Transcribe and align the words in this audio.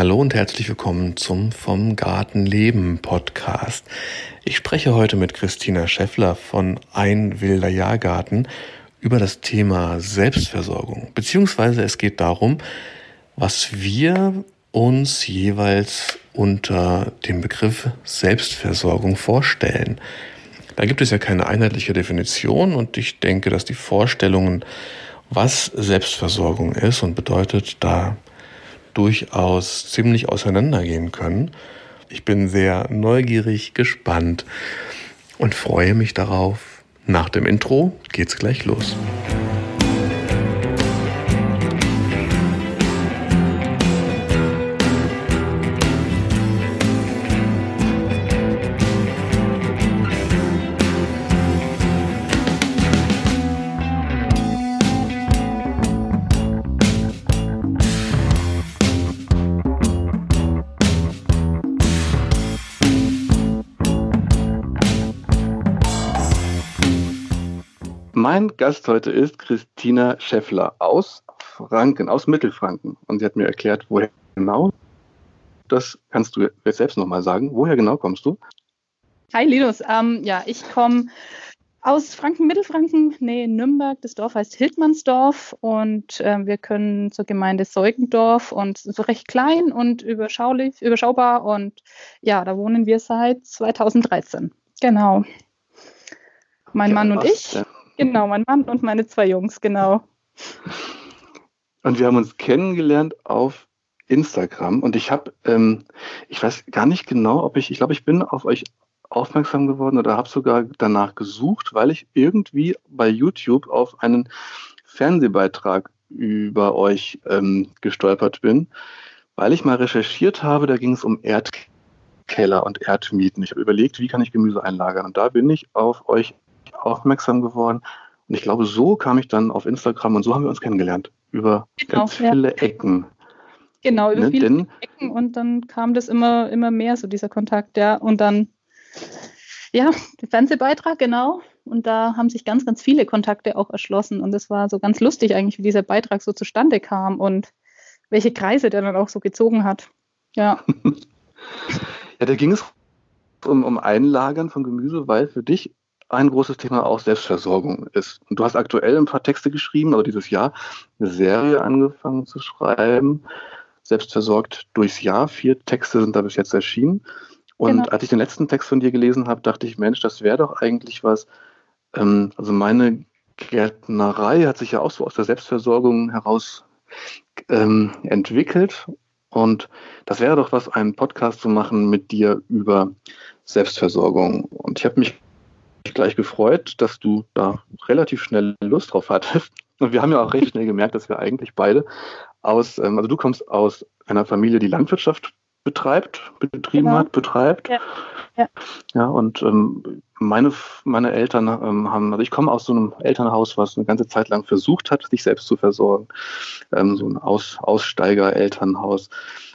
Hallo 0.00 0.16
und 0.16 0.32
herzlich 0.32 0.66
willkommen 0.66 1.18
zum 1.18 1.52
Vom 1.52 1.94
Garten 1.94 2.46
Leben 2.46 3.00
Podcast. 3.02 3.84
Ich 4.46 4.56
spreche 4.56 4.94
heute 4.94 5.14
mit 5.14 5.34
Christina 5.34 5.86
Scheffler 5.88 6.36
von 6.36 6.80
Ein 6.94 7.42
wilder 7.42 7.68
Jahrgarten 7.68 8.48
über 9.00 9.18
das 9.18 9.42
Thema 9.42 10.00
Selbstversorgung. 10.00 11.08
Beziehungsweise 11.14 11.82
es 11.82 11.98
geht 11.98 12.18
darum, 12.18 12.56
was 13.36 13.74
wir 13.74 14.42
uns 14.70 15.26
jeweils 15.26 16.18
unter 16.32 17.12
dem 17.28 17.42
Begriff 17.42 17.90
Selbstversorgung 18.02 19.16
vorstellen. 19.16 20.00
Da 20.76 20.86
gibt 20.86 21.02
es 21.02 21.10
ja 21.10 21.18
keine 21.18 21.46
einheitliche 21.46 21.92
Definition 21.92 22.72
und 22.72 22.96
ich 22.96 23.18
denke, 23.18 23.50
dass 23.50 23.66
die 23.66 23.74
Vorstellungen, 23.74 24.64
was 25.28 25.66
Selbstversorgung 25.66 26.72
ist 26.72 27.02
und 27.02 27.14
bedeutet, 27.14 27.76
da 27.80 28.16
durchaus 28.94 29.90
ziemlich 29.90 30.28
auseinandergehen 30.28 31.12
können. 31.12 31.50
Ich 32.08 32.24
bin 32.24 32.48
sehr 32.48 32.88
neugierig, 32.90 33.74
gespannt 33.74 34.44
und 35.38 35.54
freue 35.54 35.94
mich 35.94 36.14
darauf. 36.14 36.82
Nach 37.06 37.28
dem 37.28 37.46
Intro 37.46 37.92
geht's 38.12 38.36
gleich 38.36 38.64
los. 38.64 38.96
Mein 68.40 68.56
Gast 68.56 68.88
heute 68.88 69.10
ist 69.10 69.38
Christina 69.38 70.18
Scheffler 70.18 70.74
aus 70.78 71.22
Franken, 71.40 72.08
aus 72.08 72.26
Mittelfranken. 72.26 72.96
Und 73.06 73.18
sie 73.18 73.26
hat 73.26 73.36
mir 73.36 73.44
erklärt, 73.44 73.84
woher 73.90 74.08
genau. 74.34 74.72
Das 75.68 75.98
kannst 76.08 76.36
du 76.36 76.48
jetzt 76.64 76.78
selbst 76.78 76.96
nochmal 76.96 77.22
sagen. 77.22 77.50
Woher 77.52 77.76
genau 77.76 77.98
kommst 77.98 78.24
du? 78.24 78.38
Hi 79.34 79.44
Linus, 79.44 79.82
ähm, 79.86 80.22
ja, 80.24 80.42
ich 80.46 80.66
komme 80.70 81.08
aus 81.82 82.14
Franken, 82.14 82.46
Mittelfranken, 82.46 83.14
Nähe 83.20 83.46
Nürnberg. 83.46 84.00
Das 84.00 84.14
Dorf 84.14 84.34
heißt 84.34 84.54
Hildmannsdorf 84.54 85.54
und 85.60 86.18
äh, 86.22 86.38
wir 86.46 86.56
können 86.56 87.12
zur 87.12 87.26
Gemeinde 87.26 87.66
Seugendorf 87.66 88.52
und 88.52 88.78
so 88.78 89.02
recht 89.02 89.28
klein 89.28 89.70
und 89.70 90.00
überschaulich, 90.00 90.80
überschaubar. 90.80 91.44
Und 91.44 91.82
ja, 92.22 92.42
da 92.46 92.56
wohnen 92.56 92.86
wir 92.86 93.00
seit 93.00 93.44
2013. 93.44 94.50
Genau. 94.80 95.24
Mein 96.72 96.88
ja, 96.88 96.94
Mann 96.94 97.12
und 97.12 97.24
ich. 97.24 97.50
Denn? 97.50 97.66
Genau, 97.96 98.26
mein 98.26 98.44
Mann 98.46 98.62
und 98.62 98.82
meine 98.82 99.06
zwei 99.06 99.26
Jungs, 99.26 99.60
genau. 99.60 100.02
Und 101.82 101.98
wir 101.98 102.06
haben 102.06 102.16
uns 102.16 102.36
kennengelernt 102.36 103.14
auf 103.24 103.66
Instagram 104.06 104.82
und 104.82 104.96
ich 104.96 105.10
habe, 105.10 105.32
ähm, 105.44 105.84
ich 106.28 106.42
weiß 106.42 106.64
gar 106.70 106.86
nicht 106.86 107.06
genau, 107.06 107.44
ob 107.44 107.56
ich, 107.56 107.70
ich 107.70 107.78
glaube, 107.78 107.92
ich 107.92 108.04
bin 108.04 108.22
auf 108.22 108.44
euch 108.44 108.64
aufmerksam 109.08 109.66
geworden 109.66 109.98
oder 109.98 110.16
habe 110.16 110.28
sogar 110.28 110.64
danach 110.78 111.14
gesucht, 111.14 111.74
weil 111.74 111.90
ich 111.90 112.06
irgendwie 112.14 112.76
bei 112.88 113.08
YouTube 113.08 113.68
auf 113.68 114.02
einen 114.02 114.28
Fernsehbeitrag 114.84 115.90
über 116.08 116.74
euch 116.74 117.20
ähm, 117.26 117.70
gestolpert 117.80 118.40
bin, 118.40 118.68
weil 119.36 119.52
ich 119.52 119.64
mal 119.64 119.76
recherchiert 119.76 120.42
habe, 120.42 120.66
da 120.66 120.76
ging 120.76 120.92
es 120.92 121.04
um 121.04 121.20
Erdkeller 121.22 122.64
und 122.64 122.82
Erdmieten. 122.82 123.42
Ich 123.42 123.52
habe 123.52 123.60
überlegt, 123.60 123.98
wie 124.00 124.08
kann 124.08 124.22
ich 124.22 124.32
Gemüse 124.32 124.62
einlagern 124.62 125.06
und 125.06 125.16
da 125.16 125.28
bin 125.28 125.48
ich 125.50 125.66
auf 125.72 126.08
euch 126.08 126.34
aufmerksam 126.80 127.40
geworden. 127.42 127.82
Und 128.28 128.34
ich 128.34 128.42
glaube, 128.42 128.64
so 128.64 128.96
kam 128.96 129.18
ich 129.18 129.28
dann 129.28 129.50
auf 129.50 129.66
Instagram 129.66 130.16
und 130.16 130.22
so 130.22 130.34
haben 130.34 130.44
wir 130.44 130.50
uns 130.50 130.60
kennengelernt. 130.60 131.10
Über 131.32 131.68
genau, 131.76 132.00
ganz 132.00 132.14
viele 132.14 132.48
ja. 132.48 132.62
Ecken. 132.62 133.06
Genau, 133.82 134.12
über 134.12 134.20
ne? 134.20 134.30
viele 134.30 134.48
Denn, 134.48 134.68
Ecken 134.80 135.10
und 135.10 135.36
dann 135.36 135.66
kam 135.66 135.94
das 135.94 136.08
immer, 136.08 136.50
immer 136.50 136.70
mehr, 136.70 136.96
so 136.96 137.06
dieser 137.06 137.28
Kontakt, 137.28 137.76
ja. 137.76 137.96
Und 137.96 138.20
dann, 138.20 138.48
ja, 139.72 139.90
der 140.20 140.28
Fernsehbeitrag, 140.28 140.98
genau. 140.98 141.40
Und 141.64 141.86
da 141.86 142.14
haben 142.16 142.28
sich 142.28 142.44
ganz, 142.44 142.66
ganz 142.66 142.82
viele 142.82 143.06
Kontakte 143.06 143.56
auch 143.56 143.70
erschlossen. 143.70 144.20
Und 144.20 144.34
es 144.34 144.50
war 144.50 144.68
so 144.68 144.78
ganz 144.78 145.00
lustig 145.00 145.34
eigentlich, 145.34 145.58
wie 145.58 145.62
dieser 145.62 145.82
Beitrag 145.82 146.22
so 146.22 146.32
zustande 146.32 146.80
kam 146.80 147.20
und 147.20 147.50
welche 148.10 148.32
Kreise 148.32 148.70
der 148.70 148.82
dann 148.82 148.96
auch 148.96 149.08
so 149.08 149.20
gezogen 149.20 149.64
hat. 149.64 149.88
Ja. 150.34 150.62
ja, 152.20 152.26
da 152.26 152.34
ging 152.34 152.52
es 152.52 152.64
um, 153.44 153.64
um 153.64 153.78
Einlagern 153.78 154.50
von 154.50 154.64
Gemüse, 154.64 155.08
weil 155.08 155.28
für 155.28 155.42
dich 155.42 155.74
ein 156.10 156.30
großes 156.30 156.56
Thema 156.56 156.84
auch 156.84 157.00
Selbstversorgung 157.00 157.86
ist. 157.92 158.20
Und 158.28 158.38
du 158.38 158.44
hast 158.44 158.56
aktuell 158.56 158.96
ein 158.96 159.04
paar 159.04 159.22
Texte 159.22 159.50
geschrieben, 159.50 159.94
also 159.94 160.02
dieses 160.02 160.28
Jahr 160.30 160.52
eine 160.98 161.08
Serie 161.08 161.60
angefangen 161.60 162.26
zu 162.26 162.40
schreiben. 162.40 163.22
Selbstversorgt 163.82 164.66
durchs 164.74 165.02
Jahr. 165.02 165.28
Vier 165.28 165.58
Texte 165.58 166.00
sind 166.00 166.14
da 166.14 166.22
bis 166.22 166.36
jetzt 166.36 166.52
erschienen. 166.52 167.02
Und 167.56 167.72
genau. 167.72 167.88
als 167.90 168.02
ich 168.02 168.08
den 168.08 168.18
letzten 168.18 168.48
Text 168.48 168.68
von 168.68 168.80
dir 168.80 168.90
gelesen 168.90 169.28
habe, 169.28 169.40
dachte 169.40 169.66
ich, 169.66 169.78
Mensch, 169.78 170.00
das 170.00 170.22
wäre 170.22 170.38
doch 170.38 170.60
eigentlich 170.60 171.04
was. 171.04 171.26
Ähm, 171.94 172.32
also 172.36 172.52
meine 172.52 173.04
Gärtnerei 173.36 174.42
hat 174.42 174.58
sich 174.58 174.72
ja 174.72 174.80
auch 174.80 174.90
so 174.90 175.06
aus 175.06 175.14
der 175.14 175.24
Selbstversorgung 175.24 176.10
heraus 176.10 176.64
ähm, 177.48 177.92
entwickelt. 178.02 178.86
Und 179.28 179.68
das 180.06 180.18
wäre 180.18 180.34
doch 180.34 180.50
was, 180.50 180.68
einen 180.68 180.96
Podcast 180.96 181.40
zu 181.40 181.48
machen 181.48 181.88
mit 181.88 182.10
dir 182.10 182.42
über 182.48 182.90
Selbstversorgung. 183.44 184.44
Und 184.44 184.80
ich 184.80 184.84
habe 184.84 184.98
mich 184.98 185.20
gleich 185.84 186.16
gefreut, 186.16 186.74
dass 186.78 186.98
du 186.98 187.24
da 187.34 187.62
relativ 187.88 188.22
schnell 188.22 188.56
Lust 188.62 188.92
drauf 188.92 189.10
hattest. 189.10 189.52
Und 189.78 189.92
wir 189.92 190.02
haben 190.02 190.12
ja 190.12 190.22
auch 190.22 190.34
recht 190.34 190.50
schnell 190.50 190.66
gemerkt, 190.66 190.94
dass 190.94 191.08
wir 191.08 191.18
eigentlich 191.18 191.54
beide 191.54 191.84
aus, 192.42 192.78
ähm, 192.78 192.98
also 192.98 193.08
du 193.08 193.16
kommst 193.16 193.48
aus 193.48 193.84
einer 194.06 194.24
Familie, 194.24 194.58
die 194.58 194.66
Landwirtschaft 194.66 195.32
betreibt, 195.64 196.32
betrieben 196.38 196.86
genau. 196.86 196.98
hat, 196.98 197.12
betreibt. 197.12 197.68
Ja, 197.68 197.80
ja. 198.36 198.48
ja 198.94 199.06
und 199.06 199.42
ähm, 199.42 200.02
meine, 200.18 200.52
meine 200.84 201.12
Eltern 201.12 201.48
ähm, 201.48 201.90
haben, 201.90 202.12
also 202.12 202.22
ich 202.22 202.30
komme 202.30 202.50
aus 202.50 202.64
so 202.64 202.72
einem 202.72 202.94
Elternhaus, 203.00 203.56
was 203.56 203.76
eine 203.76 203.86
ganze 203.86 204.06
Zeit 204.06 204.28
lang 204.28 204.44
versucht 204.44 204.90
hat, 204.90 205.06
sich 205.06 205.22
selbst 205.22 205.46
zu 205.46 205.56
versorgen. 205.56 206.08
Ähm, 206.72 206.96
so 206.96 207.08
ein 207.08 207.16
aus, 207.16 207.58
Aussteiger-Elternhaus. 207.60 209.08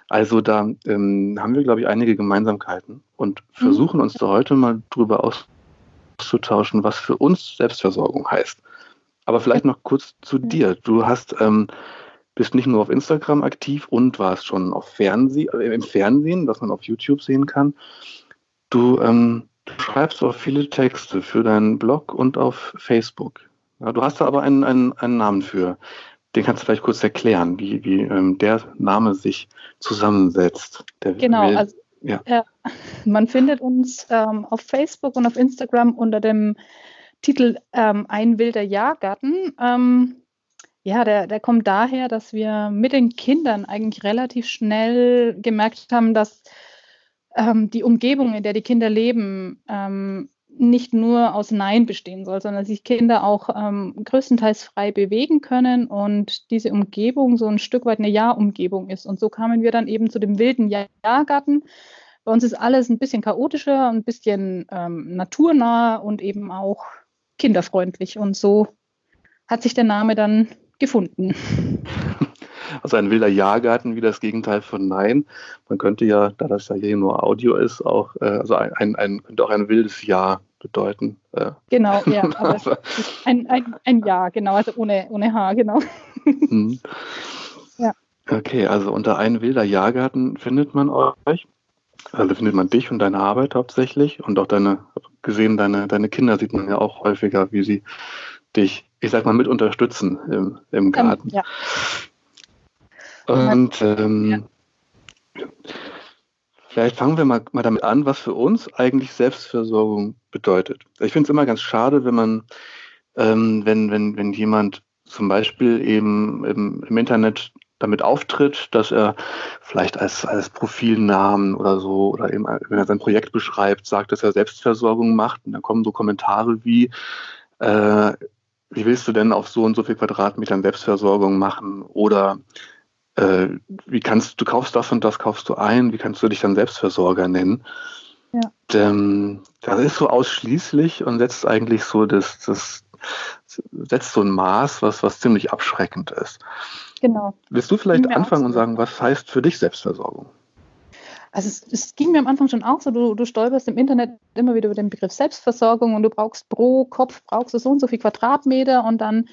Also 0.09 0.41
da 0.41 0.69
ähm, 0.85 1.38
haben 1.40 1.56
wir, 1.56 1.64
glaube 1.64 1.81
ich, 1.81 1.88
einige 1.88 2.16
Gemeinsamkeiten 2.16 3.03
und 3.16 3.41
mhm. 3.41 3.64
versuchen 3.64 4.02
uns 4.02 4.14
da 4.14 4.28
heute 4.28 4.56
mal 4.56 4.81
drüber 4.90 5.24
aus 5.24 5.47
auszutauschen, 6.20 6.84
was 6.84 6.98
für 6.98 7.18
uns 7.18 7.58
Selbstversorgung 7.58 8.30
heißt. 8.30 8.59
Aber 9.26 9.40
vielleicht 9.40 9.66
noch 9.66 9.81
kurz 9.84 10.16
zu 10.22 10.38
dir. 10.38 10.76
Du 10.76 11.06
hast, 11.06 11.36
ähm, 11.40 11.68
bist 12.36 12.53
nicht 12.53 12.68
nur 12.68 12.81
auf 12.81 12.90
Instagram 12.90 13.44
aktiv 13.44 13.88
und 13.90 14.20
warst 14.20 14.46
schon 14.46 14.74
auf 14.74 14.88
Fernseh, 14.88 15.48
äh, 15.53 15.74
im 15.74 15.81
Fernsehen, 15.81 16.48
was 16.48 16.62
man 16.62 16.72
auf 16.72 16.84
YouTube 16.84 17.22
sehen 17.22 17.46
kann. 17.46 17.74
Du, 18.70 19.00
ähm, 19.00 19.50
du 19.66 19.74
schreibst 19.80 20.24
auch 20.24 20.36
viele 20.36 20.70
Texte 20.70 21.22
für 21.22 21.44
deinen 21.44 21.80
Blog 21.80 22.14
und 22.14 22.38
auf 22.38 22.73
Facebook. 22.78 23.41
Ja, 23.79 23.91
du 23.91 24.02
hast 24.02 24.22
da 24.22 24.26
aber 24.26 24.41
einen, 24.41 24.64
einen, 24.64 24.94
einen 24.94 25.18
Namen 25.18 25.41
für. 25.41 25.78
Den 26.35 26.44
kannst 26.44 26.61
du 26.61 26.66
vielleicht 26.66 26.84
kurz 26.84 27.02
erklären, 27.02 27.58
wie, 27.59 27.84
wie 27.85 28.02
ähm, 28.02 28.38
der 28.38 28.61
Name 28.78 29.16
sich 29.16 29.47
zusammensetzt. 29.79 30.84
Der 31.02 31.14
genau, 31.14 31.56
also 31.56 31.76
ja. 32.05 32.22
ja. 32.28 32.46
Man 33.05 33.28
findet 33.28 33.61
uns 33.61 34.07
ähm, 34.09 34.46
auf 34.46 34.61
Facebook 34.61 35.16
und 35.16 35.25
auf 35.25 35.35
Instagram 35.35 35.93
unter 35.93 36.19
dem 36.19 36.55
Titel 37.22 37.57
ähm, 37.73 38.05
Ein 38.07 38.37
wilder 38.40 38.61
Jahrgarten. 38.61 39.53
Ähm, 39.59 40.22
ja, 40.84 41.03
der, 41.03 41.25
der 41.25 41.40
kommt 41.40 41.66
daher, 41.66 42.07
dass 42.07 42.31
wir 42.31 42.69
mit 42.69 42.93
den 42.93 43.09
Kindern 43.09 43.66
eigentlich 43.66 44.03
relativ 44.03 44.47
schnell 44.47 45.35
gemerkt 45.41 45.87
haben, 45.91 46.13
dass 46.13 46.43
ähm, 47.35 47.72
die 47.72 47.84
Umgebung, 47.84 48.35
in 48.35 48.43
der 48.43 48.53
die 48.53 48.61
Kinder 48.61 48.90
leben, 48.90 49.63
ähm, 49.67 50.29
nicht 50.57 50.93
nur 50.93 51.35
aus 51.35 51.52
Nein 51.52 51.85
bestehen 51.85 52.25
soll, 52.25 52.41
sondern 52.41 52.66
sich 52.66 52.84
Kinder 52.84 53.23
auch 53.23 53.49
ähm, 53.55 53.96
größtenteils 54.03 54.63
frei 54.63 54.91
bewegen 54.91 55.41
können 55.41 55.87
und 55.87 56.49
diese 56.52 56.72
Umgebung 56.72 57.37
so 57.37 57.47
ein 57.47 57.59
Stück 57.59 57.85
weit 57.85 57.99
eine 57.99 58.09
Ja-Umgebung 58.09 58.90
ist. 58.90 59.05
Und 59.05 59.19
so 59.19 59.29
kamen 59.29 59.61
wir 59.61 59.72
dann 59.72 59.87
eben 59.87 60.09
zu 60.09 60.19
dem 60.19 60.40
wilden 60.40 60.69
Jahrgarten. 60.69 61.63
Bei 62.23 62.31
uns 62.31 62.43
ist 62.43 62.53
alles 62.53 62.90
ein 62.90 62.97
bisschen 62.97 63.22
chaotischer, 63.22 63.90
ein 63.90 64.03
bisschen 64.03 64.66
ähm, 64.72 65.16
naturnah 65.16 65.97
und 65.97 66.22
eben 66.22 66.52
auch 66.52 66.85
kinderfreundlich. 67.37 68.17
Und 68.17 68.35
so 68.35 68.67
hat 69.47 69.61
sich 69.61 69.73
der 69.73 69.84
Name 69.84 70.16
dann 70.16 70.47
gefunden. 70.79 71.35
Also 72.83 72.97
ein 72.97 73.09
wilder 73.09 73.27
Jahrgarten 73.27 73.95
wie 73.95 74.01
das 74.01 74.19
Gegenteil 74.19 74.61
von 74.61 74.87
Nein. 74.87 75.25
Man 75.69 75.77
könnte 75.77 76.05
ja, 76.05 76.31
da 76.37 76.47
das 76.47 76.67
ja 76.67 76.75
hier 76.75 76.97
nur 76.97 77.23
Audio 77.23 77.55
ist, 77.55 77.81
auch, 77.81 78.16
äh, 78.22 78.25
also 78.25 78.55
ein, 78.55 78.73
ein, 78.75 78.95
ein, 78.95 79.23
könnte 79.23 79.43
auch 79.43 79.49
ein 79.49 79.67
wildes 79.67 80.05
Jahr 80.05 80.41
bedeuten. 80.59 81.17
Äh. 81.33 81.51
Genau, 81.69 82.01
ja. 82.05 82.23
Aber 82.37 82.79
ein, 83.25 83.47
ein, 83.47 83.75
ein 83.85 84.03
Jahr, 84.03 84.31
genau, 84.31 84.55
also 84.55 84.73
ohne, 84.75 85.07
ohne 85.09 85.33
H, 85.33 85.53
genau. 85.53 85.79
Mhm. 86.25 86.79
Ja. 87.77 87.91
Okay, 88.29 88.67
also 88.67 88.93
unter 88.93 89.17
ein 89.17 89.41
wilder 89.41 89.63
Jahrgarten 89.63 90.37
findet 90.37 90.73
man 90.73 90.89
euch. 90.89 91.45
Also 92.13 92.35
findet 92.35 92.53
man 92.53 92.69
dich 92.69 92.89
und 92.89 92.99
deine 92.99 93.19
Arbeit 93.19 93.53
hauptsächlich 93.53 94.23
und 94.23 94.39
auch 94.39 94.47
deine, 94.47 94.79
gesehen, 95.22 95.57
deine, 95.57 95.87
deine 95.87 96.07
Kinder 96.07 96.39
sieht 96.39 96.53
man 96.53 96.69
ja 96.69 96.77
auch 96.77 97.03
häufiger, 97.03 97.51
wie 97.51 97.63
sie 97.63 97.83
dich, 98.55 98.89
ich 99.01 99.11
sag 99.11 99.25
mal, 99.25 99.33
mit 99.33 99.47
unterstützen 99.47 100.19
im, 100.31 100.59
im 100.72 100.85
ähm, 100.85 100.91
Garten. 100.91 101.29
Ähm, 101.29 101.35
ja. 101.35 101.43
Und 103.27 103.81
ähm, 103.81 104.47
ja. 105.35 105.47
vielleicht 106.69 106.97
fangen 106.97 107.17
wir 107.17 107.25
mal, 107.25 107.41
mal 107.51 107.63
damit 107.63 107.83
an, 107.83 108.05
was 108.05 108.19
für 108.19 108.33
uns 108.33 108.72
eigentlich 108.73 109.13
Selbstversorgung 109.13 110.16
bedeutet. 110.31 110.83
Ich 110.99 111.13
finde 111.13 111.27
es 111.27 111.29
immer 111.29 111.45
ganz 111.45 111.61
schade, 111.61 112.05
wenn 112.05 112.16
man, 112.16 112.43
ähm, 113.16 113.66
wenn, 113.66 113.91
wenn, 113.91 114.16
wenn 114.17 114.33
jemand 114.33 114.83
zum 115.05 115.27
Beispiel 115.27 115.81
eben 115.81 116.45
im, 116.45 116.83
im 116.87 116.97
Internet 116.97 117.51
damit 117.79 118.01
auftritt, 118.01 118.69
dass 118.72 118.91
er 118.91 119.16
vielleicht 119.61 119.99
als, 119.99 120.25
als 120.25 120.49
Profilnamen 120.49 121.55
oder 121.55 121.79
so 121.79 122.11
oder 122.11 122.33
eben, 122.33 122.45
wenn 122.45 122.77
er 122.77 122.85
sein 122.85 122.99
Projekt 122.99 123.31
beschreibt, 123.31 123.85
sagt, 123.85 124.11
dass 124.11 124.23
er 124.23 124.31
Selbstversorgung 124.31 125.16
macht. 125.16 125.45
Und 125.45 125.51
dann 125.51 125.61
kommen 125.61 125.83
so 125.83 125.91
Kommentare 125.91 126.63
wie, 126.63 126.89
äh, 127.59 128.13
wie 128.69 128.85
willst 128.85 129.07
du 129.07 129.11
denn 129.11 129.33
auf 129.33 129.49
so 129.49 129.63
und 129.63 129.75
so 129.75 129.83
viel 129.83 129.95
Quadratmetern 129.95 130.61
Selbstversorgung 130.61 131.37
machen? 131.37 131.81
Oder 131.81 132.39
äh, 133.16 133.50
wie 133.85 134.00
kannst 134.00 134.40
du 134.41 134.46
kaufst 134.46 134.76
das 134.76 134.91
und 134.91 135.03
das 135.03 135.20
kaufst 135.20 135.47
du 135.50 135.56
ein, 135.56 135.94
wie 135.94 135.97
kannst 135.97 136.22
du 136.22 136.28
dich 136.28 136.41
dann 136.41 136.56
Selbstversorger 136.56 137.28
nennen? 137.28 137.64
Ja. 138.34 138.52
Ähm, 138.73 139.44
das 139.62 139.79
ist 139.79 139.97
so 139.97 140.09
ausschließlich 140.09 141.06
und 141.06 141.20
setzt 141.20 141.47
eigentlich 141.47 141.84
so 141.84 142.06
das, 142.06 142.40
das 142.40 142.84
setzt 143.72 144.12
so 144.12 144.22
ein 144.22 144.29
Maß, 144.29 144.82
was, 144.82 145.03
was 145.03 145.20
ziemlich 145.20 145.52
abschreckend 145.52 146.12
ist. 146.12 146.40
Genau. 147.02 147.34
Willst 147.50 147.72
du 147.72 147.78
vielleicht 147.78 148.12
anfangen 148.12 148.46
und 148.46 148.53
sagen, 148.53 148.78
was 148.78 149.02
heißt 149.02 149.29
für 149.29 149.41
dich 149.41 149.59
Selbstversorgung? 149.59 150.28
Also 151.32 151.50
es, 151.50 151.68
es, 151.70 151.96
ging 151.96 152.11
mir 152.11 152.20
am 152.20 152.28
Anfang 152.28 152.47
schon 152.47 152.64
auch 152.64 152.79
so, 152.79 152.91
du, 152.91 153.14
du 153.14 153.26
stolperst 153.26 153.68
im 153.68 153.78
Internet 153.78 154.11
immer 154.35 154.56
wieder 154.56 154.68
über 154.68 154.76
den 154.76 154.90
Begriff 154.90 155.11
Selbstversorgung 155.11 155.94
und 155.94 156.03
du 156.03 156.09
brauchst 156.09 156.47
pro 156.47 156.85
Kopf 156.85 157.22
brauchst 157.26 157.53
du 157.53 157.59
so 157.59 157.72
und 157.72 157.79
so 157.79 157.88
viel 157.88 158.00
Quadratmeter 158.00 158.85
und 158.85 159.00
dann, 159.00 159.28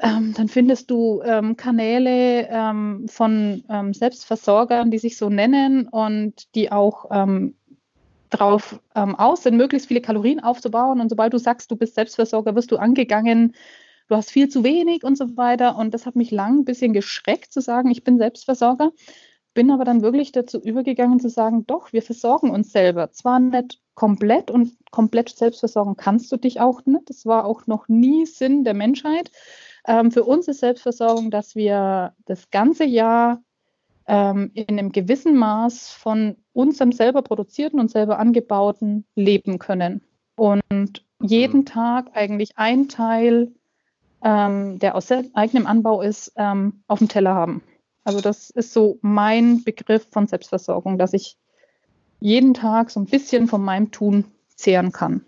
ähm, 0.00 0.34
dann 0.34 0.48
findest 0.48 0.90
du 0.90 1.22
ähm, 1.22 1.56
Kanäle 1.56 2.48
ähm, 2.48 3.06
von 3.08 3.62
ähm, 3.68 3.94
Selbstversorgern, 3.94 4.90
die 4.90 4.98
sich 4.98 5.16
so 5.16 5.28
nennen 5.28 5.88
und 5.88 6.54
die 6.54 6.72
auch 6.72 7.06
ähm, 7.10 7.54
darauf 8.30 8.80
ähm, 8.94 9.14
aus 9.14 9.42
sind, 9.42 9.56
möglichst 9.56 9.88
viele 9.88 10.00
Kalorien 10.00 10.40
aufzubauen. 10.40 11.00
Und 11.00 11.10
sobald 11.10 11.32
du 11.32 11.38
sagst, 11.38 11.70
du 11.70 11.76
bist 11.76 11.94
Selbstversorger, 11.94 12.54
wirst 12.54 12.72
du 12.72 12.78
angegangen 12.78 13.54
du 14.12 14.16
hast 14.16 14.30
viel 14.30 14.48
zu 14.48 14.62
wenig 14.62 15.04
und 15.04 15.16
so 15.16 15.36
weiter. 15.38 15.76
Und 15.76 15.94
das 15.94 16.04
hat 16.04 16.16
mich 16.16 16.30
lang 16.30 16.60
ein 16.60 16.64
bisschen 16.64 16.92
geschreckt 16.92 17.52
zu 17.52 17.60
sagen, 17.60 17.90
ich 17.90 18.04
bin 18.04 18.18
Selbstversorger. 18.18 18.92
Bin 19.54 19.70
aber 19.70 19.84
dann 19.84 20.02
wirklich 20.02 20.32
dazu 20.32 20.60
übergegangen 20.60 21.18
zu 21.18 21.28
sagen, 21.28 21.66
doch, 21.66 21.92
wir 21.92 22.02
versorgen 22.02 22.50
uns 22.50 22.72
selber. 22.72 23.10
Zwar 23.10 23.40
nicht 23.40 23.80
komplett 23.94 24.50
und 24.50 24.76
komplett 24.90 25.30
selbst 25.30 25.60
versorgen 25.60 25.96
kannst 25.96 26.30
du 26.30 26.36
dich 26.36 26.60
auch 26.60 26.84
nicht. 26.84 27.08
Das 27.08 27.24
war 27.24 27.44
auch 27.46 27.66
noch 27.66 27.88
nie 27.88 28.26
Sinn 28.26 28.64
der 28.64 28.74
Menschheit. 28.74 29.30
Ähm, 29.86 30.10
für 30.10 30.24
uns 30.24 30.48
ist 30.48 30.60
Selbstversorgung, 30.60 31.30
dass 31.30 31.54
wir 31.54 32.14
das 32.26 32.50
ganze 32.50 32.84
Jahr 32.84 33.42
ähm, 34.06 34.50
in 34.54 34.68
einem 34.68 34.92
gewissen 34.92 35.36
Maß 35.36 35.90
von 35.90 36.36
unserem 36.52 36.92
selber 36.92 37.22
produzierten 37.22 37.80
und 37.80 37.90
selber 37.90 38.18
angebauten 38.18 39.04
leben 39.14 39.58
können. 39.58 40.02
Und 40.36 41.04
jeden 41.20 41.60
mhm. 41.60 41.66
Tag 41.66 42.10
eigentlich 42.14 42.58
ein 42.58 42.88
Teil 42.88 43.52
ähm, 44.22 44.78
der 44.78 44.94
aus 44.94 45.10
eigenem 45.10 45.66
Anbau 45.66 46.02
ist, 46.02 46.32
ähm, 46.36 46.82
auf 46.86 46.98
dem 46.98 47.08
Teller 47.08 47.34
haben. 47.34 47.62
Also 48.04 48.20
das 48.20 48.50
ist 48.50 48.72
so 48.72 48.98
mein 49.02 49.62
Begriff 49.64 50.06
von 50.10 50.26
Selbstversorgung, 50.26 50.98
dass 50.98 51.12
ich 51.12 51.36
jeden 52.20 52.54
Tag 52.54 52.90
so 52.90 53.00
ein 53.00 53.06
bisschen 53.06 53.48
von 53.48 53.62
meinem 53.62 53.90
Tun 53.90 54.24
zehren 54.54 54.92
kann. 54.92 55.24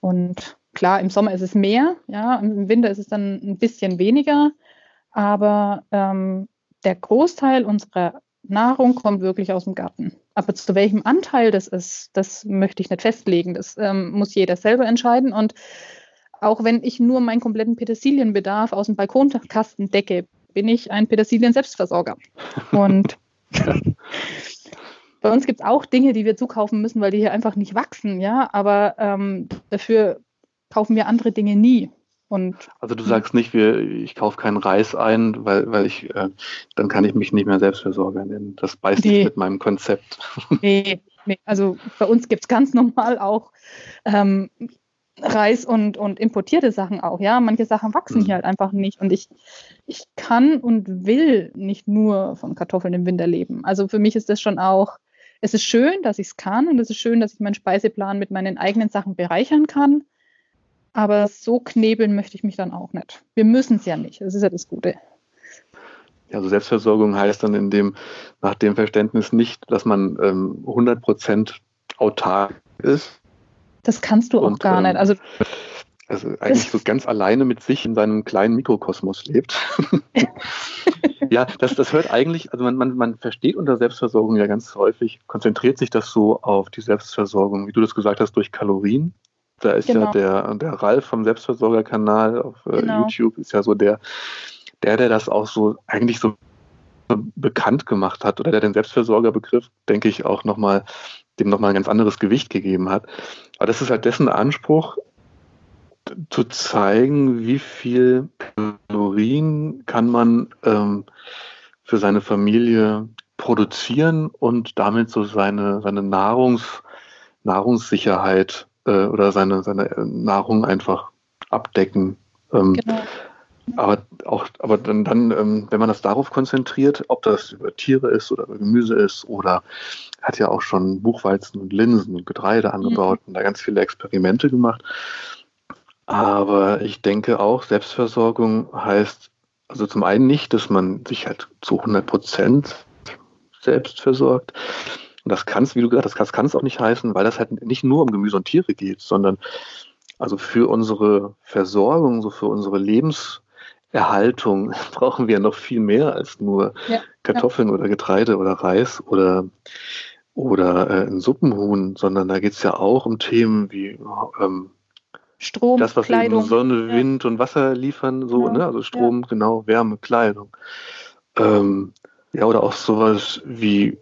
Und 0.00 0.58
klar, 0.74 1.00
im 1.00 1.10
Sommer 1.10 1.32
ist 1.32 1.40
es 1.40 1.54
mehr, 1.54 1.96
ja, 2.06 2.36
im 2.36 2.68
Winter 2.68 2.90
ist 2.90 2.98
es 2.98 3.06
dann 3.06 3.40
ein 3.42 3.58
bisschen 3.58 3.98
weniger, 3.98 4.52
aber 5.10 5.84
ähm, 5.90 6.48
der 6.84 6.94
Großteil 6.94 7.64
unserer 7.64 8.20
Nahrung 8.42 8.94
kommt 8.94 9.20
wirklich 9.20 9.52
aus 9.52 9.64
dem 9.64 9.74
Garten. 9.74 10.16
Aber 10.34 10.54
zu 10.54 10.74
welchem 10.74 11.02
Anteil 11.04 11.50
das 11.50 11.68
ist, 11.68 12.10
das 12.14 12.44
möchte 12.44 12.82
ich 12.82 12.90
nicht 12.90 13.02
festlegen. 13.02 13.54
Das 13.54 13.76
ähm, 13.78 14.10
muss 14.12 14.34
jeder 14.34 14.56
selber 14.56 14.86
entscheiden. 14.86 15.32
Und 15.32 15.54
auch 16.40 16.64
wenn 16.64 16.82
ich 16.82 17.00
nur 17.00 17.20
meinen 17.20 17.40
kompletten 17.40 17.76
Petersilienbedarf 17.76 18.72
aus 18.72 18.86
dem 18.86 18.96
Balkonkasten 18.96 19.90
decke, 19.90 20.26
bin 20.54 20.68
ich 20.68 20.90
ein 20.90 21.06
Petersilien-Selbstversorger. 21.06 22.16
Und 22.72 23.18
bei 25.20 25.30
uns 25.30 25.46
gibt 25.46 25.60
es 25.60 25.66
auch 25.66 25.84
Dinge, 25.84 26.12
die 26.12 26.24
wir 26.24 26.36
zukaufen 26.36 26.80
müssen, 26.80 27.00
weil 27.00 27.10
die 27.10 27.18
hier 27.18 27.32
einfach 27.32 27.56
nicht 27.56 27.74
wachsen, 27.74 28.20
ja. 28.20 28.48
Aber 28.52 28.94
ähm, 28.98 29.48
dafür 29.68 30.20
kaufen 30.70 30.96
wir 30.96 31.06
andere 31.06 31.32
Dinge 31.32 31.56
nie. 31.56 31.90
Und, 32.28 32.56
also 32.78 32.94
du 32.94 33.02
sagst 33.02 33.34
nicht, 33.34 33.52
wir, 33.54 33.80
ich 33.80 34.14
kaufe 34.14 34.36
keinen 34.36 34.58
Reis 34.58 34.94
ein, 34.94 35.44
weil, 35.44 35.70
weil 35.72 35.84
ich, 35.84 36.14
äh, 36.14 36.28
dann 36.76 36.88
kann 36.88 37.04
ich 37.04 37.12
mich 37.14 37.32
nicht 37.32 37.46
mehr 37.46 37.58
Selbstversorger 37.58 38.24
nennen. 38.24 38.54
Das 38.54 38.76
beißt 38.76 39.04
nee. 39.04 39.10
nicht 39.10 39.24
mit 39.24 39.36
meinem 39.36 39.58
Konzept. 39.58 40.18
Nee, 40.62 41.00
nee. 41.26 41.38
also 41.44 41.76
bei 41.98 42.06
uns 42.06 42.28
gibt 42.28 42.44
es 42.44 42.48
ganz 42.48 42.72
normal 42.72 43.18
auch 43.18 43.50
ähm, 44.04 44.48
Reis 45.20 45.64
und, 45.64 45.96
und 45.96 46.20
importierte 46.20 46.70
Sachen 46.70 47.00
auch, 47.00 47.18
ja. 47.18 47.40
Manche 47.40 47.66
Sachen 47.66 47.92
wachsen 47.94 48.20
mhm. 48.20 48.26
hier 48.26 48.34
halt 48.36 48.44
einfach 48.44 48.70
nicht. 48.70 49.00
Und 49.00 49.12
ich, 49.12 49.28
ich 49.86 50.04
kann 50.14 50.58
und 50.58 51.04
will 51.04 51.50
nicht 51.56 51.88
nur 51.88 52.36
von 52.36 52.54
Kartoffeln 52.54 52.94
im 52.94 53.06
Winter 53.06 53.26
leben. 53.26 53.64
Also 53.64 53.88
für 53.88 53.98
mich 53.98 54.14
ist 54.14 54.28
das 54.28 54.40
schon 54.40 54.60
auch, 54.60 54.98
es 55.40 55.52
ist 55.52 55.64
schön, 55.64 56.02
dass 56.02 56.20
ich 56.20 56.28
es 56.28 56.36
kann 56.36 56.68
und 56.68 56.78
es 56.78 56.90
ist 56.90 56.98
schön, 56.98 57.18
dass 57.18 57.34
ich 57.34 57.40
meinen 57.40 57.54
Speiseplan 57.54 58.20
mit 58.20 58.30
meinen 58.30 58.56
eigenen 58.56 58.88
Sachen 58.88 59.16
bereichern 59.16 59.66
kann. 59.66 60.04
Aber 60.92 61.28
so 61.28 61.60
knebeln 61.60 62.14
möchte 62.14 62.36
ich 62.36 62.44
mich 62.44 62.56
dann 62.56 62.72
auch 62.72 62.92
nicht. 62.92 63.22
Wir 63.34 63.44
müssen 63.44 63.76
es 63.76 63.84
ja 63.84 63.96
nicht. 63.96 64.20
Das 64.20 64.34
ist 64.34 64.42
ja 64.42 64.50
das 64.50 64.68
Gute. 64.68 64.94
Also 66.32 66.48
Selbstversorgung 66.48 67.16
heißt 67.16 67.42
dann 67.42 67.54
in 67.54 67.70
dem, 67.70 67.94
nach 68.40 68.54
dem 68.54 68.76
Verständnis 68.76 69.32
nicht, 69.32 69.64
dass 69.70 69.84
man 69.84 70.16
ähm, 70.22 70.64
100 70.66 71.00
Prozent 71.00 71.60
autark 71.98 72.60
ist, 72.82 73.20
das 73.82 74.00
kannst 74.00 74.32
du 74.32 74.38
auch 74.38 74.44
und, 74.44 74.60
gar 74.60 74.78
ähm, 74.78 74.84
nicht. 74.84 74.96
Also, 74.96 75.14
also 76.08 76.28
eigentlich 76.40 76.70
so 76.70 76.78
ganz 76.82 77.06
alleine 77.06 77.44
mit 77.44 77.62
sich 77.62 77.84
in 77.84 77.94
seinem 77.94 78.24
kleinen 78.24 78.56
Mikrokosmos 78.56 79.26
lebt. 79.26 79.56
ja, 81.30 81.46
das, 81.58 81.74
das 81.74 81.92
hört 81.92 82.10
eigentlich, 82.10 82.52
also 82.52 82.64
man, 82.64 82.76
man, 82.76 82.96
man 82.96 83.18
versteht 83.18 83.56
unter 83.56 83.76
Selbstversorgung 83.76 84.36
ja 84.36 84.46
ganz 84.46 84.74
häufig, 84.74 85.20
konzentriert 85.26 85.78
sich 85.78 85.90
das 85.90 86.10
so 86.10 86.40
auf 86.42 86.70
die 86.70 86.80
Selbstversorgung, 86.80 87.66
wie 87.66 87.72
du 87.72 87.80
das 87.80 87.94
gesagt 87.94 88.20
hast, 88.20 88.32
durch 88.32 88.52
Kalorien. 88.52 89.14
Da 89.60 89.72
ist 89.72 89.86
genau. 89.86 90.06
ja 90.06 90.10
der, 90.12 90.54
der 90.54 90.72
Ralf 90.74 91.04
vom 91.06 91.24
Selbstversorgerkanal 91.24 92.40
auf 92.42 92.56
äh, 92.66 92.80
genau. 92.80 93.02
YouTube, 93.02 93.38
ist 93.38 93.52
ja 93.52 93.62
so 93.62 93.74
der, 93.74 94.00
der, 94.82 94.96
der 94.96 95.08
das 95.08 95.28
auch 95.28 95.46
so 95.46 95.76
eigentlich 95.86 96.18
so 96.20 96.34
bekannt 97.08 97.86
gemacht 97.86 98.24
hat 98.24 98.40
oder 98.40 98.50
der 98.52 98.60
den 98.60 98.72
Selbstversorgerbegriff, 98.72 99.68
denke 99.88 100.08
ich, 100.08 100.24
auch 100.24 100.44
nochmal 100.44 100.84
dem 101.38 101.48
nochmal 101.48 101.70
ein 101.70 101.74
ganz 101.74 101.88
anderes 101.88 102.18
Gewicht 102.18 102.50
gegeben 102.50 102.88
hat. 102.88 103.06
Aber 103.58 103.66
das 103.66 103.82
ist 103.82 103.90
halt 103.90 104.04
dessen 104.04 104.28
Anspruch, 104.28 104.96
zu 106.30 106.44
zeigen, 106.44 107.46
wie 107.46 107.58
viel 107.58 108.28
Kalorien 108.88 109.84
kann 109.86 110.08
man 110.08 110.48
ähm, 110.64 111.04
für 111.84 111.98
seine 111.98 112.20
Familie 112.20 113.08
produzieren 113.36 114.28
und 114.28 114.78
damit 114.78 115.10
so 115.10 115.24
seine, 115.24 115.80
seine 115.82 116.02
Nahrungs, 116.02 116.82
Nahrungssicherheit 117.42 118.66
äh, 118.86 119.06
oder 119.06 119.32
seine, 119.32 119.62
seine 119.62 119.90
Nahrung 119.96 120.64
einfach 120.64 121.10
abdecken. 121.50 122.16
Ähm, 122.52 122.74
genau. 122.74 123.02
Aber 123.76 124.02
auch, 124.24 124.46
aber 124.58 124.78
dann, 124.78 125.04
dann 125.04 125.30
ähm, 125.30 125.68
wenn 125.70 125.78
man 125.78 125.88
das 125.88 126.02
darauf 126.02 126.30
konzentriert, 126.30 127.04
ob 127.06 127.22
das 127.22 127.52
über 127.52 127.74
Tiere 127.76 128.10
ist 128.10 128.32
oder 128.32 128.44
über 128.44 128.58
Gemüse 128.58 128.94
ist 128.94 129.24
oder 129.28 129.62
hat 130.22 130.38
ja 130.38 130.48
auch 130.48 130.60
schon 130.60 131.00
Buchweizen 131.02 131.60
und 131.60 131.72
Linsen 131.72 132.16
und 132.16 132.26
Getreide 132.26 132.68
mhm. 132.68 132.74
angebaut 132.74 133.20
mhm. 133.20 133.28
und 133.28 133.34
da 133.34 133.42
ganz 133.42 133.60
viele 133.60 133.80
Experimente 133.80 134.50
gemacht. 134.50 134.82
Aber 136.06 136.80
ich 136.80 137.02
denke 137.02 137.38
auch, 137.38 137.62
Selbstversorgung 137.62 138.68
heißt 138.74 139.30
also 139.70 139.86
zum 139.86 140.02
einen 140.02 140.26
nicht, 140.26 140.52
dass 140.52 140.68
man 140.68 141.04
sich 141.06 141.28
halt 141.28 141.48
zu 141.60 141.78
100 141.78 142.04
Prozent 142.04 142.74
selbst 143.60 144.00
versorgt. 144.00 144.52
Und 145.24 145.32
das 145.32 145.46
kann 145.46 145.64
es, 145.64 145.74
wie 145.74 145.80
du 145.82 145.88
gesagt 145.88 146.06
hast, 146.06 146.18
das 146.18 146.32
kann 146.32 146.46
es 146.46 146.54
auch 146.54 146.62
nicht 146.62 146.80
heißen, 146.80 147.14
weil 147.14 147.24
das 147.24 147.38
halt 147.38 147.64
nicht 147.64 147.84
nur 147.84 148.02
um 148.02 148.10
Gemüse 148.10 148.36
und 148.36 148.46
Tiere 148.46 148.74
geht, 148.74 149.00
sondern 149.00 149.38
also 150.18 150.36
für 150.36 150.68
unsere 150.68 151.34
Versorgung, 151.42 152.22
so 152.22 152.30
für 152.30 152.46
unsere 152.46 152.78
Lebens, 152.78 153.42
Erhaltung 153.92 154.72
brauchen 154.92 155.28
wir 155.28 155.40
noch 155.40 155.54
viel 155.54 155.80
mehr 155.80 156.14
als 156.14 156.40
nur 156.40 156.74
ja, 156.88 157.02
Kartoffeln 157.22 157.68
ja. 157.68 157.74
oder 157.74 157.88
Getreide 157.88 158.36
oder 158.36 158.52
Reis 158.52 159.02
oder, 159.06 159.44
oder 160.34 160.90
äh, 160.90 161.06
ein 161.06 161.20
Suppenhuhn, 161.20 161.96
sondern 161.96 162.28
da 162.28 162.38
geht 162.38 162.52
es 162.52 162.62
ja 162.62 162.74
auch 162.74 163.06
um 163.06 163.18
Themen 163.18 163.70
wie 163.72 163.98
ähm, 164.40 164.70
Strom, 165.38 165.80
das, 165.80 165.96
was 165.96 166.06
Kleidung. 166.06 166.44
Sonne, 166.44 166.88
Wind 166.88 167.24
ja. 167.24 167.30
und 167.30 167.38
Wasser 167.38 167.74
liefern, 167.74 168.28
so, 168.28 168.42
genau. 168.44 168.58
ne? 168.58 168.66
Also 168.66 168.82
Strom, 168.82 169.22
genau, 169.22 169.66
Wärme, 169.66 169.96
Kleidung. 169.96 170.54
Ähm, 171.36 171.94
ja, 172.32 172.44
oder 172.44 172.62
auch 172.62 172.72
sowas 172.72 173.42
wie, 173.44 173.98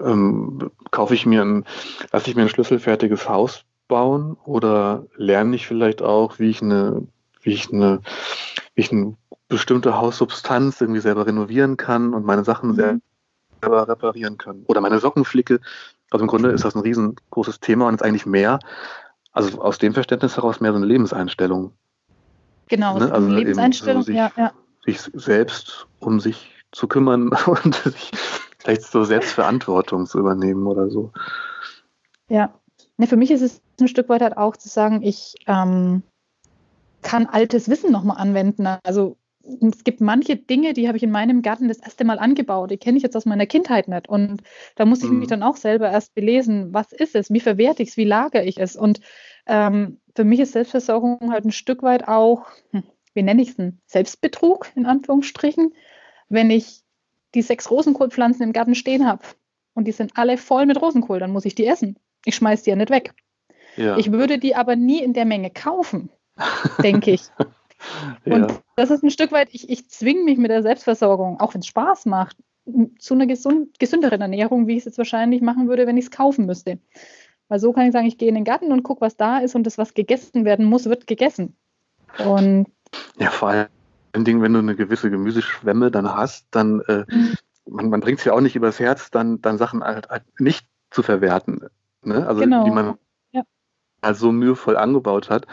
ähm, 0.00 0.70
kaufe 0.90 1.14
ich 1.14 1.26
mir 1.26 1.42
ein, 1.42 1.64
lasse 2.12 2.30
ich 2.30 2.36
mir 2.36 2.42
ein 2.42 2.48
schlüsselfertiges 2.48 3.28
Haus 3.28 3.64
bauen 3.88 4.36
oder 4.44 5.06
lerne 5.16 5.56
ich 5.56 5.66
vielleicht 5.66 6.02
auch, 6.02 6.38
wie 6.38 6.50
ich 6.50 6.62
eine, 6.62 7.06
wie 7.42 7.52
ich 7.52 7.72
eine, 7.72 8.00
wie 8.74 8.82
ich 8.82 8.92
eine 8.92 9.16
bestimmte 9.48 9.96
Haussubstanz 9.96 10.80
irgendwie 10.80 11.00
selber 11.00 11.26
renovieren 11.26 11.76
kann 11.76 12.14
und 12.14 12.24
meine 12.24 12.44
Sachen 12.44 12.70
mhm. 12.70 13.02
selber 13.60 13.88
reparieren 13.88 14.38
kann. 14.38 14.62
Oder 14.66 14.80
meine 14.80 15.00
Sockenflicke. 15.00 15.60
Also 16.10 16.24
im 16.24 16.28
Grunde 16.28 16.50
ist 16.50 16.64
das 16.64 16.74
ein 16.74 16.82
riesengroßes 16.82 17.60
Thema 17.60 17.88
und 17.88 17.94
ist 17.94 18.02
eigentlich 18.02 18.26
mehr, 18.26 18.58
also 19.32 19.60
aus 19.60 19.78
dem 19.78 19.94
Verständnis 19.94 20.36
heraus 20.36 20.60
mehr 20.60 20.72
so 20.72 20.76
eine 20.76 20.86
Lebenseinstellung. 20.86 21.72
Genau, 22.68 22.98
ne? 22.98 23.12
also 23.12 23.28
Lebenseinstellung, 23.28 24.02
so 24.02 24.06
sich, 24.06 24.16
ja, 24.16 24.30
ja. 24.36 24.52
Sich 24.84 25.00
selbst 25.00 25.86
um 25.98 26.20
sich 26.20 26.59
zu 26.72 26.88
kümmern 26.88 27.28
und 27.46 27.74
sich 27.74 28.12
vielleicht 28.58 28.82
so 28.82 29.04
Selbstverantwortung 29.04 30.06
zu 30.06 30.18
übernehmen 30.18 30.66
oder 30.66 30.90
so. 30.90 31.12
Ja, 32.28 32.54
ne, 32.96 33.06
für 33.06 33.16
mich 33.16 33.30
ist 33.30 33.42
es 33.42 33.60
ein 33.80 33.88
Stück 33.88 34.08
weit 34.08 34.22
halt 34.22 34.36
auch 34.36 34.56
zu 34.56 34.68
sagen, 34.68 35.02
ich 35.02 35.34
ähm, 35.46 36.02
kann 37.02 37.26
altes 37.26 37.68
Wissen 37.68 37.90
nochmal 37.90 38.18
anwenden. 38.18 38.66
Also 38.84 39.16
es 39.42 39.84
gibt 39.84 40.00
manche 40.00 40.36
Dinge, 40.36 40.74
die 40.74 40.86
habe 40.86 40.96
ich 40.96 41.02
in 41.02 41.10
meinem 41.10 41.42
Garten 41.42 41.68
das 41.68 41.78
erste 41.78 42.04
Mal 42.04 42.18
angebaut. 42.18 42.70
Die 42.70 42.76
kenne 42.76 42.98
ich 42.98 43.02
jetzt 43.02 43.16
aus 43.16 43.24
meiner 43.24 43.46
Kindheit 43.46 43.88
nicht. 43.88 44.08
Und 44.08 44.42
da 44.76 44.84
muss 44.84 45.02
ich 45.02 45.10
mhm. 45.10 45.20
mich 45.20 45.28
dann 45.28 45.42
auch 45.42 45.56
selber 45.56 45.90
erst 45.90 46.14
belesen, 46.14 46.72
was 46.74 46.92
ist 46.92 47.14
es, 47.14 47.30
wie 47.30 47.40
verwerte 47.40 47.82
ich 47.82 47.90
es, 47.90 47.96
wie 47.96 48.04
lagere 48.04 48.44
ich 48.44 48.58
es. 48.58 48.76
Und 48.76 49.00
ähm, 49.46 49.98
für 50.14 50.24
mich 50.24 50.40
ist 50.40 50.52
Selbstversorgung 50.52 51.32
halt 51.32 51.44
ein 51.44 51.52
Stück 51.52 51.82
weit 51.82 52.06
auch, 52.06 52.46
hm, 52.70 52.82
wie 53.14 53.22
nenne 53.22 53.42
ich 53.42 53.50
es 53.50 53.56
denn, 53.56 53.80
Selbstbetrug 53.86 54.70
in 54.74 54.86
Anführungsstrichen. 54.86 55.72
Wenn 56.30 56.50
ich 56.50 56.80
die 57.34 57.42
sechs 57.42 57.70
Rosenkohlpflanzen 57.70 58.42
im 58.42 58.52
Garten 58.52 58.74
stehen 58.74 59.06
habe 59.06 59.22
und 59.74 59.84
die 59.86 59.92
sind 59.92 60.12
alle 60.16 60.38
voll 60.38 60.64
mit 60.64 60.80
Rosenkohl, 60.80 61.18
dann 61.18 61.32
muss 61.32 61.44
ich 61.44 61.54
die 61.54 61.66
essen. 61.66 61.98
Ich 62.24 62.36
schmeiße 62.36 62.64
die 62.64 62.70
ja 62.70 62.76
nicht 62.76 62.90
weg. 62.90 63.12
Ja. 63.76 63.98
Ich 63.98 64.10
würde 64.10 64.38
die 64.38 64.56
aber 64.56 64.76
nie 64.76 65.02
in 65.02 65.12
der 65.12 65.26
Menge 65.26 65.50
kaufen, 65.50 66.10
denke 66.82 67.12
ich. 67.12 67.22
Und 68.26 68.50
ja. 68.50 68.58
das 68.76 68.90
ist 68.90 69.02
ein 69.02 69.10
Stück 69.10 69.32
weit, 69.32 69.48
ich, 69.52 69.70
ich 69.70 69.88
zwinge 69.88 70.22
mich 70.22 70.36
mit 70.38 70.50
der 70.50 70.62
Selbstversorgung, 70.62 71.40
auch 71.40 71.54
wenn 71.54 71.60
es 71.60 71.66
Spaß 71.66 72.06
macht, 72.06 72.36
zu 72.98 73.14
einer 73.14 73.26
gesund, 73.26 73.78
gesünderen 73.78 74.20
Ernährung, 74.20 74.66
wie 74.66 74.72
ich 74.72 74.80
es 74.80 74.84
jetzt 74.84 74.98
wahrscheinlich 74.98 75.40
machen 75.40 75.68
würde, 75.68 75.86
wenn 75.86 75.96
ich 75.96 76.04
es 76.04 76.10
kaufen 76.10 76.46
müsste. 76.46 76.78
Weil 77.48 77.58
so 77.58 77.72
kann 77.72 77.86
ich 77.86 77.92
sagen, 77.92 78.06
ich 78.06 78.18
gehe 78.18 78.28
in 78.28 78.34
den 78.34 78.44
Garten 78.44 78.70
und 78.70 78.82
gucke, 78.82 79.00
was 79.00 79.16
da 79.16 79.38
ist 79.38 79.54
und 79.54 79.64
das, 79.64 79.78
was 79.78 79.94
gegessen 79.94 80.44
werden 80.44 80.66
muss, 80.66 80.86
wird 80.86 81.06
gegessen. 81.06 81.56
Und 82.24 82.66
ja, 83.18 83.30
vor 83.30 83.48
allem, 83.48 83.66
wenn 84.12 84.52
du 84.52 84.58
eine 84.58 84.76
gewisse 84.76 85.10
Gemüseschwemme 85.10 85.90
dann 85.90 86.14
hast, 86.14 86.46
dann 86.50 86.80
äh, 86.88 87.04
mhm. 87.08 87.34
man, 87.68 87.90
man 87.90 88.00
bringt 88.00 88.18
es 88.18 88.24
ja 88.24 88.32
auch 88.32 88.40
nicht 88.40 88.56
übers 88.56 88.80
Herz, 88.80 89.10
dann, 89.10 89.40
dann 89.40 89.58
Sachen 89.58 89.82
halt, 89.82 90.08
halt 90.08 90.24
nicht 90.38 90.66
zu 90.90 91.02
verwerten. 91.02 91.68
Ne? 92.02 92.26
Also 92.26 92.40
genau. 92.40 92.64
die 92.64 92.70
man 92.70 92.98
ja. 93.32 93.42
halt 94.02 94.16
so 94.16 94.32
mühevoll 94.32 94.76
angebaut 94.76 95.30
hat. 95.30 95.46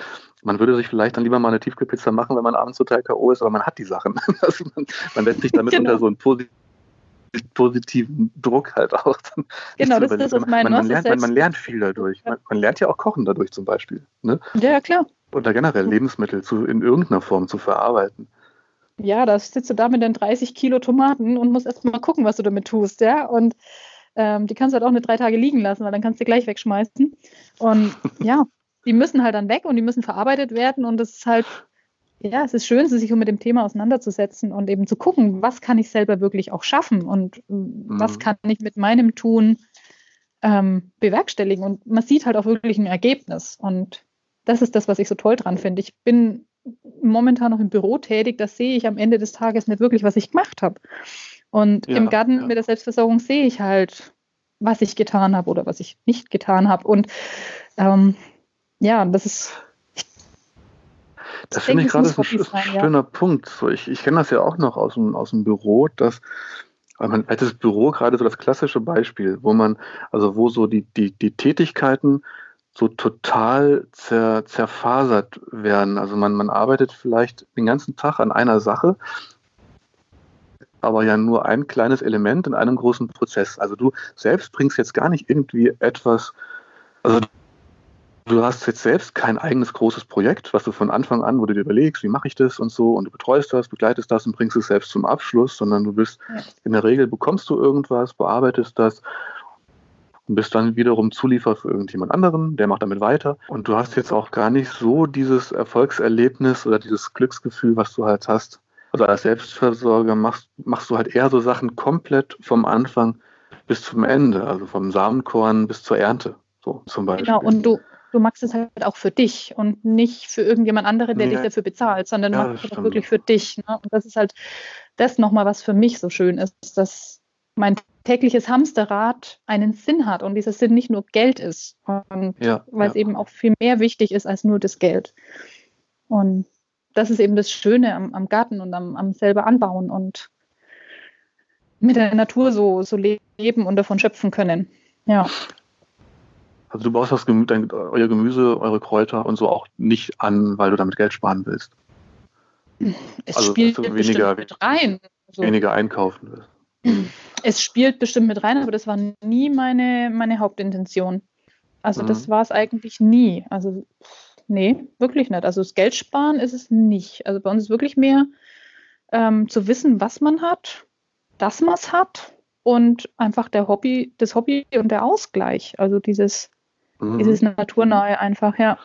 Man 0.44 0.60
würde 0.60 0.76
sich 0.76 0.88
vielleicht 0.88 1.18
dann 1.18 1.24
lieber 1.24 1.40
mal 1.40 1.50
eine 1.50 1.60
Tiefkühlpizza 1.60 2.12
machen, 2.12 2.36
wenn 2.36 2.44
man 2.44 2.56
abends 2.56 2.78
total 2.78 3.04
K.O. 3.04 3.32
ist, 3.32 3.42
aber 3.42 3.52
man 3.52 3.64
hat 3.64 3.78
die 3.78 3.84
Sachen. 3.84 4.16
Also 4.42 4.66
man, 4.76 4.86
man 5.16 5.26
lässt 5.26 5.42
sich 5.42 5.52
damit 5.52 5.72
genau. 5.74 5.92
unter 5.92 6.00
so 6.00 6.08
einen 6.08 6.50
positiven 7.54 8.32
Druck 8.36 8.76
halt 8.76 8.94
auch. 8.94 9.18
genau, 9.78 10.00
das 10.00 10.12
ist 10.12 10.32
das, 10.32 10.46
mein 10.46 10.64
man, 10.64 10.74
man, 10.74 10.88
lernt, 10.88 11.10
man, 11.10 11.20
man, 11.20 11.32
lernt 11.32 11.58
viel 11.58 11.80
dadurch. 11.80 12.24
Man, 12.24 12.38
man, 12.50 12.60
lernt 12.60 12.80
ja 12.80 12.88
auch 12.88 12.98
Kochen 12.98 13.26
dadurch 13.26 13.52
zum 13.52 13.66
Beispiel. 13.66 14.06
Ne? 14.22 14.40
Ja, 14.56 14.80
klar. 14.80 15.06
Oder 15.34 15.54
generell 15.54 15.86
Lebensmittel 15.86 16.42
zu, 16.42 16.66
in 16.66 16.82
irgendeiner 16.82 17.22
Form 17.22 17.48
zu 17.48 17.58
verarbeiten. 17.58 18.28
Ja, 19.00 19.26
da 19.26 19.38
sitzt 19.38 19.70
du 19.70 19.74
da 19.74 19.90
mit 19.90 20.02
den 20.02 20.14
30 20.14 20.56
Kilo 20.56 20.80
Tomaten 20.80 21.38
und 21.38 21.52
musst 21.52 21.66
erst 21.66 21.86
mal 21.86 22.00
gucken, 22.00 22.26
was 22.26 22.38
du 22.38 22.44
damit 22.44 22.66
tust, 22.66 23.02
ja. 23.02 23.26
Und 23.26 23.56
ähm, 24.16 24.48
die 24.48 24.56
kannst 24.56 24.74
du 24.74 24.76
halt 24.76 24.84
auch 24.84 24.90
eine 24.90 25.02
drei 25.02 25.18
Tage 25.18 25.38
liegen 25.38 25.62
lassen, 25.62 25.84
weil 25.84 25.92
dann 25.92 26.02
kannst 26.02 26.20
du 26.20 26.26
gleich 26.26 26.48
wegschmeißen. 26.48 27.16
Und 27.60 27.96
ja, 28.24 28.46
die 28.86 28.94
müssen 28.94 29.24
halt 29.24 29.36
dann 29.36 29.50
weg 29.50 29.66
und 29.66 29.76
die 29.76 29.82
müssen 29.82 30.02
verarbeitet 30.02 30.52
werden 30.52 30.86
und 30.86 30.98
das 30.98 31.12
ist 31.12 31.26
halt, 31.26 31.46
ja, 32.20 32.44
es 32.44 32.54
ist 32.54 32.66
schön, 32.66 32.88
sich 32.88 33.12
mit 33.12 33.28
dem 33.28 33.40
Thema 33.40 33.66
auseinanderzusetzen 33.66 34.52
und 34.52 34.70
eben 34.70 34.88
zu 34.88 34.96
gucken, 34.96 35.42
was 35.42 35.62
kann 35.62 35.78
ich 35.78 35.90
selber 35.90 36.20
wirklich 36.20 36.52
auch 36.52 36.64
schaffen 36.64 37.04
und 37.04 37.44
mhm. 37.48 37.86
was 37.88 38.18
kann 38.18 38.38
ich 38.48 38.60
mit 38.60 38.78
meinem 38.78 39.14
Tun 39.14 39.58
ähm, 40.42 40.92
bewerkstelligen. 41.00 41.64
Und 41.64 41.86
man 41.86 42.04
sieht 42.04 42.26
halt 42.26 42.38
auch 42.38 42.46
wirklich 42.46 42.78
ein 42.78 42.86
Ergebnis. 42.86 43.58
Und 43.60 44.06
das 44.46 44.62
ist 44.62 44.76
das, 44.76 44.88
was 44.88 45.00
ich 45.00 45.08
so 45.08 45.16
toll 45.16 45.36
dran 45.36 45.58
finde. 45.58 45.82
Ich 45.82 45.94
bin 46.04 46.48
momentan 47.02 47.52
noch 47.52 47.60
im 47.60 47.70
Büro 47.70 47.98
tätig, 47.98 48.38
da 48.38 48.48
sehe 48.48 48.76
ich 48.76 48.88
am 48.88 48.98
Ende 48.98 49.18
des 49.18 49.32
Tages 49.32 49.68
nicht 49.68 49.80
wirklich, 49.80 50.04
was 50.04 50.16
ich 50.16 50.32
gemacht 50.32 50.62
habe. 50.62 50.80
Und 51.50 51.88
ja, 51.88 51.98
im 51.98 52.10
Garten 52.10 52.40
ja. 52.40 52.46
mit 52.46 52.58
der 52.58 52.64
Selbstversorgung 52.64 53.20
sehe 53.20 53.46
ich 53.46 53.62
halt, 53.62 54.14
was 54.60 54.82
ich 54.82 54.96
getan 54.96 55.36
habe 55.36 55.50
oder 55.50 55.66
was 55.66 55.80
ich 55.80 55.98
nicht 56.06 56.30
getan 56.30 56.68
habe. 56.68 56.88
Und 56.88 57.08
ähm, 57.78 58.16
ja, 58.80 59.06
das 59.06 59.26
ist. 59.26 59.64
Das 61.50 61.64
finde 61.64 61.84
ich 61.84 61.90
gerade 61.90 62.10
so 62.10 62.22
ein 62.22 62.26
schöner 62.26 62.90
ja. 62.92 63.02
Punkt. 63.04 63.48
So, 63.48 63.70
ich, 63.70 63.88
ich 63.88 64.04
kenne 64.04 64.18
das 64.18 64.32
ja 64.32 64.42
auch 64.42 64.58
noch 64.58 64.76
aus 64.76 64.96
dem, 64.96 65.16
aus 65.16 65.30
dem 65.30 65.44
Büro, 65.44 65.88
dass 65.88 66.22
weil 66.98 67.10
man 67.10 67.26
das 67.28 67.54
Büro 67.54 67.92
gerade 67.92 68.18
so 68.18 68.24
das 68.24 68.38
klassische 68.38 68.82
Beispiel, 68.82 69.38
wo 69.42 69.54
man, 69.54 69.78
also 70.12 70.36
wo 70.36 70.50
so 70.50 70.68
die, 70.68 70.82
die, 70.82 71.12
die 71.12 71.32
Tätigkeiten 71.32 72.24
so 72.78 72.88
total 72.88 73.88
zer, 73.92 74.46
zerfasert 74.46 75.40
werden. 75.52 75.98
Also 75.98 76.16
man, 76.16 76.34
man 76.34 76.52
arbeitet 76.52 76.92
vielleicht 76.92 77.48
den 77.58 77.66
ganzen 77.66 77.96
Tag 77.96 78.20
an 78.20 78.32
einer 78.32 78.60
Sache, 78.60 78.96
aber 80.82 81.04
ja 81.04 81.18
nur 81.18 81.48
ein 81.48 81.66
kleines 81.66 82.04
Element 82.04 82.46
in 82.46 82.54
einem 82.54 82.76
großen 82.76 83.08
Prozess. 83.08 83.58
Also 83.58 83.76
du 83.76 83.94
selbst 84.16 84.52
bringst 84.52 84.78
jetzt 84.78 84.94
gar 84.94 85.10
nicht 85.10 85.28
irgendwie 85.28 85.74
etwas, 85.80 86.34
also 87.02 87.20
du 88.26 88.44
hast 88.44 88.68
jetzt 88.68 88.84
selbst 88.84 89.16
kein 89.16 89.40
eigenes 89.40 89.74
großes 89.74 90.06
Projekt, 90.06 90.54
was 90.54 90.64
du 90.64 90.72
von 90.72 90.92
Anfang 90.92 91.24
an, 91.24 91.40
wo 91.40 91.48
du 91.48 91.56
dir 91.56 91.62
überlegst, 91.62 92.04
wie 92.04 92.10
mache 92.10 92.28
ich 92.28 92.36
das 92.36 92.60
und 92.60 92.72
so, 92.72 92.94
und 92.94 93.06
du 93.06 93.12
betreust 93.12 93.54
das, 93.54 93.70
begleitest 93.70 94.12
das 94.12 94.28
und 94.28 94.36
bringst 94.36 94.56
es 94.56 94.68
selbst 94.68 94.92
zum 94.92 95.04
Abschluss, 95.04 95.58
sondern 95.58 95.84
du 95.84 95.94
bist 95.94 96.20
in 96.64 96.74
der 96.74 96.84
Regel 96.84 97.08
bekommst 97.08 97.50
du 97.50 97.60
irgendwas, 97.60 98.14
bearbeitest 98.14 98.78
das 98.78 99.02
und 100.28 100.36
bist 100.36 100.54
dann 100.54 100.76
wiederum 100.76 101.12
Zuliefer 101.12 101.56
für 101.56 101.70
irgendjemand 101.70 102.12
anderen, 102.12 102.58
der 102.58 102.68
macht 102.68 102.82
damit 102.82 103.00
weiter. 103.00 103.38
Und 103.48 103.68
du 103.68 103.76
hast 103.76 103.96
jetzt 103.96 104.12
auch 104.12 104.32
gar 104.32 104.50
nicht 104.50 104.70
so 104.70 105.06
dieses 105.06 105.52
Erfolgserlebnis 105.52 106.66
oder 106.66 106.80
dieses 106.80 107.14
Glücksgefühl, 107.14 107.76
was 107.76 107.94
du 107.94 108.06
halt 108.06 108.28
hast. 108.28 108.60
Also 108.92 109.06
als 109.06 109.24
Selbstversorger 109.24 110.16
machst, 110.16 110.50
machst 110.58 110.90
du 110.90 110.98
halt 110.98 111.14
eher 111.14 111.30
so 111.30 111.40
Sachen 111.40 111.76
komplett 111.76 112.38
vom 112.42 112.66
Anfang 112.66 113.20
bis 113.68 113.82
zum 113.82 114.04
Ende, 114.04 114.46
also 114.46 114.66
vom 114.66 114.92
Samenkorn 114.92 115.68
bis 115.68 115.84
zur 115.84 115.98
Ernte. 115.98 116.36
So 116.64 116.84
zum 116.88 117.06
Beispiel. 117.06 117.26
Genau, 117.26 117.42
und 117.42 117.64
du, 117.64 117.80
du 118.12 118.20
machst 118.20 118.44
es 118.44 118.54
halt 118.54 118.70
auch 118.84 118.96
für 118.96 119.12
dich 119.12 119.54
und 119.56 119.84
nicht 119.86 120.28
für 120.28 120.42
irgendjemand 120.42 120.88
anderen, 120.88 121.18
der 121.18 121.28
ja. 121.28 121.34
dich 121.34 121.42
dafür 121.42 121.64
bezahlt, 121.64 122.08
sondern 122.08 122.32
du 122.32 122.38
ja, 122.38 122.48
machst 122.48 122.66
es 122.66 122.72
auch 122.78 122.84
wirklich 122.84 123.08
für 123.08 123.20
dich. 123.20 123.58
Ne? 123.58 123.64
Und 123.68 123.88
das 123.92 124.06
ist 124.06 124.16
halt 124.16 124.34
das 124.96 125.18
nochmal, 125.18 125.46
was 125.46 125.62
für 125.62 125.74
mich 125.74 126.00
so 126.00 126.10
schön 126.10 126.38
ist, 126.38 126.78
dass 126.78 127.22
mein 127.58 127.76
tägliches 128.04 128.48
Hamsterrad 128.48 129.40
einen 129.48 129.74
Sinn 129.74 130.06
hat 130.06 130.24
und 130.24 130.36
dieser 130.36 130.54
Sinn 130.54 130.74
nicht 130.74 130.90
nur 130.90 131.06
Geld 131.12 131.40
ist, 131.40 131.78
ja, 132.40 132.64
weil 132.72 132.90
es 132.90 132.96
eben 132.96 133.16
auch 133.16 133.28
viel 133.28 133.54
mehr 133.60 133.80
wichtig 133.80 134.12
ist 134.12 134.26
als 134.26 134.44
nur 134.44 134.60
das 134.60 134.80
Geld. 134.80 135.14
Und 136.08 136.46
das 136.94 137.10
ist 137.10 137.20
eben 137.20 137.36
das 137.36 137.52
Schöne 137.52 137.94
am, 137.94 138.14
am 138.14 138.30
Garten 138.30 138.62
und 138.62 138.74
am, 138.74 138.96
am 138.96 139.14
selber 139.14 139.46
anbauen 139.46 139.90
und 139.90 140.30
mit 141.80 141.96
der 141.96 142.16
Natur 142.16 142.52
so, 142.52 142.82
so 142.82 142.98
leben 142.98 143.66
und 143.66 143.76
davon 143.76 144.00
schöpfen 144.00 144.32
können. 144.32 144.68
Ja. 145.06 145.28
Also 146.70 146.84
du 146.84 146.92
baust 146.92 147.12
das 147.12 147.26
Gemü 147.26 147.46
dein, 147.46 147.72
euer 147.72 148.08
Gemüse, 148.08 148.60
eure 148.60 148.80
Kräuter 148.80 149.26
und 149.26 149.36
so 149.36 149.48
auch 149.50 149.68
nicht 149.78 150.20
an, 150.20 150.58
weil 150.58 150.72
du 150.72 150.78
damit 150.78 150.96
Geld 150.96 151.14
sparen 151.14 151.46
willst. 151.46 151.72
Es 153.26 153.38
also, 153.38 153.52
spielt 153.52 153.78
weniger, 153.78 154.36
mit 154.36 154.62
rein. 154.62 155.00
Also, 155.28 155.42
weniger 155.42 155.72
einkaufen 155.72 156.30
willst. 156.32 156.50
Es 157.44 157.62
spielt 157.62 158.00
bestimmt 158.00 158.28
mit 158.28 158.44
rein, 158.44 158.58
aber 158.58 158.72
das 158.72 158.88
war 158.88 158.98
nie 159.24 159.50
meine, 159.50 160.10
meine 160.12 160.40
Hauptintention. 160.40 161.22
Also 161.82 162.04
mhm. 162.04 162.08
das 162.08 162.30
war 162.30 162.42
es 162.42 162.52
eigentlich 162.52 163.00
nie. 163.00 163.46
Also 163.50 163.86
nee, 164.48 164.84
wirklich 165.00 165.30
nicht. 165.30 165.46
Also 165.46 165.62
das 165.62 165.74
Geld 165.74 165.96
sparen 165.96 166.40
ist 166.40 166.54
es 166.54 166.72
nicht. 166.72 167.26
Also 167.26 167.40
bei 167.40 167.52
uns 167.52 167.64
ist 167.64 167.70
wirklich 167.70 167.98
mehr 167.98 168.26
ähm, 169.12 169.50
zu 169.50 169.68
wissen, 169.68 170.02
was 170.02 170.22
man 170.22 170.42
hat, 170.42 170.86
dass 171.38 171.62
man 171.62 171.76
es 171.76 171.92
hat 171.92 172.34
und 172.64 173.10
einfach 173.18 173.50
der 173.50 173.68
Hobby, 173.68 174.14
das 174.18 174.36
Hobby 174.36 174.66
und 174.76 174.90
der 174.90 175.04
Ausgleich. 175.06 175.80
Also 175.80 176.00
dieses 176.00 176.50
Mhm. 177.00 177.18
Dieses 177.20 177.42
Naturnahe 177.42 178.20
einfach, 178.20 178.58
ja. 178.58 178.78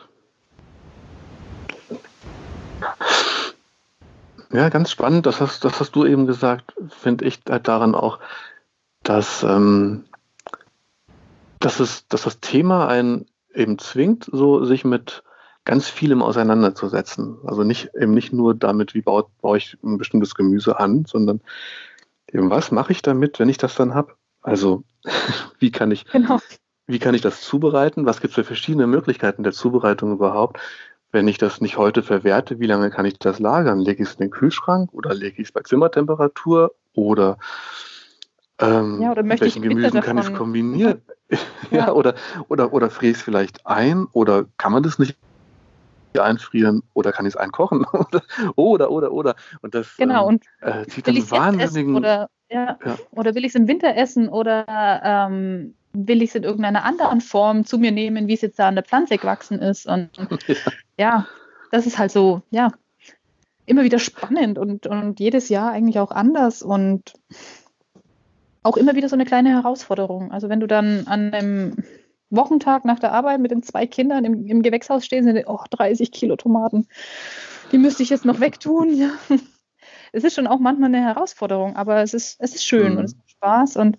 Ja, 4.53 4.69
ganz 4.69 4.91
spannend. 4.91 5.25
Das 5.25 5.41
hast, 5.41 5.65
das 5.65 5.79
hast 5.79 5.95
du 5.95 6.05
eben 6.05 6.27
gesagt, 6.27 6.73
finde 6.87 7.25
ich 7.25 7.39
halt 7.49 7.67
daran 7.67 7.95
auch, 7.95 8.19
dass, 9.01 9.43
ähm, 9.43 10.05
dass, 11.59 11.79
es, 11.79 12.07
dass 12.07 12.23
das 12.23 12.39
Thema 12.39 12.87
einen 12.87 13.25
eben 13.53 13.79
zwingt, 13.79 14.29
so 14.31 14.63
sich 14.63 14.85
mit 14.85 15.23
ganz 15.65 15.87
vielem 15.89 16.21
auseinanderzusetzen. 16.21 17.37
Also 17.45 17.63
nicht 17.63 17.91
eben 17.99 18.13
nicht 18.13 18.31
nur 18.31 18.53
damit, 18.53 18.93
wie 18.93 19.01
baue, 19.01 19.25
baue 19.41 19.57
ich 19.57 19.77
ein 19.83 19.97
bestimmtes 19.97 20.35
Gemüse 20.35 20.79
an, 20.79 21.05
sondern 21.05 21.41
was 22.31 22.71
mache 22.71 22.91
ich 22.91 23.01
damit, 23.01 23.39
wenn 23.39 23.49
ich 23.49 23.57
das 23.57 23.75
dann 23.75 23.93
habe? 23.93 24.13
Also, 24.41 24.83
wie 25.59 25.71
kann 25.71 25.91
ich, 25.91 26.05
genau. 26.05 26.39
wie 26.85 26.99
kann 26.99 27.15
ich 27.15 27.21
das 27.21 27.41
zubereiten? 27.41 28.05
Was 28.05 28.21
gibt 28.21 28.31
es 28.31 28.35
für 28.35 28.43
verschiedene 28.43 28.87
Möglichkeiten 28.87 29.43
der 29.43 29.53
Zubereitung 29.53 30.11
überhaupt? 30.11 30.59
Wenn 31.13 31.27
ich 31.27 31.37
das 31.37 31.61
nicht 31.61 31.77
heute 31.77 32.01
verwerte, 32.01 32.59
wie 32.59 32.65
lange 32.65 32.89
kann 32.89 33.05
ich 33.05 33.19
das 33.19 33.37
lagern? 33.37 33.79
Lege 33.79 34.01
ich 34.01 34.09
es 34.09 34.15
in 34.15 34.21
den 34.21 34.31
Kühlschrank 34.31 34.91
oder 34.93 35.13
lege 35.13 35.43
ich 35.43 35.49
es 35.49 35.51
bei 35.51 35.61
Zimmertemperatur 35.61 36.73
oder 36.93 37.37
ähm, 38.59 38.99
ja, 38.99 39.11
oder 39.11 39.21
möchte 39.21 39.45
welchen 39.45 39.61
Gemüsen 39.61 40.01
kann 40.01 40.17
ich 40.17 40.25
es 40.25 40.33
kombinieren? 40.33 41.03
ja. 41.69 41.77
ja, 41.77 41.91
oder, 41.93 42.15
oder, 42.47 42.73
oder 42.73 42.89
friere 42.89 43.11
ich 43.11 43.17
es 43.17 43.23
vielleicht 43.23 43.67
ein 43.67 44.07
oder 44.11 44.45
kann 44.57 44.71
man 44.71 44.81
das 44.81 44.97
nicht 44.97 45.15
einfrieren 46.17 46.81
oder 46.93 47.11
kann 47.11 47.27
ich 47.27 47.33
es 47.33 47.37
einkochen? 47.37 47.85
oder, 48.55 48.89
oder, 48.89 49.11
oder. 49.11 49.35
Und 49.61 49.75
das 49.75 49.95
genau, 49.97 50.23
ähm, 50.23 50.27
und 50.29 50.45
äh, 50.61 50.87
zieht 50.87 51.07
dann 51.07 51.15
wahnsinnigen. 51.29 51.95
Oder, 51.95 52.27
ja, 52.49 52.79
ja. 52.83 52.97
oder 53.11 53.35
will 53.35 53.45
ich 53.45 53.49
es 53.49 53.55
im 53.55 53.67
Winter 53.67 53.95
essen 53.95 54.29
oder 54.29 54.65
ähm, 55.03 55.75
will 55.93 56.21
ich 56.21 56.31
es 56.31 56.35
in 56.35 56.43
irgendeiner 56.43 56.83
anderen 56.83 57.21
Form 57.21 57.65
zu 57.65 57.77
mir 57.77 57.91
nehmen, 57.91 58.27
wie 58.27 58.33
es 58.33 58.41
jetzt 58.41 58.59
da 58.59 58.67
an 58.67 58.75
der 58.75 58.83
Pflanze 58.83 59.17
gewachsen 59.17 59.59
ist. 59.59 59.85
Und 59.85 60.09
ja, 60.47 60.55
ja 60.97 61.27
das 61.71 61.85
ist 61.87 61.97
halt 61.97 62.11
so, 62.11 62.41
ja, 62.49 62.71
immer 63.65 63.83
wieder 63.83 63.99
spannend 63.99 64.57
und, 64.57 64.87
und 64.87 65.19
jedes 65.19 65.49
Jahr 65.49 65.71
eigentlich 65.71 65.99
auch 65.99 66.11
anders 66.11 66.61
und 66.61 67.13
auch 68.63 68.77
immer 68.77 68.95
wieder 68.95 69.09
so 69.09 69.15
eine 69.15 69.25
kleine 69.25 69.49
Herausforderung. 69.49 70.31
Also 70.31 70.49
wenn 70.49 70.59
du 70.59 70.67
dann 70.67 71.05
an 71.07 71.33
einem 71.33 71.75
Wochentag 72.29 72.85
nach 72.85 72.99
der 72.99 73.11
Arbeit 73.11 73.39
mit 73.39 73.51
den 73.51 73.61
zwei 73.61 73.85
Kindern 73.85 74.25
im, 74.25 74.47
im 74.47 74.61
Gewächshaus 74.63 75.05
stehen, 75.05 75.23
sind 75.23 75.43
oh, 75.47 75.63
30 75.69 76.11
Kilo 76.11 76.35
Tomaten. 76.35 76.87
Die 77.71 77.77
müsste 77.77 78.03
ich 78.03 78.09
jetzt 78.09 78.25
noch 78.25 78.39
wegtun. 78.39 78.95
Ja. 78.95 79.11
Es 80.15 80.23
ist 80.23 80.35
schon 80.35 80.45
auch 80.45 80.59
manchmal 80.59 80.89
eine 80.89 81.03
Herausforderung, 81.03 81.75
aber 81.75 82.03
es 82.03 82.13
ist, 82.13 82.35
es 82.39 82.53
ist 82.53 82.63
schön 82.63 82.93
mhm. 82.93 82.99
und 82.99 83.05
es 83.05 83.15
macht 83.15 83.31
Spaß 83.31 83.77
und 83.77 83.97